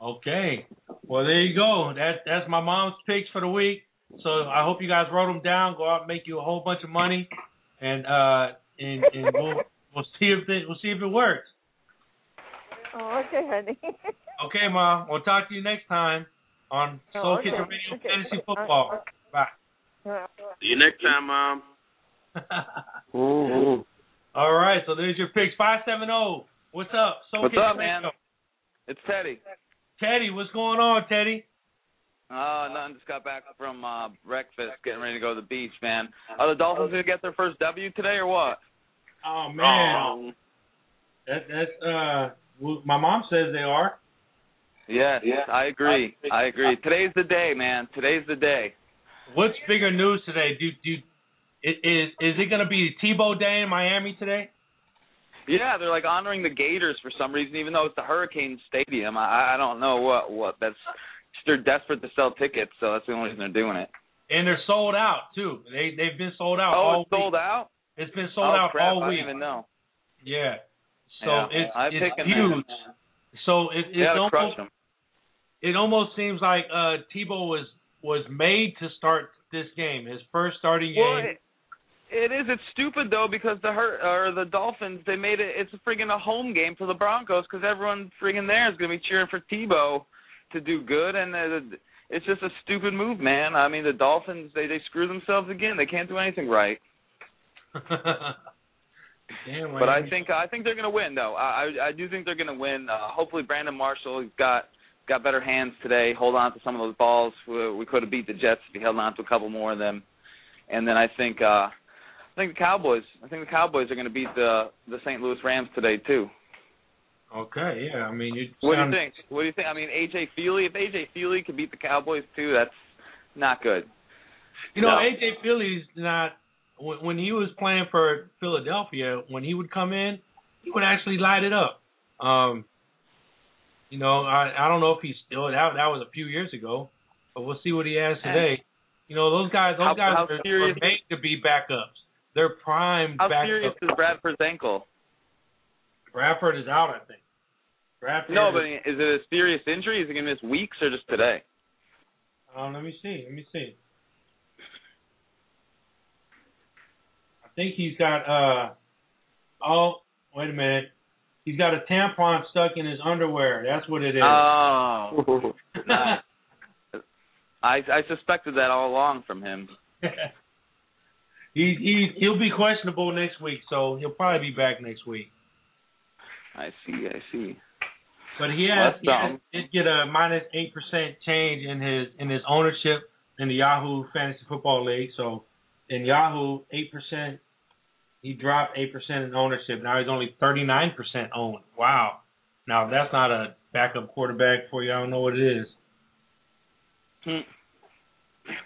Okay. 0.00 0.66
Well, 1.06 1.24
there 1.24 1.42
you 1.42 1.54
go. 1.54 1.92
That 1.94 2.22
that's 2.24 2.48
my 2.48 2.60
mom's 2.60 2.94
picks 3.06 3.28
for 3.30 3.40
the 3.40 3.48
week. 3.48 3.82
So 4.22 4.30
I 4.30 4.64
hope 4.64 4.80
you 4.80 4.88
guys 4.88 5.06
wrote 5.12 5.32
them 5.32 5.42
down. 5.42 5.76
Go 5.76 5.88
out 5.88 6.02
and 6.02 6.08
make 6.08 6.22
you 6.26 6.38
a 6.38 6.42
whole 6.42 6.62
bunch 6.64 6.82
of 6.84 6.90
money, 6.90 7.28
and 7.80 8.06
uh, 8.06 8.52
and, 8.78 9.04
and 9.12 9.26
we'll 9.34 9.62
we'll 9.94 10.06
see 10.18 10.32
if 10.32 10.48
it 10.48 10.64
we'll 10.68 10.78
see 10.82 10.90
if 10.90 11.02
it 11.02 11.06
works. 11.06 11.48
Oh, 12.96 13.22
okay, 13.26 13.46
honey. 13.48 13.78
okay, 14.46 14.68
mom. 14.70 15.08
We'll 15.08 15.22
talk 15.22 15.48
to 15.48 15.54
you 15.54 15.62
next 15.62 15.88
time 15.88 16.26
on 16.70 17.00
oh, 17.14 17.22
Soul 17.22 17.22
oh, 17.24 17.34
okay. 17.38 17.50
Kitchen 17.50 17.66
Radio 17.68 17.94
okay. 17.94 18.08
Fantasy 18.08 18.36
uh, 18.36 18.46
Football. 18.46 18.90
Uh, 18.92 18.98
Bye. 19.32 20.10
Uh, 20.10 20.26
see 20.60 20.68
you 20.68 20.78
next 20.78 21.02
time, 21.02 21.26
mom. 21.26 21.62
mm-hmm. 23.14 23.82
All 24.34 24.52
right, 24.52 24.82
so 24.86 24.94
there's 24.94 25.16
your 25.16 25.28
picks. 25.28 25.54
Five 25.56 25.80
seven 25.86 26.08
zero. 26.08 26.46
What's 26.72 26.90
up? 26.90 27.22
Soul 27.30 27.42
What's 27.42 27.52
Kitchen 27.52 27.64
up, 27.64 27.76
man? 27.76 28.02
It's 28.88 29.00
Teddy. 29.06 29.38
Teddy, 30.00 30.30
what's 30.30 30.50
going 30.50 30.80
on, 30.80 31.08
Teddy? 31.08 31.44
Uh, 32.30 32.68
nothing. 32.72 32.94
Just 32.94 33.06
got 33.06 33.24
back 33.24 33.42
from 33.58 33.84
uh 33.84 34.08
breakfast, 34.26 34.72
getting 34.84 35.00
ready 35.00 35.14
to 35.14 35.20
go 35.20 35.34
to 35.34 35.40
the 35.40 35.46
beach, 35.46 35.72
man. 35.82 36.08
Are 36.38 36.48
the 36.48 36.58
Dolphins 36.58 36.90
gonna 36.90 37.02
get 37.02 37.20
their 37.22 37.34
first 37.34 37.58
W 37.58 37.90
today 37.92 38.16
or 38.16 38.26
what? 38.26 38.58
Oh 39.26 39.50
man, 39.52 40.34
that 41.26 41.46
that's 41.48 41.82
uh, 41.82 42.34
well, 42.60 42.82
my 42.84 42.96
mom 42.98 43.24
says 43.30 43.52
they 43.52 43.58
are. 43.58 43.98
Yes, 45.24 45.48
I 45.50 45.64
agree. 45.66 46.16
I 46.30 46.44
agree. 46.44 46.76
Today's 46.82 47.10
the 47.14 47.24
day, 47.24 47.52
man. 47.54 47.88
Today's 47.94 48.24
the 48.26 48.36
day. 48.36 48.74
What's 49.34 49.54
bigger 49.66 49.90
news 49.90 50.22
today? 50.26 50.56
Do 50.58 50.70
do 50.84 50.94
is 51.62 52.08
is 52.20 52.34
it 52.38 52.50
gonna 52.50 52.68
be 52.68 52.94
Tebow 53.02 53.38
Day 53.38 53.60
in 53.62 53.68
Miami 53.68 54.16
today? 54.18 54.50
Yeah, 55.46 55.76
they're 55.78 55.90
like 55.90 56.04
honoring 56.04 56.42
the 56.42 56.50
Gators 56.50 56.96
for 57.02 57.10
some 57.18 57.32
reason, 57.32 57.56
even 57.56 57.72
though 57.72 57.86
it's 57.86 57.94
the 57.96 58.02
Hurricane 58.02 58.58
Stadium. 58.68 59.16
I 59.16 59.54
I 59.54 59.56
don't 59.56 59.80
know 59.80 59.96
what 59.96 60.30
what 60.30 60.56
that's. 60.60 60.76
They're 61.46 61.56
desperate 61.58 62.00
to 62.02 62.08
sell 62.16 62.32
tickets, 62.32 62.72
so 62.80 62.92
that's 62.92 63.06
the 63.06 63.12
only 63.12 63.30
reason 63.30 63.38
they're 63.40 63.62
doing 63.62 63.76
it. 63.76 63.90
And 64.30 64.46
they're 64.46 64.62
sold 64.66 64.94
out 64.94 65.34
too. 65.34 65.60
They 65.70 65.94
they've 65.96 66.16
been 66.16 66.32
sold 66.38 66.58
out. 66.60 66.74
Oh, 66.74 66.80
all 66.80 67.02
it's 67.02 67.10
sold 67.10 67.32
week. 67.34 67.40
out. 67.40 67.68
It's 67.96 68.14
been 68.14 68.28
sold 68.34 68.54
oh, 68.54 68.58
out 68.58 68.70
crap, 68.72 68.92
all 68.92 69.02
I 69.04 69.08
week. 69.08 69.18
didn't 69.18 69.30
even 69.30 69.40
know. 69.40 69.66
Yeah. 70.24 70.56
So 71.24 71.30
Yeah, 71.30 71.46
it's 71.52 71.72
I'm 71.74 71.92
it's 71.92 72.16
huge. 72.26 72.64
So 73.46 73.70
it 73.70 73.84
it's 73.92 74.10
almost 74.16 74.58
it 75.62 75.76
almost 75.76 76.16
seems 76.16 76.40
like 76.40 76.64
uh 76.72 77.04
Tebow 77.14 77.48
was 77.48 77.66
was 78.02 78.24
made 78.30 78.74
to 78.80 78.88
start 78.98 79.30
this 79.52 79.66
game, 79.76 80.06
his 80.06 80.20
first 80.32 80.58
starting 80.58 80.94
Well, 80.96 81.16
game. 81.22 81.26
it, 81.26 81.40
it 82.10 82.32
is. 82.32 82.46
It's 82.48 82.62
stupid 82.72 83.10
though 83.10 83.26
because 83.30 83.58
the 83.62 83.72
hurt 83.72 84.00
or 84.02 84.32
the 84.32 84.44
Dolphins 84.50 85.00
they 85.06 85.16
made 85.16 85.40
it. 85.40 85.52
It's 85.56 85.72
a 85.72 85.78
friggin' 85.88 86.14
a 86.14 86.18
home 86.18 86.54
game 86.54 86.74
for 86.76 86.86
the 86.86 86.94
Broncos 86.94 87.44
because 87.50 87.64
everyone 87.68 88.10
friggin' 88.22 88.46
there 88.46 88.70
is 88.70 88.76
gonna 88.78 88.96
be 88.96 89.02
cheering 89.08 89.26
for 89.30 89.40
Tebow 89.52 90.04
to 90.54 90.60
do 90.60 90.82
good, 90.82 91.14
and 91.14 91.34
uh, 91.34 91.76
it's 92.10 92.26
just 92.26 92.42
a 92.42 92.48
stupid 92.64 92.94
move, 92.94 93.20
man. 93.20 93.54
I 93.54 93.68
mean, 93.68 93.84
the 93.84 93.92
Dolphins 93.92 94.50
they 94.54 94.66
they 94.66 94.80
screw 94.86 95.06
themselves 95.06 95.50
again. 95.50 95.76
They 95.76 95.86
can't 95.86 96.08
do 96.08 96.18
anything 96.18 96.48
right. 96.48 96.78
Damn, 99.46 99.72
But 99.72 99.88
I 99.88 100.08
think 100.08 100.30
I 100.30 100.46
think 100.46 100.64
they're 100.64 100.76
gonna 100.76 100.90
win 100.90 101.14
though. 101.14 101.34
I 101.34 101.70
I, 101.82 101.88
I 101.88 101.92
do 101.92 102.08
think 102.08 102.24
they're 102.24 102.34
gonna 102.34 102.54
win. 102.54 102.88
Uh, 102.88 103.08
hopefully 103.08 103.42
Brandon 103.42 103.74
Marshall 103.76 104.22
he's 104.22 104.30
got 104.38 104.68
got 105.08 105.22
better 105.22 105.40
hands 105.40 105.72
today. 105.82 106.12
Hold 106.18 106.34
on 106.34 106.52
to 106.54 106.60
some 106.64 106.74
of 106.74 106.80
those 106.80 106.96
balls. 106.96 107.32
We, 107.46 107.72
we 107.74 107.86
could 107.86 108.02
have 108.02 108.10
beat 108.10 108.26
the 108.26 108.32
Jets 108.32 108.60
if 108.68 108.74
he 108.74 108.80
held 108.80 108.96
on 108.96 109.14
to 109.16 109.22
a 109.22 109.26
couple 109.26 109.48
more 109.50 109.72
of 109.72 109.78
them. 109.78 110.02
And 110.70 110.86
then 110.86 110.96
I 110.96 111.06
think 111.16 111.40
uh 111.40 111.68
I 112.36 112.36
think 112.36 112.54
the 112.54 112.58
Cowboys. 112.58 113.02
I 113.24 113.28
think 113.28 113.44
the 113.44 113.50
Cowboys 113.50 113.90
are 113.90 113.94
gonna 113.96 114.10
beat 114.10 114.32
the 114.34 114.70
the 114.88 114.98
St. 115.04 115.20
Louis 115.20 115.38
Rams 115.42 115.68
today 115.74 115.96
too. 115.96 116.28
Okay, 117.34 117.88
yeah. 117.92 118.06
I 118.06 118.12
mean, 118.12 118.34
you 118.34 118.48
What 118.60 118.76
do 118.76 118.82
you 118.82 118.90
think? 118.92 119.14
What 119.28 119.40
do 119.42 119.46
you 119.46 119.52
think? 119.52 119.66
I 119.66 119.72
mean, 119.72 119.88
AJ 119.88 120.28
Feeley. 120.38 120.66
If 120.66 120.72
AJ 120.74 121.08
Feeley 121.16 121.44
could 121.44 121.56
beat 121.56 121.70
the 121.72 121.76
Cowboys 121.76 122.22
too, 122.36 122.52
that's 122.52 122.70
not 123.34 123.60
good. 123.62 123.84
You 124.74 124.82
know, 124.82 124.88
No. 124.88 124.96
AJ 124.96 125.42
Feeley's 125.44 125.84
not 125.96 126.36
when, 126.78 127.18
he 127.18 127.32
was 127.32 127.48
playing 127.58 127.86
for 127.90 128.30
Philadelphia. 128.40 129.22
When 129.28 129.42
he 129.42 129.54
would 129.54 129.70
come 129.70 129.92
in, 129.92 130.18
he 130.62 130.70
would 130.70 130.84
actually 130.84 131.18
light 131.18 131.42
it 131.44 131.52
up. 131.52 131.80
Um, 132.24 132.64
you 133.90 133.98
know, 133.98 134.22
I 134.22 134.52
I 134.56 134.68
don't 134.68 134.80
know 134.80 134.92
if 134.92 135.00
he's 135.02 135.16
still 135.26 135.46
that 135.48 135.72
that 135.74 135.86
was 135.86 136.04
a 136.06 136.10
few 136.10 136.26
years 136.26 136.52
ago, 136.52 136.88
but 137.34 137.42
we'll 137.42 137.58
see 137.64 137.72
what 137.72 137.86
he 137.86 137.94
has 137.94 138.16
today. 138.22 138.62
You 139.08 139.16
know, 139.16 139.30
those 139.30 139.50
guys 139.50 139.74
those 139.76 139.86
How- 139.88 139.94
guys 139.94 140.14
how 140.16 140.26
are, 140.30 140.70
are 140.70 140.74
made 140.80 141.00
to 141.10 141.18
be 141.18 141.40
backups. 141.40 141.98
They're 142.34 142.50
prime 142.64 143.16
How 143.18 143.28
backups. 143.28 143.46
serious 143.46 143.74
is 143.82 143.90
Bradford's 143.96 144.40
ankle? 144.40 144.86
Bradford 146.12 146.56
is 146.58 146.66
out, 146.68 146.90
I 146.90 147.04
think. 147.06 147.20
No, 148.28 148.50
but 148.52 148.64
is 148.64 148.98
it 148.98 149.00
a 149.00 149.18
serious 149.30 149.62
injury? 149.66 150.02
Is 150.02 150.08
he 150.08 150.14
gonna 150.14 150.30
miss 150.30 150.42
weeks 150.42 150.76
or 150.82 150.90
just 150.90 151.08
today? 151.08 151.42
Um, 152.56 152.74
let 152.74 152.82
me 152.82 152.94
see. 153.02 153.24
Let 153.26 153.34
me 153.34 153.46
see. 153.52 153.76
I 157.44 157.48
think 157.56 157.74
he's 157.76 157.96
got 157.98 158.22
uh 158.28 158.70
oh 159.66 159.94
wait 160.34 160.50
a 160.50 160.52
minute. 160.52 160.86
He's 161.44 161.58
got 161.58 161.74
a 161.74 161.80
tampon 161.90 162.42
stuck 162.50 162.72
in 162.76 162.86
his 162.86 162.98
underwear. 163.04 163.64
That's 163.66 163.88
what 163.88 164.02
it 164.02 164.16
is. 164.16 164.22
Oh, 164.24 165.54
nice. 165.86 166.20
I 167.62 167.76
I 167.76 168.02
suspected 168.08 168.54
that 168.56 168.70
all 168.70 168.90
along 168.90 169.24
from 169.26 169.42
him. 169.42 169.68
he 171.54 171.76
he 171.78 172.12
he'll 172.18 172.38
be 172.38 172.50
questionable 172.54 173.12
next 173.12 173.40
week, 173.40 173.60
so 173.70 173.96
he'll 173.96 174.10
probably 174.10 174.50
be 174.50 174.54
back 174.54 174.80
next 174.80 175.06
week. 175.06 175.30
I 176.56 176.68
see, 176.86 177.08
I 177.08 177.18
see. 177.32 177.56
But 178.38 178.50
he 178.50 178.68
has, 178.68 178.94
he 179.00 179.08
has 179.10 179.38
did 179.52 179.72
get 179.72 179.86
a 179.86 180.06
minus 180.06 180.42
eight 180.52 180.72
percent 180.74 181.16
change 181.24 181.64
in 181.64 181.80
his 181.80 182.08
in 182.18 182.28
his 182.28 182.42
ownership 182.48 183.08
in 183.38 183.48
the 183.48 183.54
Yahoo 183.54 184.04
Fantasy 184.12 184.40
Football 184.48 184.84
League. 184.84 185.10
So 185.16 185.44
in 185.88 186.04
Yahoo, 186.04 186.60
eight 186.72 186.90
percent 186.92 187.40
he 188.22 188.32
dropped 188.32 188.76
eight 188.76 188.92
percent 188.92 189.24
in 189.24 189.34
ownership. 189.34 189.82
Now 189.82 189.98
he's 190.00 190.08
only 190.08 190.34
thirty 190.40 190.64
nine 190.64 190.92
percent 190.96 191.30
owned. 191.34 191.62
Wow. 191.78 192.18
Now 192.66 192.86
if 192.86 192.90
that's 192.90 193.12
not 193.12 193.30
a 193.30 193.54
backup 193.72 194.12
quarterback 194.12 194.70
for 194.70 194.82
you, 194.82 194.92
I 194.92 195.00
don't 195.00 195.10
know 195.10 195.20
what 195.20 195.34
it 195.36 195.58
is. 195.58 195.66
Hmm. 197.24 197.38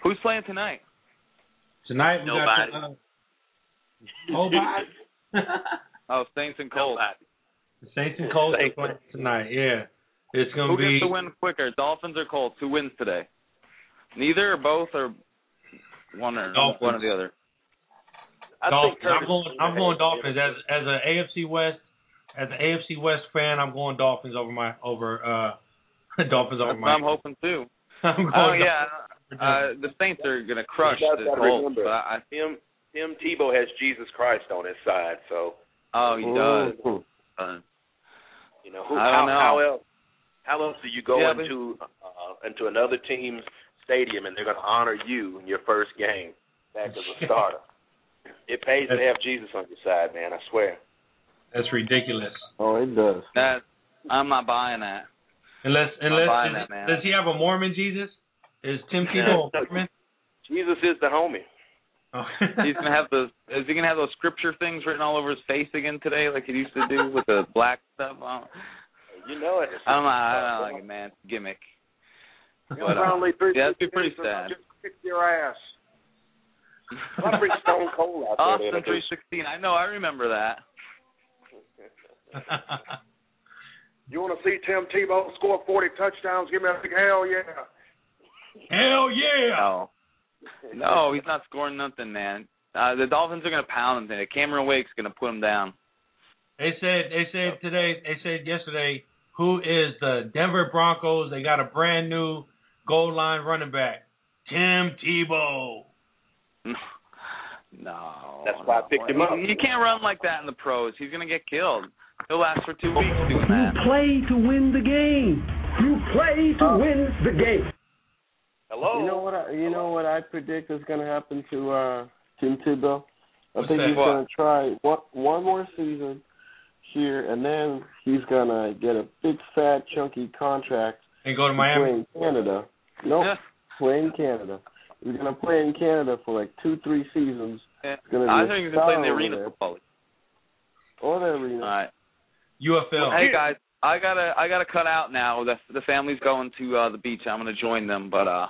Who's 0.03 0.17
playing 0.21 0.43
tonight? 0.47 0.81
Tonight 1.87 2.19
we 2.19 2.25
Nobody. 2.27 2.71
got 2.71 2.71
the, 2.71 2.87
uh, 2.87 2.89
nobody. 4.29 4.59
Oh, 6.11 6.25
Saints 6.33 6.57
and 6.59 6.71
Colts. 6.71 6.99
The 7.81 7.87
Saints 7.95 8.19
and 8.19 8.31
Colts 8.31 8.57
Saints. 8.59 8.75
are 8.77 8.87
playing 8.87 8.99
tonight. 9.11 9.51
Yeah, 9.51 9.83
it's 10.33 10.53
gonna 10.53 10.71
Who 10.73 10.77
be. 10.77 10.99
gets 10.99 11.03
the 11.03 11.07
win 11.07 11.31
quicker, 11.39 11.71
Dolphins 11.77 12.17
or 12.17 12.25
Colts? 12.25 12.55
Who 12.59 12.69
wins 12.69 12.91
today? 12.97 13.27
Neither 14.17 14.53
or 14.53 14.57
both 14.57 14.89
or 14.93 15.13
one 16.17 16.37
or 16.37 16.51
Dolphins. 16.53 16.81
one 16.81 16.95
or 16.95 16.99
the 16.99 17.13
other. 17.13 17.31
I 18.61 18.69
Dolphins. 18.69 18.97
Think 19.01 19.13
I'm 19.21 19.27
going. 19.27 19.55
I'm 19.59 19.75
going 19.75 19.97
Dolphins 19.97 20.37
as 20.37 20.55
as 20.69 20.83
an 20.85 20.99
AFC 21.07 21.47
West 21.47 21.79
as 22.37 22.49
an 22.51 22.57
AFC 22.59 22.99
West 23.01 23.23
fan. 23.31 23.59
I'm 23.59 23.71
going 23.73 23.97
Dolphins 23.97 24.35
over 24.37 24.51
my 24.51 24.73
over 24.83 25.23
uh 25.23 25.51
Dolphins 26.29 26.59
over 26.61 26.73
That's 26.73 26.81
what 26.81 26.87
my. 26.87 26.93
I'm 26.93 27.03
hoping 27.03 27.35
too. 27.41 27.65
I'm 28.03 28.15
going 28.17 28.31
Oh 28.35 28.53
yeah, 28.53 29.37
uh, 29.39 29.73
the 29.79 29.89
Saints 29.99 30.21
are 30.25 30.43
gonna 30.43 30.65
crush 30.65 30.99
You 30.99 31.15
the 31.17 31.31
Colts, 31.37 31.75
but 31.77 31.87
I, 31.87 32.17
I 32.17 32.19
Tim 32.29 32.57
Tim 32.93 33.15
Tebow 33.23 33.55
has 33.57 33.67
Jesus 33.79 34.07
Christ 34.15 34.45
on 34.51 34.65
his 34.65 34.75
side, 34.85 35.17
so 35.29 35.53
oh 35.93 36.17
he 36.17 36.25
does. 36.25 37.03
Uh, 37.39 37.59
you 38.65 38.71
know 38.71 38.83
who, 38.87 38.95
I 38.95 38.99
how, 38.99 39.11
don't 39.23 39.27
know. 39.27 39.39
how 39.39 39.59
else 39.59 39.83
how 40.43 40.63
else 40.63 40.75
do 40.83 40.89
you 40.89 41.01
go 41.01 41.19
Yeah, 41.19 41.33
but- 41.35 41.43
into 41.45 41.77
uh, 41.81 42.47
into 42.47 42.67
another 42.67 42.97
team's 43.07 43.43
stadium 43.83 44.25
and 44.25 44.35
they're 44.35 44.45
going 44.45 44.57
to 44.57 44.61
honor 44.61 44.95
you 45.07 45.39
in 45.39 45.47
your 45.47 45.59
first 45.65 45.91
game 45.97 46.31
back 46.73 46.89
as 46.89 46.97
a 46.97 47.15
starter? 47.25 47.57
It 48.47 48.61
pays 48.63 48.89
to 48.89 48.97
have 48.97 49.17
Jesus 49.23 49.49
on 49.55 49.65
your 49.69 49.77
side, 49.83 50.13
man. 50.13 50.33
I 50.33 50.39
swear. 50.51 50.77
That's 51.53 51.67
ridiculous. 51.73 52.33
Oh, 52.59 52.75
it 52.75 52.93
does. 52.95 53.23
that 53.35 53.59
I'm 54.09 54.27
not 54.29 54.45
buying 54.45 54.81
that. 54.81 55.05
Unless 55.63 55.89
I'm 56.01 56.07
unless 56.11 56.27
buying 56.27 56.53
that, 56.53 56.69
man. 56.69 56.87
does 56.87 56.99
he 57.03 57.11
have 57.11 57.27
a 57.27 57.37
Mormon 57.37 57.73
Jesus? 57.75 58.09
Is 58.63 58.79
Tim 58.91 59.05
Tebow 59.15 59.49
a 59.53 59.65
Mormon? 59.71 59.87
Jesus 60.47 60.77
is 60.83 60.97
the 61.01 61.07
homie. 61.07 61.45
Oh. 62.13 62.23
He's 62.65 62.75
gonna 62.75 62.91
have 62.91 63.05
those. 63.11 63.29
Is 63.49 63.67
he 63.67 63.73
gonna 63.73 63.87
have 63.87 63.97
those 63.97 64.11
scripture 64.13 64.53
things 64.59 64.83
written 64.85 65.01
all 65.01 65.17
over 65.17 65.29
his 65.29 65.39
face 65.47 65.67
again 65.73 65.99
today, 66.01 66.29
like 66.33 66.45
he 66.45 66.53
used 66.53 66.73
to 66.73 66.87
do 66.87 67.11
with 67.13 67.25
the 67.27 67.43
black 67.53 67.79
stuff? 67.93 68.17
on? 68.21 68.45
You 69.27 69.39
know 69.39 69.61
it. 69.61 69.69
I 69.85 69.93
don't 69.93 70.03
know. 70.03 70.09
I 70.09 70.57
don't 70.57 70.73
like 70.73 70.81
it, 70.83 70.87
man. 70.87 71.07
It's 71.07 71.15
a 71.23 71.27
gimmick. 71.27 71.59
But, 72.69 72.97
uh, 72.97 73.19
three 73.37 73.53
yeah, 73.55 73.65
that'd 73.65 73.79
be 73.79 73.87
pretty 73.87 74.15
sad. 74.21 74.49
Just 74.49 74.61
kick 74.81 74.93
your 75.03 75.23
ass. 75.23 75.55
I'll 77.23 77.39
Stone 77.61 77.89
Cold 77.95 78.25
out 78.29 78.37
there. 78.37 78.45
Austin 78.45 78.71
then. 78.73 78.83
316. 78.83 79.45
I 79.45 79.57
know. 79.59 79.73
I 79.73 79.83
remember 79.83 80.29
that. 80.29 80.59
You 84.09 84.21
want 84.21 84.33
to 84.33 84.41
see 84.43 84.57
Tim 84.65 84.89
Tebow 84.89 85.33
score 85.35 85.61
40 85.67 85.87
touchdowns? 85.95 86.49
Give 86.49 86.63
me 86.63 86.69
a 86.69 86.81
big 86.81 86.91
hell 86.91 87.27
yeah. 87.27 87.45
Hell 88.73 89.13
yeah! 89.13 89.53
No, 89.53 89.89
no, 90.75 91.13
he's 91.13 91.23
not 91.27 91.41
scoring 91.49 91.77
nothing, 91.77 92.11
man. 92.11 92.47
Uh, 92.75 92.95
the 92.95 93.07
Dolphins 93.07 93.43
are 93.45 93.49
gonna 93.49 93.63
pound 93.63 94.03
him 94.03 94.09
today. 94.09 94.27
Cameron 94.31 94.67
Wake's 94.67 94.91
gonna 94.95 95.09
put 95.09 95.29
him 95.29 95.41
down. 95.41 95.73
They 96.57 96.71
said 96.79 97.11
they 97.11 97.27
said 97.31 97.59
today 97.61 98.01
they 98.03 98.17
said 98.23 98.47
yesterday 98.47 99.03
who 99.35 99.59
is 99.59 99.95
the 100.01 100.29
Denver 100.33 100.69
Broncos? 100.71 101.31
They 101.31 101.41
got 101.41 101.59
a 101.59 101.63
brand 101.63 102.09
new 102.09 102.43
goal 102.87 103.13
line 103.13 103.41
running 103.41 103.71
back, 103.71 104.07
Tim 104.49 104.95
Tebow. 105.03 105.83
No. 107.71 108.41
That's 108.45 108.57
why 108.65 108.79
I 108.79 108.81
picked 108.89 109.09
him 109.09 109.21
up. 109.21 109.29
He, 109.37 109.45
he 109.45 109.55
can't 109.55 109.79
run 109.79 110.01
like 110.01 110.21
that 110.23 110.39
in 110.41 110.47
the 110.47 110.53
pros. 110.53 110.93
He's 110.97 111.11
gonna 111.11 111.27
get 111.27 111.45
killed. 111.47 111.85
He'll 112.27 112.39
last 112.39 112.61
for 112.65 112.73
two 112.73 112.89
weeks 112.89 113.15
doing 113.29 113.47
You 113.47 113.71
play 113.85 114.21
to 114.27 114.35
win 114.35 114.73
the 114.73 114.81
game. 114.81 115.45
You 115.79 116.01
play 116.11 116.53
to 116.59 116.77
win 116.77 117.07
the 117.23 117.31
game. 117.31 117.71
Hello. 118.69 118.99
You 119.01 119.07
know 119.07 119.17
what? 119.17 119.33
I, 119.33 119.51
you 119.51 119.69
know 119.69 119.89
what 119.89 120.05
I 120.05 120.21
predict 120.21 120.71
is 120.71 120.81
going 120.87 120.99
to 120.99 121.05
happen 121.05 121.43
to 121.51 121.71
uh, 121.71 122.07
Tim 122.39 122.57
Tebow. 122.65 123.03
I 123.55 123.59
What's 123.59 123.67
think 123.69 123.81
he's 123.81 123.95
going 123.95 124.25
to 124.25 124.27
try 124.35 124.75
one 124.81 124.99
one 125.13 125.43
more 125.43 125.67
season 125.75 126.21
here, 126.93 127.31
and 127.31 127.43
then 127.43 127.83
he's 128.05 128.23
going 128.29 128.47
to 128.47 128.79
get 128.79 128.95
a 128.95 129.07
big 129.23 129.37
fat 129.55 129.79
chunky 129.95 130.29
contract 130.37 130.99
And 131.25 131.35
go 131.35 131.47
to 131.47 131.53
to 131.53 131.57
Miami. 131.57 131.83
play 131.83 131.91
in 131.91 132.05
Canada. 132.21 132.65
Nope, 133.05 133.37
play 133.79 133.99
in 133.99 134.11
Canada. 134.15 134.59
He's 135.03 135.13
going 135.15 135.33
to 135.33 135.39
play 135.39 135.61
in 135.61 135.73
Canada 135.73 136.17
for 136.25 136.39
like 136.39 136.51
two, 136.61 136.77
three 136.83 137.05
seasons. 137.13 137.59
Yeah. 137.83 137.95
gonna 138.11 138.25
be 138.25 138.29
I 138.29 138.43
a 138.43 138.47
think 138.47 138.65
he's 138.65 138.73
gonna 138.75 138.85
play 138.85 138.95
in 138.95 139.01
the 139.01 139.07
arena 139.07 139.35
over 139.35 139.43
there. 139.43 139.49
football. 139.51 139.77
Or 141.01 141.19
the 141.19 141.25
arena. 141.27 141.63
All 141.63 141.69
right. 141.69 141.89
UFL. 142.61 143.17
Hey 143.17 143.31
guys, 143.31 143.55
I 143.81 143.99
gotta 143.99 144.33
I 144.37 144.49
gotta 144.49 144.65
cut 144.65 144.85
out 144.85 145.13
now. 145.13 145.45
The 145.45 145.55
the 145.73 145.79
family's 145.87 146.19
going 146.19 146.51
to 146.57 146.75
uh 146.75 146.89
the 146.89 146.97
beach. 146.97 147.21
I'm 147.25 147.39
gonna 147.39 147.53
join 147.53 147.87
them, 147.87 148.09
but 148.09 148.27
uh 148.27 148.47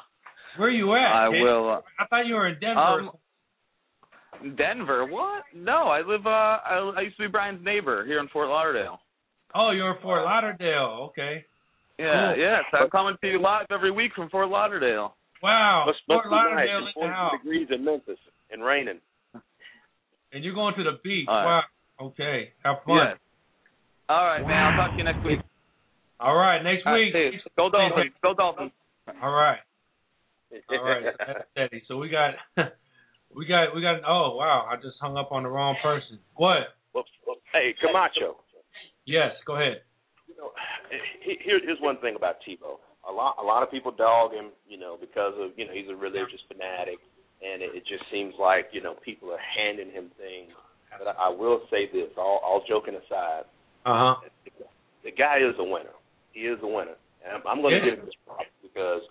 Where 0.59 0.67
are 0.67 0.71
you 0.71 0.93
at? 0.93 0.99
I 0.99 1.29
kid? 1.31 1.41
will. 1.41 1.69
Uh, 1.69 1.81
I 1.99 2.05
thought 2.07 2.25
you 2.27 2.35
were 2.35 2.47
in 2.47 2.59
Denver. 2.59 2.79
Um, 2.81 4.55
Denver? 4.57 5.05
What? 5.05 5.43
No, 5.55 5.87
I 5.87 6.01
live. 6.01 6.25
Uh, 6.25 6.29
I, 6.29 6.93
I 6.97 7.01
used 7.01 7.17
to 7.17 7.23
be 7.23 7.27
Brian's 7.27 7.63
neighbor 7.63 8.05
here 8.05 8.19
in 8.19 8.27
Fort 8.29 8.49
Lauderdale. 8.49 8.99
oh, 9.55 9.71
you're 9.71 9.95
in 9.95 10.01
Fort 10.01 10.23
Lauderdale. 10.23 11.09
Okay. 11.11 11.45
Yeah, 11.97 12.33
Cool. 12.33 12.43
yes. 12.43 12.63
I'm 12.73 12.89
coming 12.89 13.15
to 13.21 13.27
you 13.27 13.41
live 13.41 13.65
every 13.71 13.91
week 13.91 14.11
from 14.15 14.29
Fort 14.29 14.47
Lauderdale. 14.49 15.15
Wow. 15.43 15.83
Must, 15.87 15.99
Fort 16.07 16.25
must 16.29 16.49
be 16.49 16.55
nice. 16.55 16.67
Lauderdale 16.67 16.87
It's 16.87 16.97
in 16.97 17.07
the 17.09 17.13
house. 17.13 17.31
degrees 17.43 17.67
in 17.71 17.83
Memphis 17.85 18.19
and 18.51 18.63
raining. 18.63 18.99
And 20.31 20.43
you're 20.43 20.53
going 20.53 20.75
to 20.77 20.83
the 20.83 20.99
beach. 21.03 21.25
All 21.27 21.35
right. 21.35 21.63
Wow. 21.99 22.07
Okay. 22.07 22.49
Have 22.63 22.77
fun. 22.85 22.95
Yes. 22.97 23.17
All 24.07 24.25
right, 24.25 24.41
man. 24.47 24.73
I'll 24.73 24.77
talk 24.87 24.91
to 24.91 24.97
you 24.97 25.03
next 25.03 25.25
week. 25.25 25.39
All 26.19 26.35
right. 26.35 26.61
Next 26.63 26.85
All 26.85 26.93
right, 26.93 26.99
week. 26.99 27.13
see 27.13 27.29
you. 27.35 27.39
Go 27.57 27.69
Dolphins. 27.69 28.11
Go 28.23 28.33
Dolphins. 28.33 28.71
All 29.21 29.31
right. 29.31 29.59
All 30.69 30.83
right. 30.83 31.03
That's 31.17 31.45
steady. 31.51 31.83
So 31.87 31.97
we 31.97 32.09
got, 32.09 32.33
we 33.35 33.45
got, 33.45 33.75
we 33.75 33.81
got. 33.81 34.01
Oh 34.07 34.35
wow! 34.35 34.67
I 34.69 34.75
just 34.75 34.97
hung 35.01 35.17
up 35.17 35.31
on 35.31 35.43
the 35.43 35.49
wrong 35.49 35.75
person. 35.83 36.19
What? 36.35 36.75
Well, 36.93 37.05
well, 37.27 37.37
hey, 37.53 37.73
Camacho. 37.81 38.37
Yes. 39.05 39.31
Go 39.45 39.55
ahead. 39.55 39.81
You 40.27 40.35
know, 40.37 40.51
here, 41.23 41.59
here's 41.63 41.81
one 41.81 41.97
thing 42.01 42.15
about 42.15 42.35
Tebow. 42.47 42.77
A 43.09 43.11
lot, 43.11 43.37
a 43.41 43.45
lot 43.45 43.63
of 43.63 43.71
people 43.71 43.91
dog 43.91 44.33
him, 44.33 44.51
you 44.67 44.77
know, 44.77 44.97
because 44.99 45.33
of 45.39 45.51
you 45.57 45.65
know 45.65 45.73
he's 45.73 45.89
a 45.89 45.95
religious 45.95 46.41
fanatic, 46.47 46.99
and 47.41 47.61
it, 47.61 47.71
it 47.73 47.83
just 47.87 48.03
seems 48.11 48.33
like 48.39 48.67
you 48.71 48.81
know 48.81 48.95
people 49.03 49.31
are 49.31 49.41
handing 49.41 49.89
him 49.91 50.11
things. 50.17 50.51
But 50.97 51.07
I, 51.15 51.27
I 51.27 51.29
will 51.29 51.61
say 51.71 51.85
this, 51.91 52.09
all, 52.17 52.41
all 52.43 52.63
joking 52.67 52.95
aside, 52.95 53.45
Uh 53.85 54.15
huh. 54.17 54.29
the 55.03 55.11
guy 55.11 55.37
is 55.37 55.55
a 55.59 55.63
winner. 55.63 55.93
He 56.33 56.41
is 56.41 56.57
a 56.61 56.67
winner, 56.67 56.97
and 57.25 57.41
I'm, 57.45 57.61
going 57.61 57.79
to 57.79 57.85
Yeah. 57.85 57.95
give 57.95 58.05
this 58.05 58.15
props 58.25 58.49
because 58.61 59.03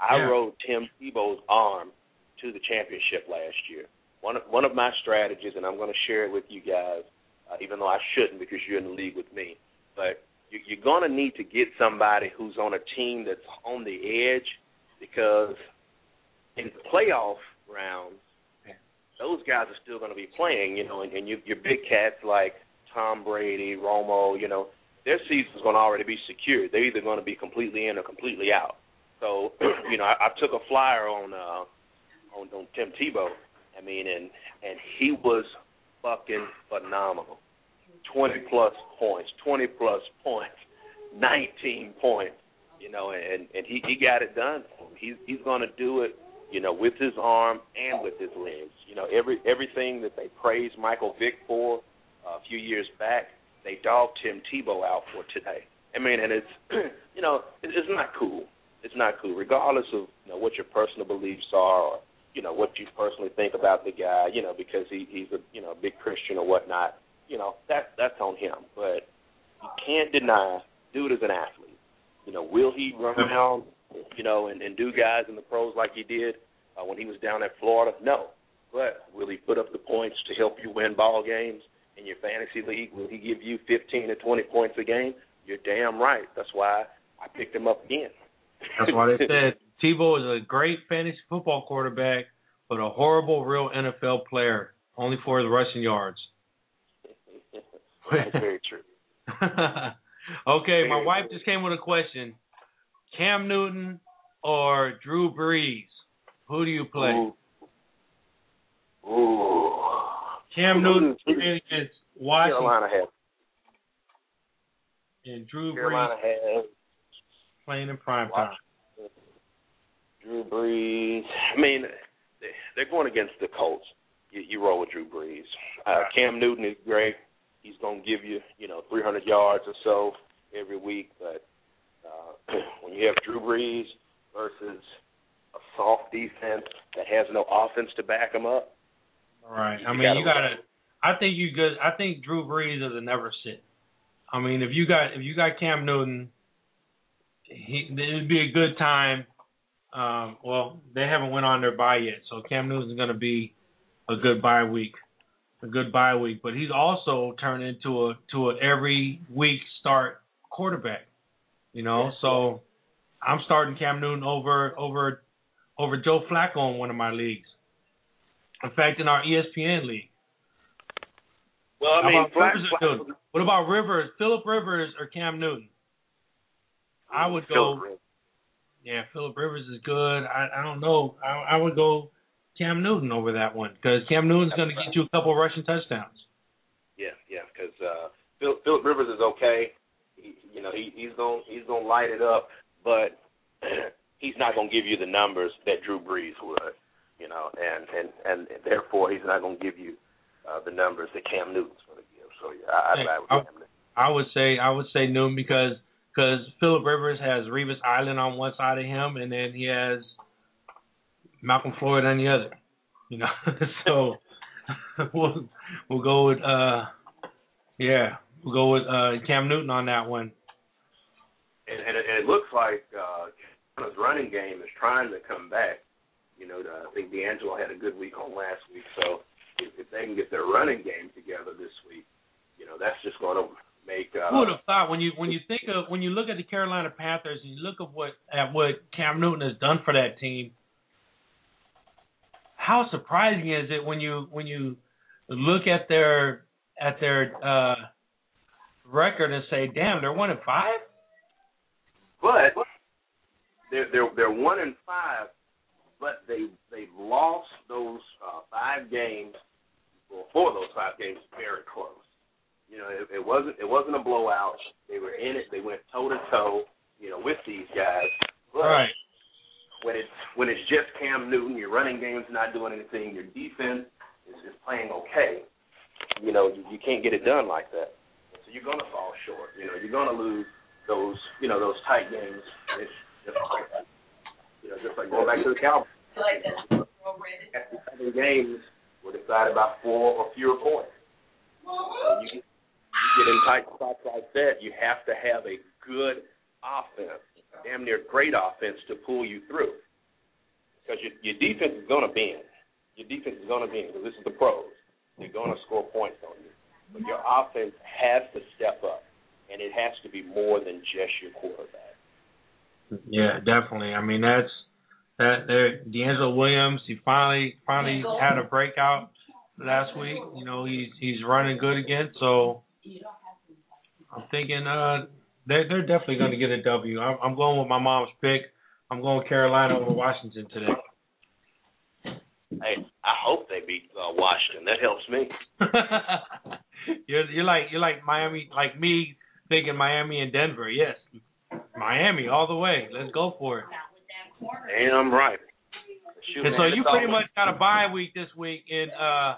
I 0.00 0.16
Yeah. 0.16 0.28
rode 0.28 0.54
Tim 0.60 0.88
Tebow's 1.00 1.42
arm 1.48 1.92
to 2.40 2.52
the 2.52 2.60
championship 2.60 3.26
last 3.28 3.68
year. 3.68 3.86
One 4.20 4.36
of 4.36 4.42
one 4.50 4.64
of 4.64 4.74
my 4.74 4.92
strategies, 5.02 5.54
and 5.56 5.64
I'm 5.64 5.76
going 5.76 5.92
to 5.92 5.98
share 6.06 6.24
it 6.24 6.32
with 6.32 6.44
you 6.48 6.60
guys, 6.60 7.04
uh, 7.50 7.56
even 7.60 7.78
though 7.78 7.88
I 7.88 7.98
shouldn't 8.14 8.38
because 8.38 8.58
you're 8.66 8.78
in 8.78 8.84
the 8.84 8.90
league 8.90 9.16
with 9.16 9.32
me. 9.32 9.56
But 9.94 10.22
you, 10.50 10.60
you're 10.66 10.82
going 10.82 11.02
to 11.02 11.08
need 11.08 11.34
to 11.36 11.44
get 11.44 11.68
somebody 11.78 12.30
who's 12.36 12.56
on 12.58 12.74
a 12.74 12.78
team 12.96 13.24
that's 13.24 13.46
on 13.64 13.84
the 13.84 14.30
edge 14.34 14.48
because 14.98 15.56
in 16.56 16.66
the 16.66 16.82
playoff 16.92 17.38
rounds, 17.68 18.16
those 19.18 19.40
guys 19.46 19.66
are 19.68 19.76
still 19.82 19.98
going 19.98 20.10
to 20.10 20.16
be 20.16 20.28
playing. 20.36 20.76
You 20.76 20.86
know, 20.86 21.02
and, 21.02 21.12
and 21.12 21.28
you, 21.28 21.38
your 21.44 21.56
big 21.56 21.78
cats 21.88 22.16
like 22.24 22.54
Tom 22.94 23.22
Brady, 23.24 23.76
Romo, 23.76 24.40
you 24.40 24.48
know, 24.48 24.68
their 25.08 25.18
season's 25.24 25.62
going 25.62 25.74
to 25.74 25.80
already 25.80 26.04
be 26.04 26.18
secured. 26.28 26.68
They're 26.70 26.84
either 26.84 27.00
going 27.00 27.18
to 27.18 27.24
be 27.24 27.34
completely 27.34 27.86
in 27.86 27.96
or 27.96 28.02
completely 28.02 28.52
out. 28.52 28.76
So, 29.20 29.52
you 29.90 29.96
know, 29.96 30.04
I, 30.04 30.28
I 30.28 30.28
took 30.38 30.52
a 30.52 30.60
flyer 30.68 31.08
on 31.08 31.32
uh 31.32 31.64
on, 32.36 32.48
on 32.52 32.66
Tim 32.76 32.92
Tebow. 33.00 33.28
I 33.76 33.82
mean, 33.82 34.06
and 34.06 34.28
and 34.60 34.78
he 34.98 35.12
was 35.12 35.46
fucking 36.02 36.46
phenomenal. 36.68 37.38
Twenty 38.12 38.40
plus 38.50 38.74
points, 38.98 39.30
twenty 39.42 39.66
plus 39.66 40.02
points, 40.22 40.60
nineteen 41.16 41.94
points. 42.02 42.36
You 42.78 42.90
know, 42.90 43.12
and 43.12 43.48
and 43.54 43.64
he 43.66 43.82
he 43.86 43.96
got 43.96 44.20
it 44.20 44.36
done. 44.36 44.64
He's 44.98 45.14
he's 45.26 45.40
going 45.42 45.62
to 45.62 45.72
do 45.78 46.02
it. 46.02 46.16
You 46.50 46.60
know, 46.60 46.72
with 46.72 46.94
his 46.98 47.12
arm 47.20 47.60
and 47.76 48.02
with 48.02 48.14
his 48.20 48.30
legs. 48.36 48.72
You 48.86 48.94
know, 48.94 49.06
every 49.12 49.38
everything 49.46 50.02
that 50.02 50.16
they 50.16 50.28
praised 50.40 50.78
Michael 50.78 51.14
Vick 51.18 51.34
for 51.46 51.80
uh, 52.26 52.36
a 52.36 52.40
few 52.48 52.58
years 52.58 52.86
back, 52.98 53.28
they 53.68 53.78
dogged 53.84 54.18
Tim 54.22 54.40
Tebow 54.48 54.82
out 54.82 55.02
for 55.12 55.24
today. 55.34 55.68
I 55.94 55.98
mean, 55.98 56.20
and 56.20 56.32
it's 56.32 56.52
you 57.14 57.20
know, 57.20 57.42
it, 57.62 57.68
it's 57.76 57.88
not 57.90 58.16
cool. 58.18 58.44
It's 58.82 58.94
not 58.96 59.14
cool, 59.20 59.34
regardless 59.34 59.84
of 59.92 60.08
you 60.24 60.32
know 60.32 60.38
what 60.38 60.54
your 60.54 60.64
personal 60.64 61.06
beliefs 61.06 61.52
are, 61.52 61.82
or 61.82 61.98
you 62.32 62.40
know 62.40 62.54
what 62.54 62.70
you 62.78 62.86
personally 62.96 63.30
think 63.36 63.52
about 63.52 63.84
the 63.84 63.92
guy. 63.92 64.28
You 64.32 64.40
know, 64.40 64.54
because 64.56 64.86
he 64.88 65.06
he's 65.10 65.28
a 65.32 65.38
you 65.52 65.60
know 65.60 65.74
big 65.80 65.98
Christian 66.02 66.38
or 66.38 66.46
whatnot. 66.46 66.96
You 67.28 67.36
know, 67.36 67.56
that 67.68 67.92
that's 67.98 68.18
on 68.20 68.36
him. 68.36 68.64
But 68.74 69.04
you 69.62 69.68
can't 69.84 70.12
deny, 70.12 70.60
dude 70.94 71.12
is 71.12 71.18
an 71.20 71.30
athlete. 71.30 71.76
You 72.24 72.32
know, 72.32 72.42
will 72.42 72.72
he 72.74 72.92
run 72.98 73.20
around, 73.20 73.64
you 74.16 74.24
know, 74.24 74.48
and, 74.48 74.62
and 74.62 74.76
do 74.76 74.92
guys 74.92 75.24
in 75.28 75.36
the 75.36 75.42
pros 75.42 75.74
like 75.76 75.90
he 75.94 76.04
did 76.04 76.36
uh, 76.78 76.84
when 76.84 76.96
he 76.96 77.04
was 77.04 77.16
down 77.22 77.42
at 77.42 77.50
Florida? 77.60 77.96
No. 78.02 78.28
But 78.72 79.08
will 79.14 79.28
he 79.28 79.36
put 79.36 79.56
up 79.56 79.72
the 79.72 79.78
points 79.78 80.16
to 80.28 80.34
help 80.34 80.56
you 80.62 80.70
win 80.70 80.94
ball 80.94 81.24
games 81.26 81.62
in 81.98 82.06
your 82.06 82.16
fantasy 82.16 82.66
league? 82.66 82.92
Will 82.92 83.08
he 83.08 83.18
give 83.18 83.42
you 83.42 83.58
15 83.66 84.08
to 84.08 84.14
20 84.14 84.42
points 84.44 84.74
a 84.78 84.84
game? 84.84 85.14
You're 85.46 85.58
damn 85.64 85.98
right. 85.98 86.24
That's 86.36 86.48
why 86.52 86.84
I 87.20 87.28
picked 87.36 87.54
him 87.54 87.66
up 87.66 87.84
again. 87.84 88.10
That's 88.78 88.92
why 88.92 89.06
they 89.06 89.18
said 89.26 89.54
Tebow 89.82 90.18
is 90.18 90.42
a 90.42 90.46
great 90.46 90.80
fantasy 90.88 91.18
football 91.28 91.64
quarterback, 91.66 92.26
but 92.68 92.76
a 92.76 92.88
horrible 92.88 93.44
real 93.44 93.70
NFL 93.74 94.26
player, 94.26 94.74
only 94.96 95.16
for 95.24 95.40
his 95.40 95.48
rushing 95.48 95.82
yards. 95.82 96.18
That's 98.10 98.30
very 98.32 98.60
true. 98.68 98.80
okay, 100.46 100.88
my 100.88 101.02
wife 101.04 101.24
just 101.30 101.44
came 101.44 101.62
with 101.62 101.72
a 101.72 101.78
question: 101.78 102.34
Cam 103.16 103.48
Newton 103.48 104.00
or 104.42 104.94
Drew 105.04 105.32
Brees? 105.34 105.86
Who 106.48 106.64
do 106.64 106.70
you 106.70 106.84
play? 106.86 107.10
Ooh. 107.10 107.34
Ooh. 109.06 109.87
Cam 110.58 110.82
Newton 110.82 111.16
playing 111.24 111.60
against 111.70 111.94
Washington 112.16 112.60
Carolina 112.62 112.88
has 112.92 113.08
and 115.26 115.46
Drew 115.48 115.74
Carolina 115.74 116.14
Brees 116.24 116.54
has 116.56 116.64
playing 117.64 117.88
in 117.90 117.96
prime 117.98 118.28
time. 118.30 118.56
Drew 120.22 120.44
Brees. 120.44 121.22
I 121.56 121.60
mean, 121.60 121.82
they- 122.40 122.54
they're 122.74 122.84
going 122.90 123.06
against 123.06 123.34
the 123.40 123.48
Colts. 123.48 123.86
You, 124.30 124.40
you 124.40 124.62
roll 124.62 124.80
with 124.80 124.90
Drew 124.90 125.06
Brees. 125.06 125.44
Uh, 125.86 126.04
Cam 126.14 126.38
Newton 126.40 126.64
is 126.64 126.76
great. 126.84 127.16
He's 127.62 127.76
going 127.80 128.02
to 128.02 128.06
give 128.06 128.24
you, 128.24 128.40
you 128.58 128.68
know, 128.68 128.82
300 128.90 129.24
yards 129.24 129.64
or 129.66 129.74
so 129.84 130.12
every 130.54 130.76
week. 130.76 131.10
But 131.20 131.46
uh, 132.04 132.54
when 132.82 132.94
you 132.94 133.06
have 133.06 133.16
Drew 133.24 133.40
Brees 133.40 133.86
versus 134.34 134.82
a 135.54 135.58
soft 135.76 136.10
defense 136.12 136.64
that 136.96 137.06
has 137.06 137.26
no 137.32 137.44
offense 137.50 137.90
to 137.96 138.02
back 138.02 138.34
him 138.34 138.46
up, 138.46 138.74
All 139.48 139.54
right. 139.54 139.78
I 139.86 139.92
mean, 139.92 140.02
gotta 140.02 140.18
you 140.18 140.24
gotta. 140.24 140.54
I 141.02 141.18
think 141.18 141.36
you 141.36 141.52
good. 141.52 141.72
I 141.82 141.96
think 141.96 142.24
Drew 142.24 142.44
Brees 142.44 142.84
is 142.84 142.92
a 142.94 143.00
never 143.00 143.32
sit. 143.44 143.62
I 144.30 144.40
mean, 144.40 144.62
if 144.62 144.70
you 144.72 144.86
got 144.86 145.14
if 145.14 145.22
you 145.22 145.34
got 145.34 145.58
Cam 145.58 145.86
Newton, 145.86 146.30
he 147.44 147.88
it'd 147.90 148.28
be 148.28 148.40
a 148.40 148.52
good 148.52 148.76
time. 148.78 149.26
Um, 149.92 150.36
well, 150.44 150.80
they 150.94 151.02
haven't 151.02 151.30
went 151.30 151.46
on 151.46 151.62
their 151.62 151.76
bye 151.76 151.96
yet, 151.96 152.20
so 152.28 152.42
Cam 152.46 152.68
Newton's 152.68 152.96
going 152.96 153.08
to 153.08 153.14
be 153.14 153.54
a 154.08 154.16
good 154.16 154.42
bye 154.42 154.64
week, 154.64 154.92
a 155.62 155.66
good 155.66 155.90
bye 155.92 156.16
week. 156.16 156.40
But 156.42 156.54
he's 156.54 156.70
also 156.74 157.34
turned 157.40 157.62
into 157.62 158.08
a 158.08 158.18
to 158.32 158.50
a 158.50 158.56
every 158.58 159.20
week 159.30 159.60
start 159.80 160.20
quarterback. 160.50 161.06
You 161.72 161.84
know, 161.84 162.12
so 162.20 162.62
I'm 163.22 163.40
starting 163.46 163.76
Cam 163.78 164.00
Newton 164.00 164.24
over 164.24 164.78
over 164.78 165.22
over 165.78 165.96
Joe 165.96 166.20
Flacco 166.30 166.72
in 166.72 166.78
one 166.78 166.90
of 166.90 166.96
my 166.96 167.12
leagues. 167.12 167.48
In 168.64 168.70
fact, 168.70 169.00
in 169.00 169.08
our 169.08 169.22
ESPN 169.22 169.86
league. 169.86 170.10
well, 171.80 171.92
I 171.92 172.06
mean, 172.06 172.18
about 172.18 172.32
Flack, 172.32 172.54
Rivers 172.54 172.66
is 172.66 172.78
good. 172.80 173.14
What 173.32 173.42
about 173.42 173.68
Rivers? 173.68 174.10
Philip 174.18 174.44
Rivers 174.44 174.92
or 174.98 175.06
Cam 175.06 175.38
Newton? 175.38 175.68
I 177.12 177.26
would 177.26 177.46
go. 177.48 177.74
Rivers. 177.74 177.98
Yeah, 178.84 179.02
Philip 179.12 179.36
Rivers 179.36 179.66
is 179.72 179.80
good. 179.84 180.24
I 180.24 180.48
I 180.56 180.62
don't 180.62 180.80
know. 180.80 181.16
I 181.24 181.54
I 181.54 181.56
would 181.56 181.76
go 181.76 182.10
Cam 182.58 182.82
Newton 182.82 183.12
over 183.12 183.32
that 183.32 183.54
one 183.54 183.70
because 183.74 184.02
Cam 184.08 184.26
Newton's 184.26 184.52
going 184.54 184.68
to 184.68 184.74
get 184.74 184.94
you 184.94 185.02
a 185.02 185.08
couple 185.10 185.34
rushing 185.34 185.62
touchdowns. 185.64 186.18
Yeah, 186.96 187.14
yeah, 187.30 187.46
because 187.54 187.74
uh, 187.80 188.08
Phil, 188.40 188.56
Philip 188.64 188.84
Rivers 188.84 189.08
is 189.14 189.20
okay. 189.20 189.70
He, 190.16 190.34
you 190.52 190.60
know, 190.60 190.70
he, 190.74 190.90
he's 190.96 191.14
gonna 191.16 191.42
he's 191.48 191.62
gonna 191.68 191.86
light 191.86 192.10
it 192.10 192.20
up, 192.20 192.48
but 192.82 193.22
he's 194.18 194.34
not 194.38 194.56
gonna 194.56 194.68
give 194.68 194.84
you 194.84 194.96
the 194.96 195.06
numbers 195.06 195.52
that 195.64 195.76
Drew 195.86 196.00
Brees 196.00 196.34
would. 196.42 196.74
You 197.18 197.28
know, 197.28 197.50
and 197.58 197.86
and 197.90 198.08
and 198.24 198.48
therefore 198.64 199.10
he's 199.10 199.24
not 199.24 199.42
gonna 199.42 199.56
give 199.56 199.78
you 199.78 199.94
uh, 200.48 200.60
the 200.64 200.70
numbers 200.70 201.08
that 201.14 201.24
Cam 201.28 201.52
Newton's 201.52 201.80
gonna 201.88 202.06
give. 202.14 202.28
So 202.40 202.52
yeah, 202.52 202.72
I, 202.72 202.92
I'd 202.92 202.98
Hey, 202.98 203.04
rather 203.06 203.26
I- 203.30 203.44
Cam 203.44 203.54
Newton. 203.54 203.68
I 203.96 204.08
would 204.10 204.26
say 204.32 204.58
I 204.58 204.70
would 204.70 204.86
say 204.92 205.06
Newton 205.08 205.34
because 205.34 205.72
because 206.14 206.40
Philip 206.60 206.84
Rivers 206.84 207.18
has 207.20 207.46
Revis 207.46 207.82
Island 207.84 208.18
on 208.20 208.36
one 208.38 208.52
side 208.56 208.78
of 208.78 208.84
him, 208.84 209.16
and 209.16 209.30
then 209.32 209.52
he 209.52 209.64
has 209.64 210.00
Malcolm 211.42 211.72
Floyd 211.78 212.04
on 212.04 212.18
the 212.18 212.28
other. 212.28 212.50
You 213.10 213.18
know, 213.18 213.26
so 213.86 214.14
we'll 215.14 215.48
we'll 215.88 216.02
go 216.02 216.26
with 216.28 216.38
uh 216.42 216.84
yeah 217.78 218.16
we'll 218.44 218.54
go 218.54 218.72
with 218.72 218.82
uh 218.86 219.26
Cam 219.26 219.48
Newton 219.48 219.70
on 219.70 219.86
that 219.86 220.08
one. 220.08 220.30
And, 221.66 221.80
and, 221.86 221.96
it, 221.98 222.04
and 222.08 222.24
it 222.24 222.26
looks 222.26 222.48
like 222.54 222.84
uh, 222.96 223.26
Carolina's 223.76 223.98
running 224.00 224.30
game 224.30 224.62
is 224.62 224.70
trying 224.80 225.10
to 225.10 225.18
come 225.28 225.50
back. 225.50 225.80
You 226.38 226.46
know, 226.46 226.62
the, 226.62 226.70
I 226.70 226.90
think 226.94 227.10
DeAngelo 227.12 227.58
had 227.58 227.70
a 227.70 227.78
good 227.78 227.98
week 227.98 228.14
on 228.18 228.30
last 228.30 228.62
week, 228.72 228.86
so 228.96 229.26
if, 229.58 229.74
if 229.78 229.90
they 229.90 230.06
can 230.06 230.14
get 230.14 230.30
their 230.30 230.46
running 230.46 230.86
game 230.86 231.10
together 231.14 231.52
this 231.58 231.74
week, 231.90 232.06
you 232.58 232.66
know, 232.66 232.78
that's 232.78 232.96
just 233.02 233.18
going 233.18 233.36
to 233.36 233.50
make. 233.86 234.14
Uh, 234.14 234.30
Who 234.30 234.40
would 234.40 234.48
have 234.48 234.64
thought 234.66 234.90
when 234.90 235.00
you 235.00 235.12
when 235.16 235.30
you 235.30 235.40
think 235.48 235.62
of 235.68 235.90
when 235.90 236.02
you 236.02 236.10
look 236.10 236.28
at 236.28 236.36
the 236.36 236.42
Carolina 236.42 236.90
Panthers 236.90 237.40
and 237.42 237.54
you 237.54 237.62
look 237.62 237.80
at 237.80 237.92
what 237.92 238.12
at 238.32 238.52
what 238.52 238.82
Cam 238.94 239.20
Newton 239.20 239.40
has 239.48 239.58
done 239.58 239.80
for 239.84 239.94
that 239.94 240.18
team, 240.20 240.52
how 242.56 242.86
surprising 242.90 243.52
is 243.52 243.70
it 243.70 243.84
when 243.84 244.00
you 244.00 244.28
when 244.30 244.46
you 244.46 244.76
look 245.28 245.66
at 245.66 245.88
their 245.88 246.44
at 246.80 247.00
their 247.00 247.32
uh 247.42 247.74
record 248.84 249.32
and 249.32 249.44
say, 249.50 249.70
damn, 249.74 250.00
they're 250.00 250.12
one 250.12 250.30
and 250.30 250.40
five? 250.44 250.80
But 252.22 252.54
they're 253.70 253.86
they're 253.90 254.10
they're 254.14 254.30
one 254.30 254.60
and 254.60 254.74
five, 254.86 255.28
but 256.00 256.22
they 256.26 256.46
they've 256.70 256.94
lost 256.98 257.48
those 257.68 258.00
uh, 258.24 258.40
five 258.50 258.90
games. 258.90 259.34
Well, 260.10 260.24
four 260.32 260.48
of 260.48 260.54
those 260.54 260.72
five 260.74 260.96
games 260.98 261.18
very 261.36 261.62
close. 261.72 262.00
You 262.70 262.78
know, 262.78 262.88
it, 262.88 263.08
it 263.16 263.24
wasn't 263.24 263.56
it 263.60 263.68
wasn't 263.68 263.96
a 263.96 264.02
blowout. 264.02 264.56
They 264.88 264.98
were 264.98 265.12
in 265.14 265.36
it. 265.36 265.46
They 265.50 265.60
went 265.60 265.80
toe 265.92 266.08
to 266.08 266.18
toe. 266.30 266.62
You 266.98 267.10
know, 267.10 267.20
with 267.22 267.38
these 267.46 267.68
guys. 267.76 268.10
But 268.52 268.66
Right. 268.66 268.90
when 269.84 269.94
it's 269.94 270.16
when 270.34 270.48
it's 270.48 270.60
just 270.68 270.90
Cam 270.98 271.30
Newton, 271.30 271.56
your 271.56 271.70
running 271.70 272.00
game's 272.00 272.26
not 272.30 272.52
doing 272.52 272.72
anything. 272.72 273.14
Your 273.14 273.24
defense 273.30 273.86
is, 274.26 274.34
is 274.48 274.56
playing 274.66 274.90
okay. 274.90 275.46
You 276.22 276.32
know, 276.32 276.48
you, 276.48 276.64
you 276.72 276.78
can't 276.84 277.02
get 277.02 277.14
it 277.14 277.24
done 277.24 277.46
like 277.46 277.70
that. 277.70 277.94
So 278.34 278.50
you're 278.50 278.64
gonna 278.66 278.88
fall 278.90 279.12
short. 279.26 279.50
You 279.58 279.66
know, 279.66 279.76
you're 279.80 279.92
gonna 279.92 280.16
lose 280.18 280.46
those 280.88 281.16
you 281.40 281.46
know 281.48 281.60
those 281.60 281.76
tight 281.86 282.10
games. 282.10 282.42
It's 282.80 282.90
just 283.24 283.36
like 283.36 283.86
you 284.62 284.70
know, 284.70 284.78
just 284.82 284.96
like 284.98 285.10
going 285.10 285.26
back 285.26 285.42
to 285.42 285.50
the 285.54 285.60
Cowboys. 285.60 285.88
Seven 287.90 288.12
games 288.14 288.58
were 289.04 289.12
decided 289.12 289.54
by 289.54 289.74
four 289.82 290.14
or 290.18 290.26
fewer 290.34 290.56
points. 290.58 290.92
When 291.62 292.26
you 292.26 292.40
get, 292.40 292.44
you 292.44 293.10
get 293.18 293.26
in 293.30 293.38
tight 293.46 293.64
spots 293.74 294.02
like 294.04 294.26
that, 294.34 294.60
you 294.60 294.72
have 294.76 295.04
to 295.06 295.14
have 295.14 295.46
a 295.46 295.56
good 295.84 296.24
offense, 296.64 297.22
damn 297.64 297.84
near 297.84 298.00
great 298.10 298.34
offense 298.34 298.78
to 298.88 298.96
pull 299.06 299.24
you 299.24 299.40
through. 299.48 299.78
Because 300.82 300.98
your, 301.04 301.14
your 301.22 301.36
defense 301.36 301.76
is 301.76 301.86
going 301.88 302.06
to 302.06 302.12
bend. 302.12 302.48
Your 302.96 303.06
defense 303.06 303.36
is 303.40 303.46
going 303.46 303.62
to 303.62 303.70
bend 303.70 303.92
because 303.92 304.04
this 304.04 304.16
is 304.18 304.24
the 304.24 304.34
pros. 304.34 304.66
They're 305.18 305.32
going 305.32 305.52
to 305.52 305.60
score 305.66 305.84
points 305.92 306.18
on 306.24 306.34
you. 306.40 306.50
But 306.92 307.02
your 307.04 307.20
offense 307.20 307.76
has 307.84 308.24
to 308.32 308.40
step 308.56 308.80
up, 308.82 309.04
and 309.52 309.60
it 309.60 309.72
has 309.76 309.92
to 310.02 310.08
be 310.08 310.24
more 310.24 310.58
than 310.58 310.80
just 310.80 311.12
your 311.20 311.32
quarterback. 311.36 311.87
Yeah, 313.08 313.38
definitely. 313.38 313.94
I 313.94 314.00
mean 314.00 314.22
that's 314.22 314.50
that 315.18 315.46
there 315.46 315.82
DeAngelo 315.84 316.36
Williams, 316.36 316.80
he 316.86 316.96
finally 317.04 317.56
finally 317.66 318.02
had 318.20 318.38
a 318.38 318.44
breakout 318.44 319.10
last 319.58 319.96
week. 319.98 320.18
You 320.36 320.44
know, 320.44 320.64
he's 320.64 320.88
he's 321.00 321.24
running 321.26 321.58
good 321.58 321.76
again, 321.76 322.10
so 322.20 322.62
I'm 324.14 324.24
thinking 324.30 324.66
uh 324.66 325.06
they're 325.46 325.68
they're 325.68 325.86
definitely 325.86 326.18
gonna 326.18 326.36
get 326.36 326.50
a 326.50 326.62
W. 326.62 327.00
I'm 327.00 327.18
I'm 327.22 327.36
going 327.36 327.58
with 327.58 327.68
my 327.68 327.78
mom's 327.78 328.10
pick. 328.20 328.42
I'm 328.90 329.02
going 329.02 329.26
Carolina 329.28 329.78
over 329.78 329.90
Washington 329.90 330.46
today. 330.52 330.72
Hey, 332.50 332.76
I 333.04 333.14
hope 333.24 333.48
they 333.48 333.60
beat 333.66 333.90
uh, 333.94 334.12
Washington. 334.14 334.64
That 334.64 334.80
helps 334.80 335.06
me. 335.10 335.28
you're 337.06 337.30
you're 337.30 337.44
like 337.44 337.64
you're 337.70 337.80
like 337.80 338.04
Miami 338.04 338.48
like 338.54 338.78
me 338.78 339.16
thinking 339.48 339.76
Miami 339.76 340.20
and 340.20 340.32
Denver. 340.32 340.70
Yes. 340.70 340.96
Miami 341.78 342.28
all 342.28 342.46
the 342.46 342.56
way. 342.56 342.88
Let's 342.92 343.12
go 343.12 343.34
for 343.38 343.60
it. 343.60 343.64
Damn 344.40 345.12
right. 345.12 345.38
Shoot, 346.34 346.46
And 346.46 346.54
so 346.58 346.64
you 346.66 346.84
pretty 346.84 347.10
much 347.10 347.24
got 347.34 347.48
a 347.48 347.58
bye 347.58 347.86
week 347.92 348.14
this 348.14 348.28
week 348.36 348.64
in 348.68 348.88
uh 348.90 349.36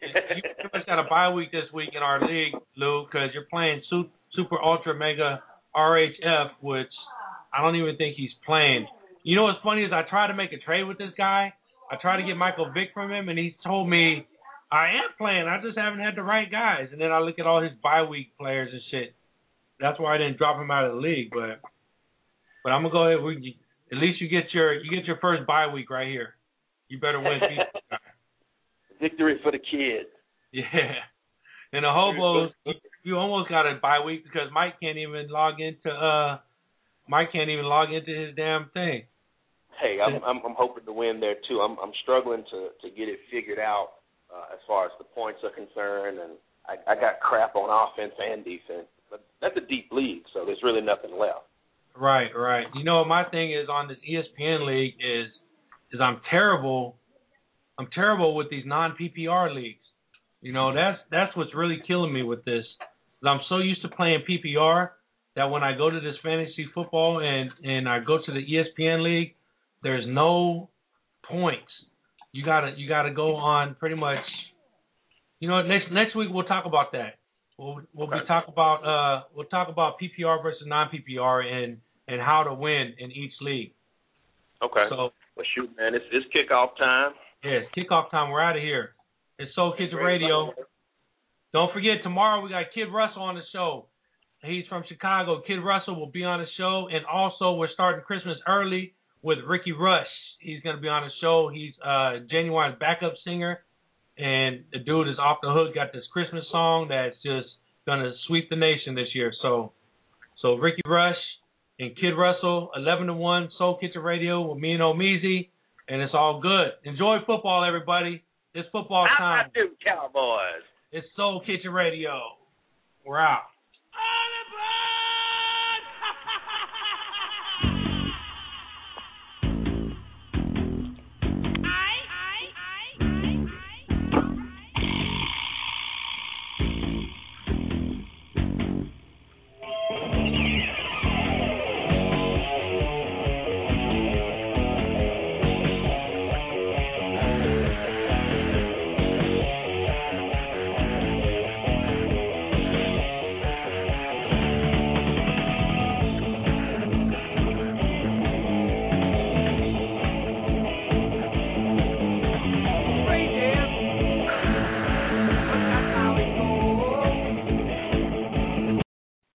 you 0.00 0.12
pretty 0.12 0.70
much 0.72 0.86
got 0.86 0.98
a 0.98 1.08
bye 1.08 1.32
week 1.32 1.50
this 1.50 1.70
week 1.72 1.90
in 1.94 2.02
our 2.02 2.20
league, 2.20 2.54
Lou, 2.76 3.04
because 3.04 3.30
you're 3.34 3.48
playing 3.50 3.82
Super 3.90 4.62
Ultra 4.62 4.94
Mega 4.94 5.42
RHF, 5.74 6.50
which 6.60 6.92
I 7.52 7.62
don't 7.62 7.76
even 7.76 7.96
think 7.96 8.16
he's 8.16 8.30
playing. 8.46 8.86
You 9.24 9.36
know 9.36 9.44
what's 9.44 9.58
funny 9.62 9.82
is 9.82 9.90
I 9.92 10.02
tried 10.08 10.28
to 10.28 10.34
make 10.34 10.52
a 10.52 10.58
trade 10.58 10.84
with 10.84 10.98
this 10.98 11.12
guy. 11.16 11.52
I 11.90 11.96
tried 12.00 12.20
to 12.20 12.26
get 12.26 12.36
Michael 12.36 12.70
Vick 12.72 12.90
from 12.94 13.10
him, 13.10 13.28
and 13.28 13.38
he 13.38 13.56
told 13.64 13.88
me 13.88 14.26
I 14.70 14.88
am 14.88 15.10
playing. 15.16 15.48
I 15.48 15.60
just 15.62 15.78
haven't 15.78 16.00
had 16.00 16.14
the 16.16 16.22
right 16.22 16.50
guys. 16.50 16.88
And 16.92 17.00
then 17.00 17.10
I 17.10 17.18
look 17.20 17.38
at 17.38 17.46
all 17.46 17.62
his 17.62 17.72
bye 17.82 18.02
week 18.02 18.36
players 18.38 18.70
and 18.72 18.82
shit. 18.90 19.14
That's 19.80 19.98
why 19.98 20.14
I 20.14 20.18
didn't 20.18 20.38
drop 20.38 20.60
him 20.60 20.70
out 20.70 20.84
of 20.84 20.94
the 20.94 21.00
league. 21.00 21.30
But 21.30 21.60
but 22.64 22.70
I'm 22.70 22.82
gonna 22.82 22.92
go 22.92 23.06
ahead. 23.06 23.22
We 23.22 23.56
at 23.92 23.98
least 23.98 24.20
you 24.20 24.28
get 24.28 24.52
your 24.52 24.74
you 24.74 24.90
get 24.90 25.06
your 25.06 25.18
first 25.20 25.46
bye 25.46 25.72
week 25.72 25.90
right 25.90 26.08
here. 26.08 26.34
You 26.88 26.98
better 26.98 27.20
win. 27.20 27.40
beat 27.40 27.58
this 27.72 27.82
guy. 27.90 27.96
Victory 29.00 29.38
for 29.42 29.52
the 29.52 29.58
kids. 29.58 30.08
Yeah. 30.52 30.94
And 31.72 31.84
the 31.84 31.90
hobos, 31.90 32.50
you, 32.64 32.72
you 33.04 33.16
almost 33.16 33.50
got 33.50 33.66
a 33.66 33.78
bye 33.80 34.00
week 34.04 34.24
because 34.24 34.48
Mike 34.52 34.80
can't 34.80 34.96
even 34.96 35.28
log 35.28 35.60
into 35.60 35.90
uh 35.90 36.38
Mike 37.08 37.32
can't 37.32 37.50
even 37.50 37.64
log 37.64 37.92
into 37.92 38.12
his 38.12 38.34
damn 38.36 38.70
thing. 38.72 39.04
Hey, 39.80 39.98
I'm 40.00 40.16
I'm, 40.24 40.40
I'm 40.44 40.56
hoping 40.56 40.84
to 40.86 40.92
win 40.92 41.20
there 41.20 41.36
too. 41.48 41.60
I'm 41.60 41.76
I'm 41.78 41.92
struggling 42.02 42.44
to 42.50 42.68
to 42.82 42.96
get 42.96 43.08
it 43.08 43.20
figured 43.30 43.58
out 43.58 44.00
uh, 44.32 44.52
as 44.52 44.60
far 44.66 44.86
as 44.86 44.92
the 44.98 45.04
points 45.04 45.40
are 45.44 45.50
concerned, 45.50 46.18
and 46.18 46.32
I, 46.66 46.92
I 46.92 46.94
got 46.94 47.20
crap 47.20 47.54
on 47.56 47.68
offense 47.68 48.12
and 48.18 48.44
defense. 48.44 48.88
That's 49.40 49.56
a 49.56 49.60
deep 49.60 49.88
league, 49.92 50.22
so 50.32 50.44
there's 50.44 50.62
really 50.62 50.80
nothing 50.80 51.16
left. 51.18 51.46
Right, 51.96 52.30
right. 52.34 52.66
You 52.74 52.84
know, 52.84 53.04
my 53.04 53.24
thing 53.24 53.52
is 53.52 53.68
on 53.68 53.88
this 53.88 53.98
ESPN 54.08 54.66
league 54.66 54.94
is 54.94 55.28
is 55.92 56.00
I'm 56.00 56.20
terrible. 56.30 56.96
I'm 57.78 57.88
terrible 57.94 58.34
with 58.34 58.50
these 58.50 58.64
non 58.66 58.96
PPR 59.00 59.54
leagues. 59.54 59.84
You 60.40 60.52
know, 60.52 60.74
that's 60.74 60.98
that's 61.10 61.36
what's 61.36 61.54
really 61.54 61.82
killing 61.86 62.12
me 62.12 62.22
with 62.22 62.44
this. 62.44 62.64
I'm 63.26 63.40
so 63.48 63.58
used 63.58 63.82
to 63.82 63.88
playing 63.88 64.22
PPR 64.28 64.90
that 65.34 65.44
when 65.50 65.62
I 65.62 65.76
go 65.76 65.90
to 65.90 66.00
this 66.00 66.14
fantasy 66.22 66.68
football 66.74 67.20
and 67.20 67.50
and 67.64 67.88
I 67.88 67.98
go 68.00 68.18
to 68.18 68.32
the 68.32 68.40
ESPN 68.40 69.02
league, 69.02 69.34
there's 69.82 70.04
no 70.06 70.68
points. 71.28 71.70
You 72.32 72.44
gotta 72.44 72.74
you 72.76 72.88
gotta 72.88 73.12
go 73.12 73.36
on 73.36 73.74
pretty 73.74 73.96
much. 73.96 74.18
You 75.40 75.48
know, 75.48 75.62
next 75.62 75.90
next 75.92 76.14
week 76.16 76.28
we'll 76.30 76.44
talk 76.44 76.66
about 76.66 76.92
that. 76.92 77.14
We'll 77.58 77.80
we'll 77.92 78.06
be 78.06 78.18
talk 78.28 78.46
about 78.46 78.84
uh 78.84 79.24
we'll 79.34 79.46
talk 79.46 79.68
about 79.68 79.94
PPR 80.00 80.40
versus 80.42 80.62
non 80.64 80.88
PPR 80.90 81.44
and 81.44 81.78
and 82.06 82.20
how 82.20 82.44
to 82.44 82.54
win 82.54 82.94
in 82.98 83.10
each 83.10 83.32
league. 83.40 83.72
Okay. 84.62 84.86
So 84.88 85.10
well, 85.36 85.46
shoot, 85.54 85.70
man, 85.76 85.94
it's 85.94 86.04
it's 86.12 86.26
kickoff 86.34 86.76
time. 86.78 87.12
yeah, 87.42 87.60
it's 87.62 87.70
kickoff 87.76 88.10
time. 88.10 88.30
We're 88.30 88.40
out 88.40 88.56
of 88.56 88.62
here. 88.62 88.90
It's 89.40 89.52
Soul 89.54 89.74
Kids 89.76 89.92
Radio. 89.92 90.52
Don't 91.52 91.72
forget 91.72 92.02
tomorrow 92.02 92.42
we 92.42 92.50
got 92.50 92.66
Kid 92.74 92.86
Russell 92.92 93.22
on 93.22 93.34
the 93.34 93.42
show. 93.52 93.86
He's 94.44 94.64
from 94.68 94.84
Chicago. 94.88 95.42
Kid 95.46 95.58
Russell 95.58 95.98
will 95.98 96.10
be 96.10 96.22
on 96.22 96.40
the 96.40 96.46
show, 96.56 96.88
and 96.92 97.04
also 97.06 97.54
we're 97.54 97.72
starting 97.74 98.04
Christmas 98.04 98.36
early 98.46 98.94
with 99.22 99.38
Ricky 99.46 99.72
Rush. 99.72 100.06
He's 100.40 100.60
going 100.62 100.76
to 100.76 100.82
be 100.82 100.88
on 100.88 101.02
the 101.02 101.10
show. 101.20 101.50
He's 101.52 101.72
uh 101.82 102.22
Ginuwine's 102.32 102.78
backup 102.78 103.14
singer, 103.24 103.60
and 104.18 104.64
the 104.72 104.78
dude 104.80 105.08
is 105.08 105.18
off 105.18 105.38
the 105.42 105.52
hook. 105.52 105.74
Got 105.74 105.92
this 105.92 106.04
Christmas 106.12 106.44
song 106.50 106.88
that's 106.88 107.16
just 107.22 107.48
gonna 107.86 108.12
sweep 108.26 108.50
the 108.50 108.56
nation 108.56 108.94
this 108.94 109.08
year. 109.14 109.32
So, 109.42 109.72
so 110.42 110.54
Ricky 110.54 110.82
Rush 110.86 111.16
and 111.78 111.96
Kid 111.96 112.12
Russell, 112.12 112.70
eleven 112.76 113.06
to 113.06 113.14
one, 113.14 113.48
Soul 113.58 113.78
Kitchen 113.78 114.02
Radio 114.02 114.42
with 114.42 114.58
me 114.60 114.72
and 114.72 114.82
Omeezy, 114.82 115.48
and 115.88 116.02
it's 116.02 116.14
all 116.14 116.40
good. 116.40 116.72
Enjoy 116.84 117.18
football, 117.26 117.64
everybody. 117.64 118.22
It's 118.54 118.68
football 118.72 119.06
How 119.08 119.24
time. 119.24 119.40
about 119.46 119.54
them 119.54 119.76
Cowboys? 119.84 120.64
It's 120.90 121.06
Soul 121.16 121.42
Kitchen 121.46 121.70
Radio. 121.72 122.18
We're 123.06 123.20
out. 123.20 123.42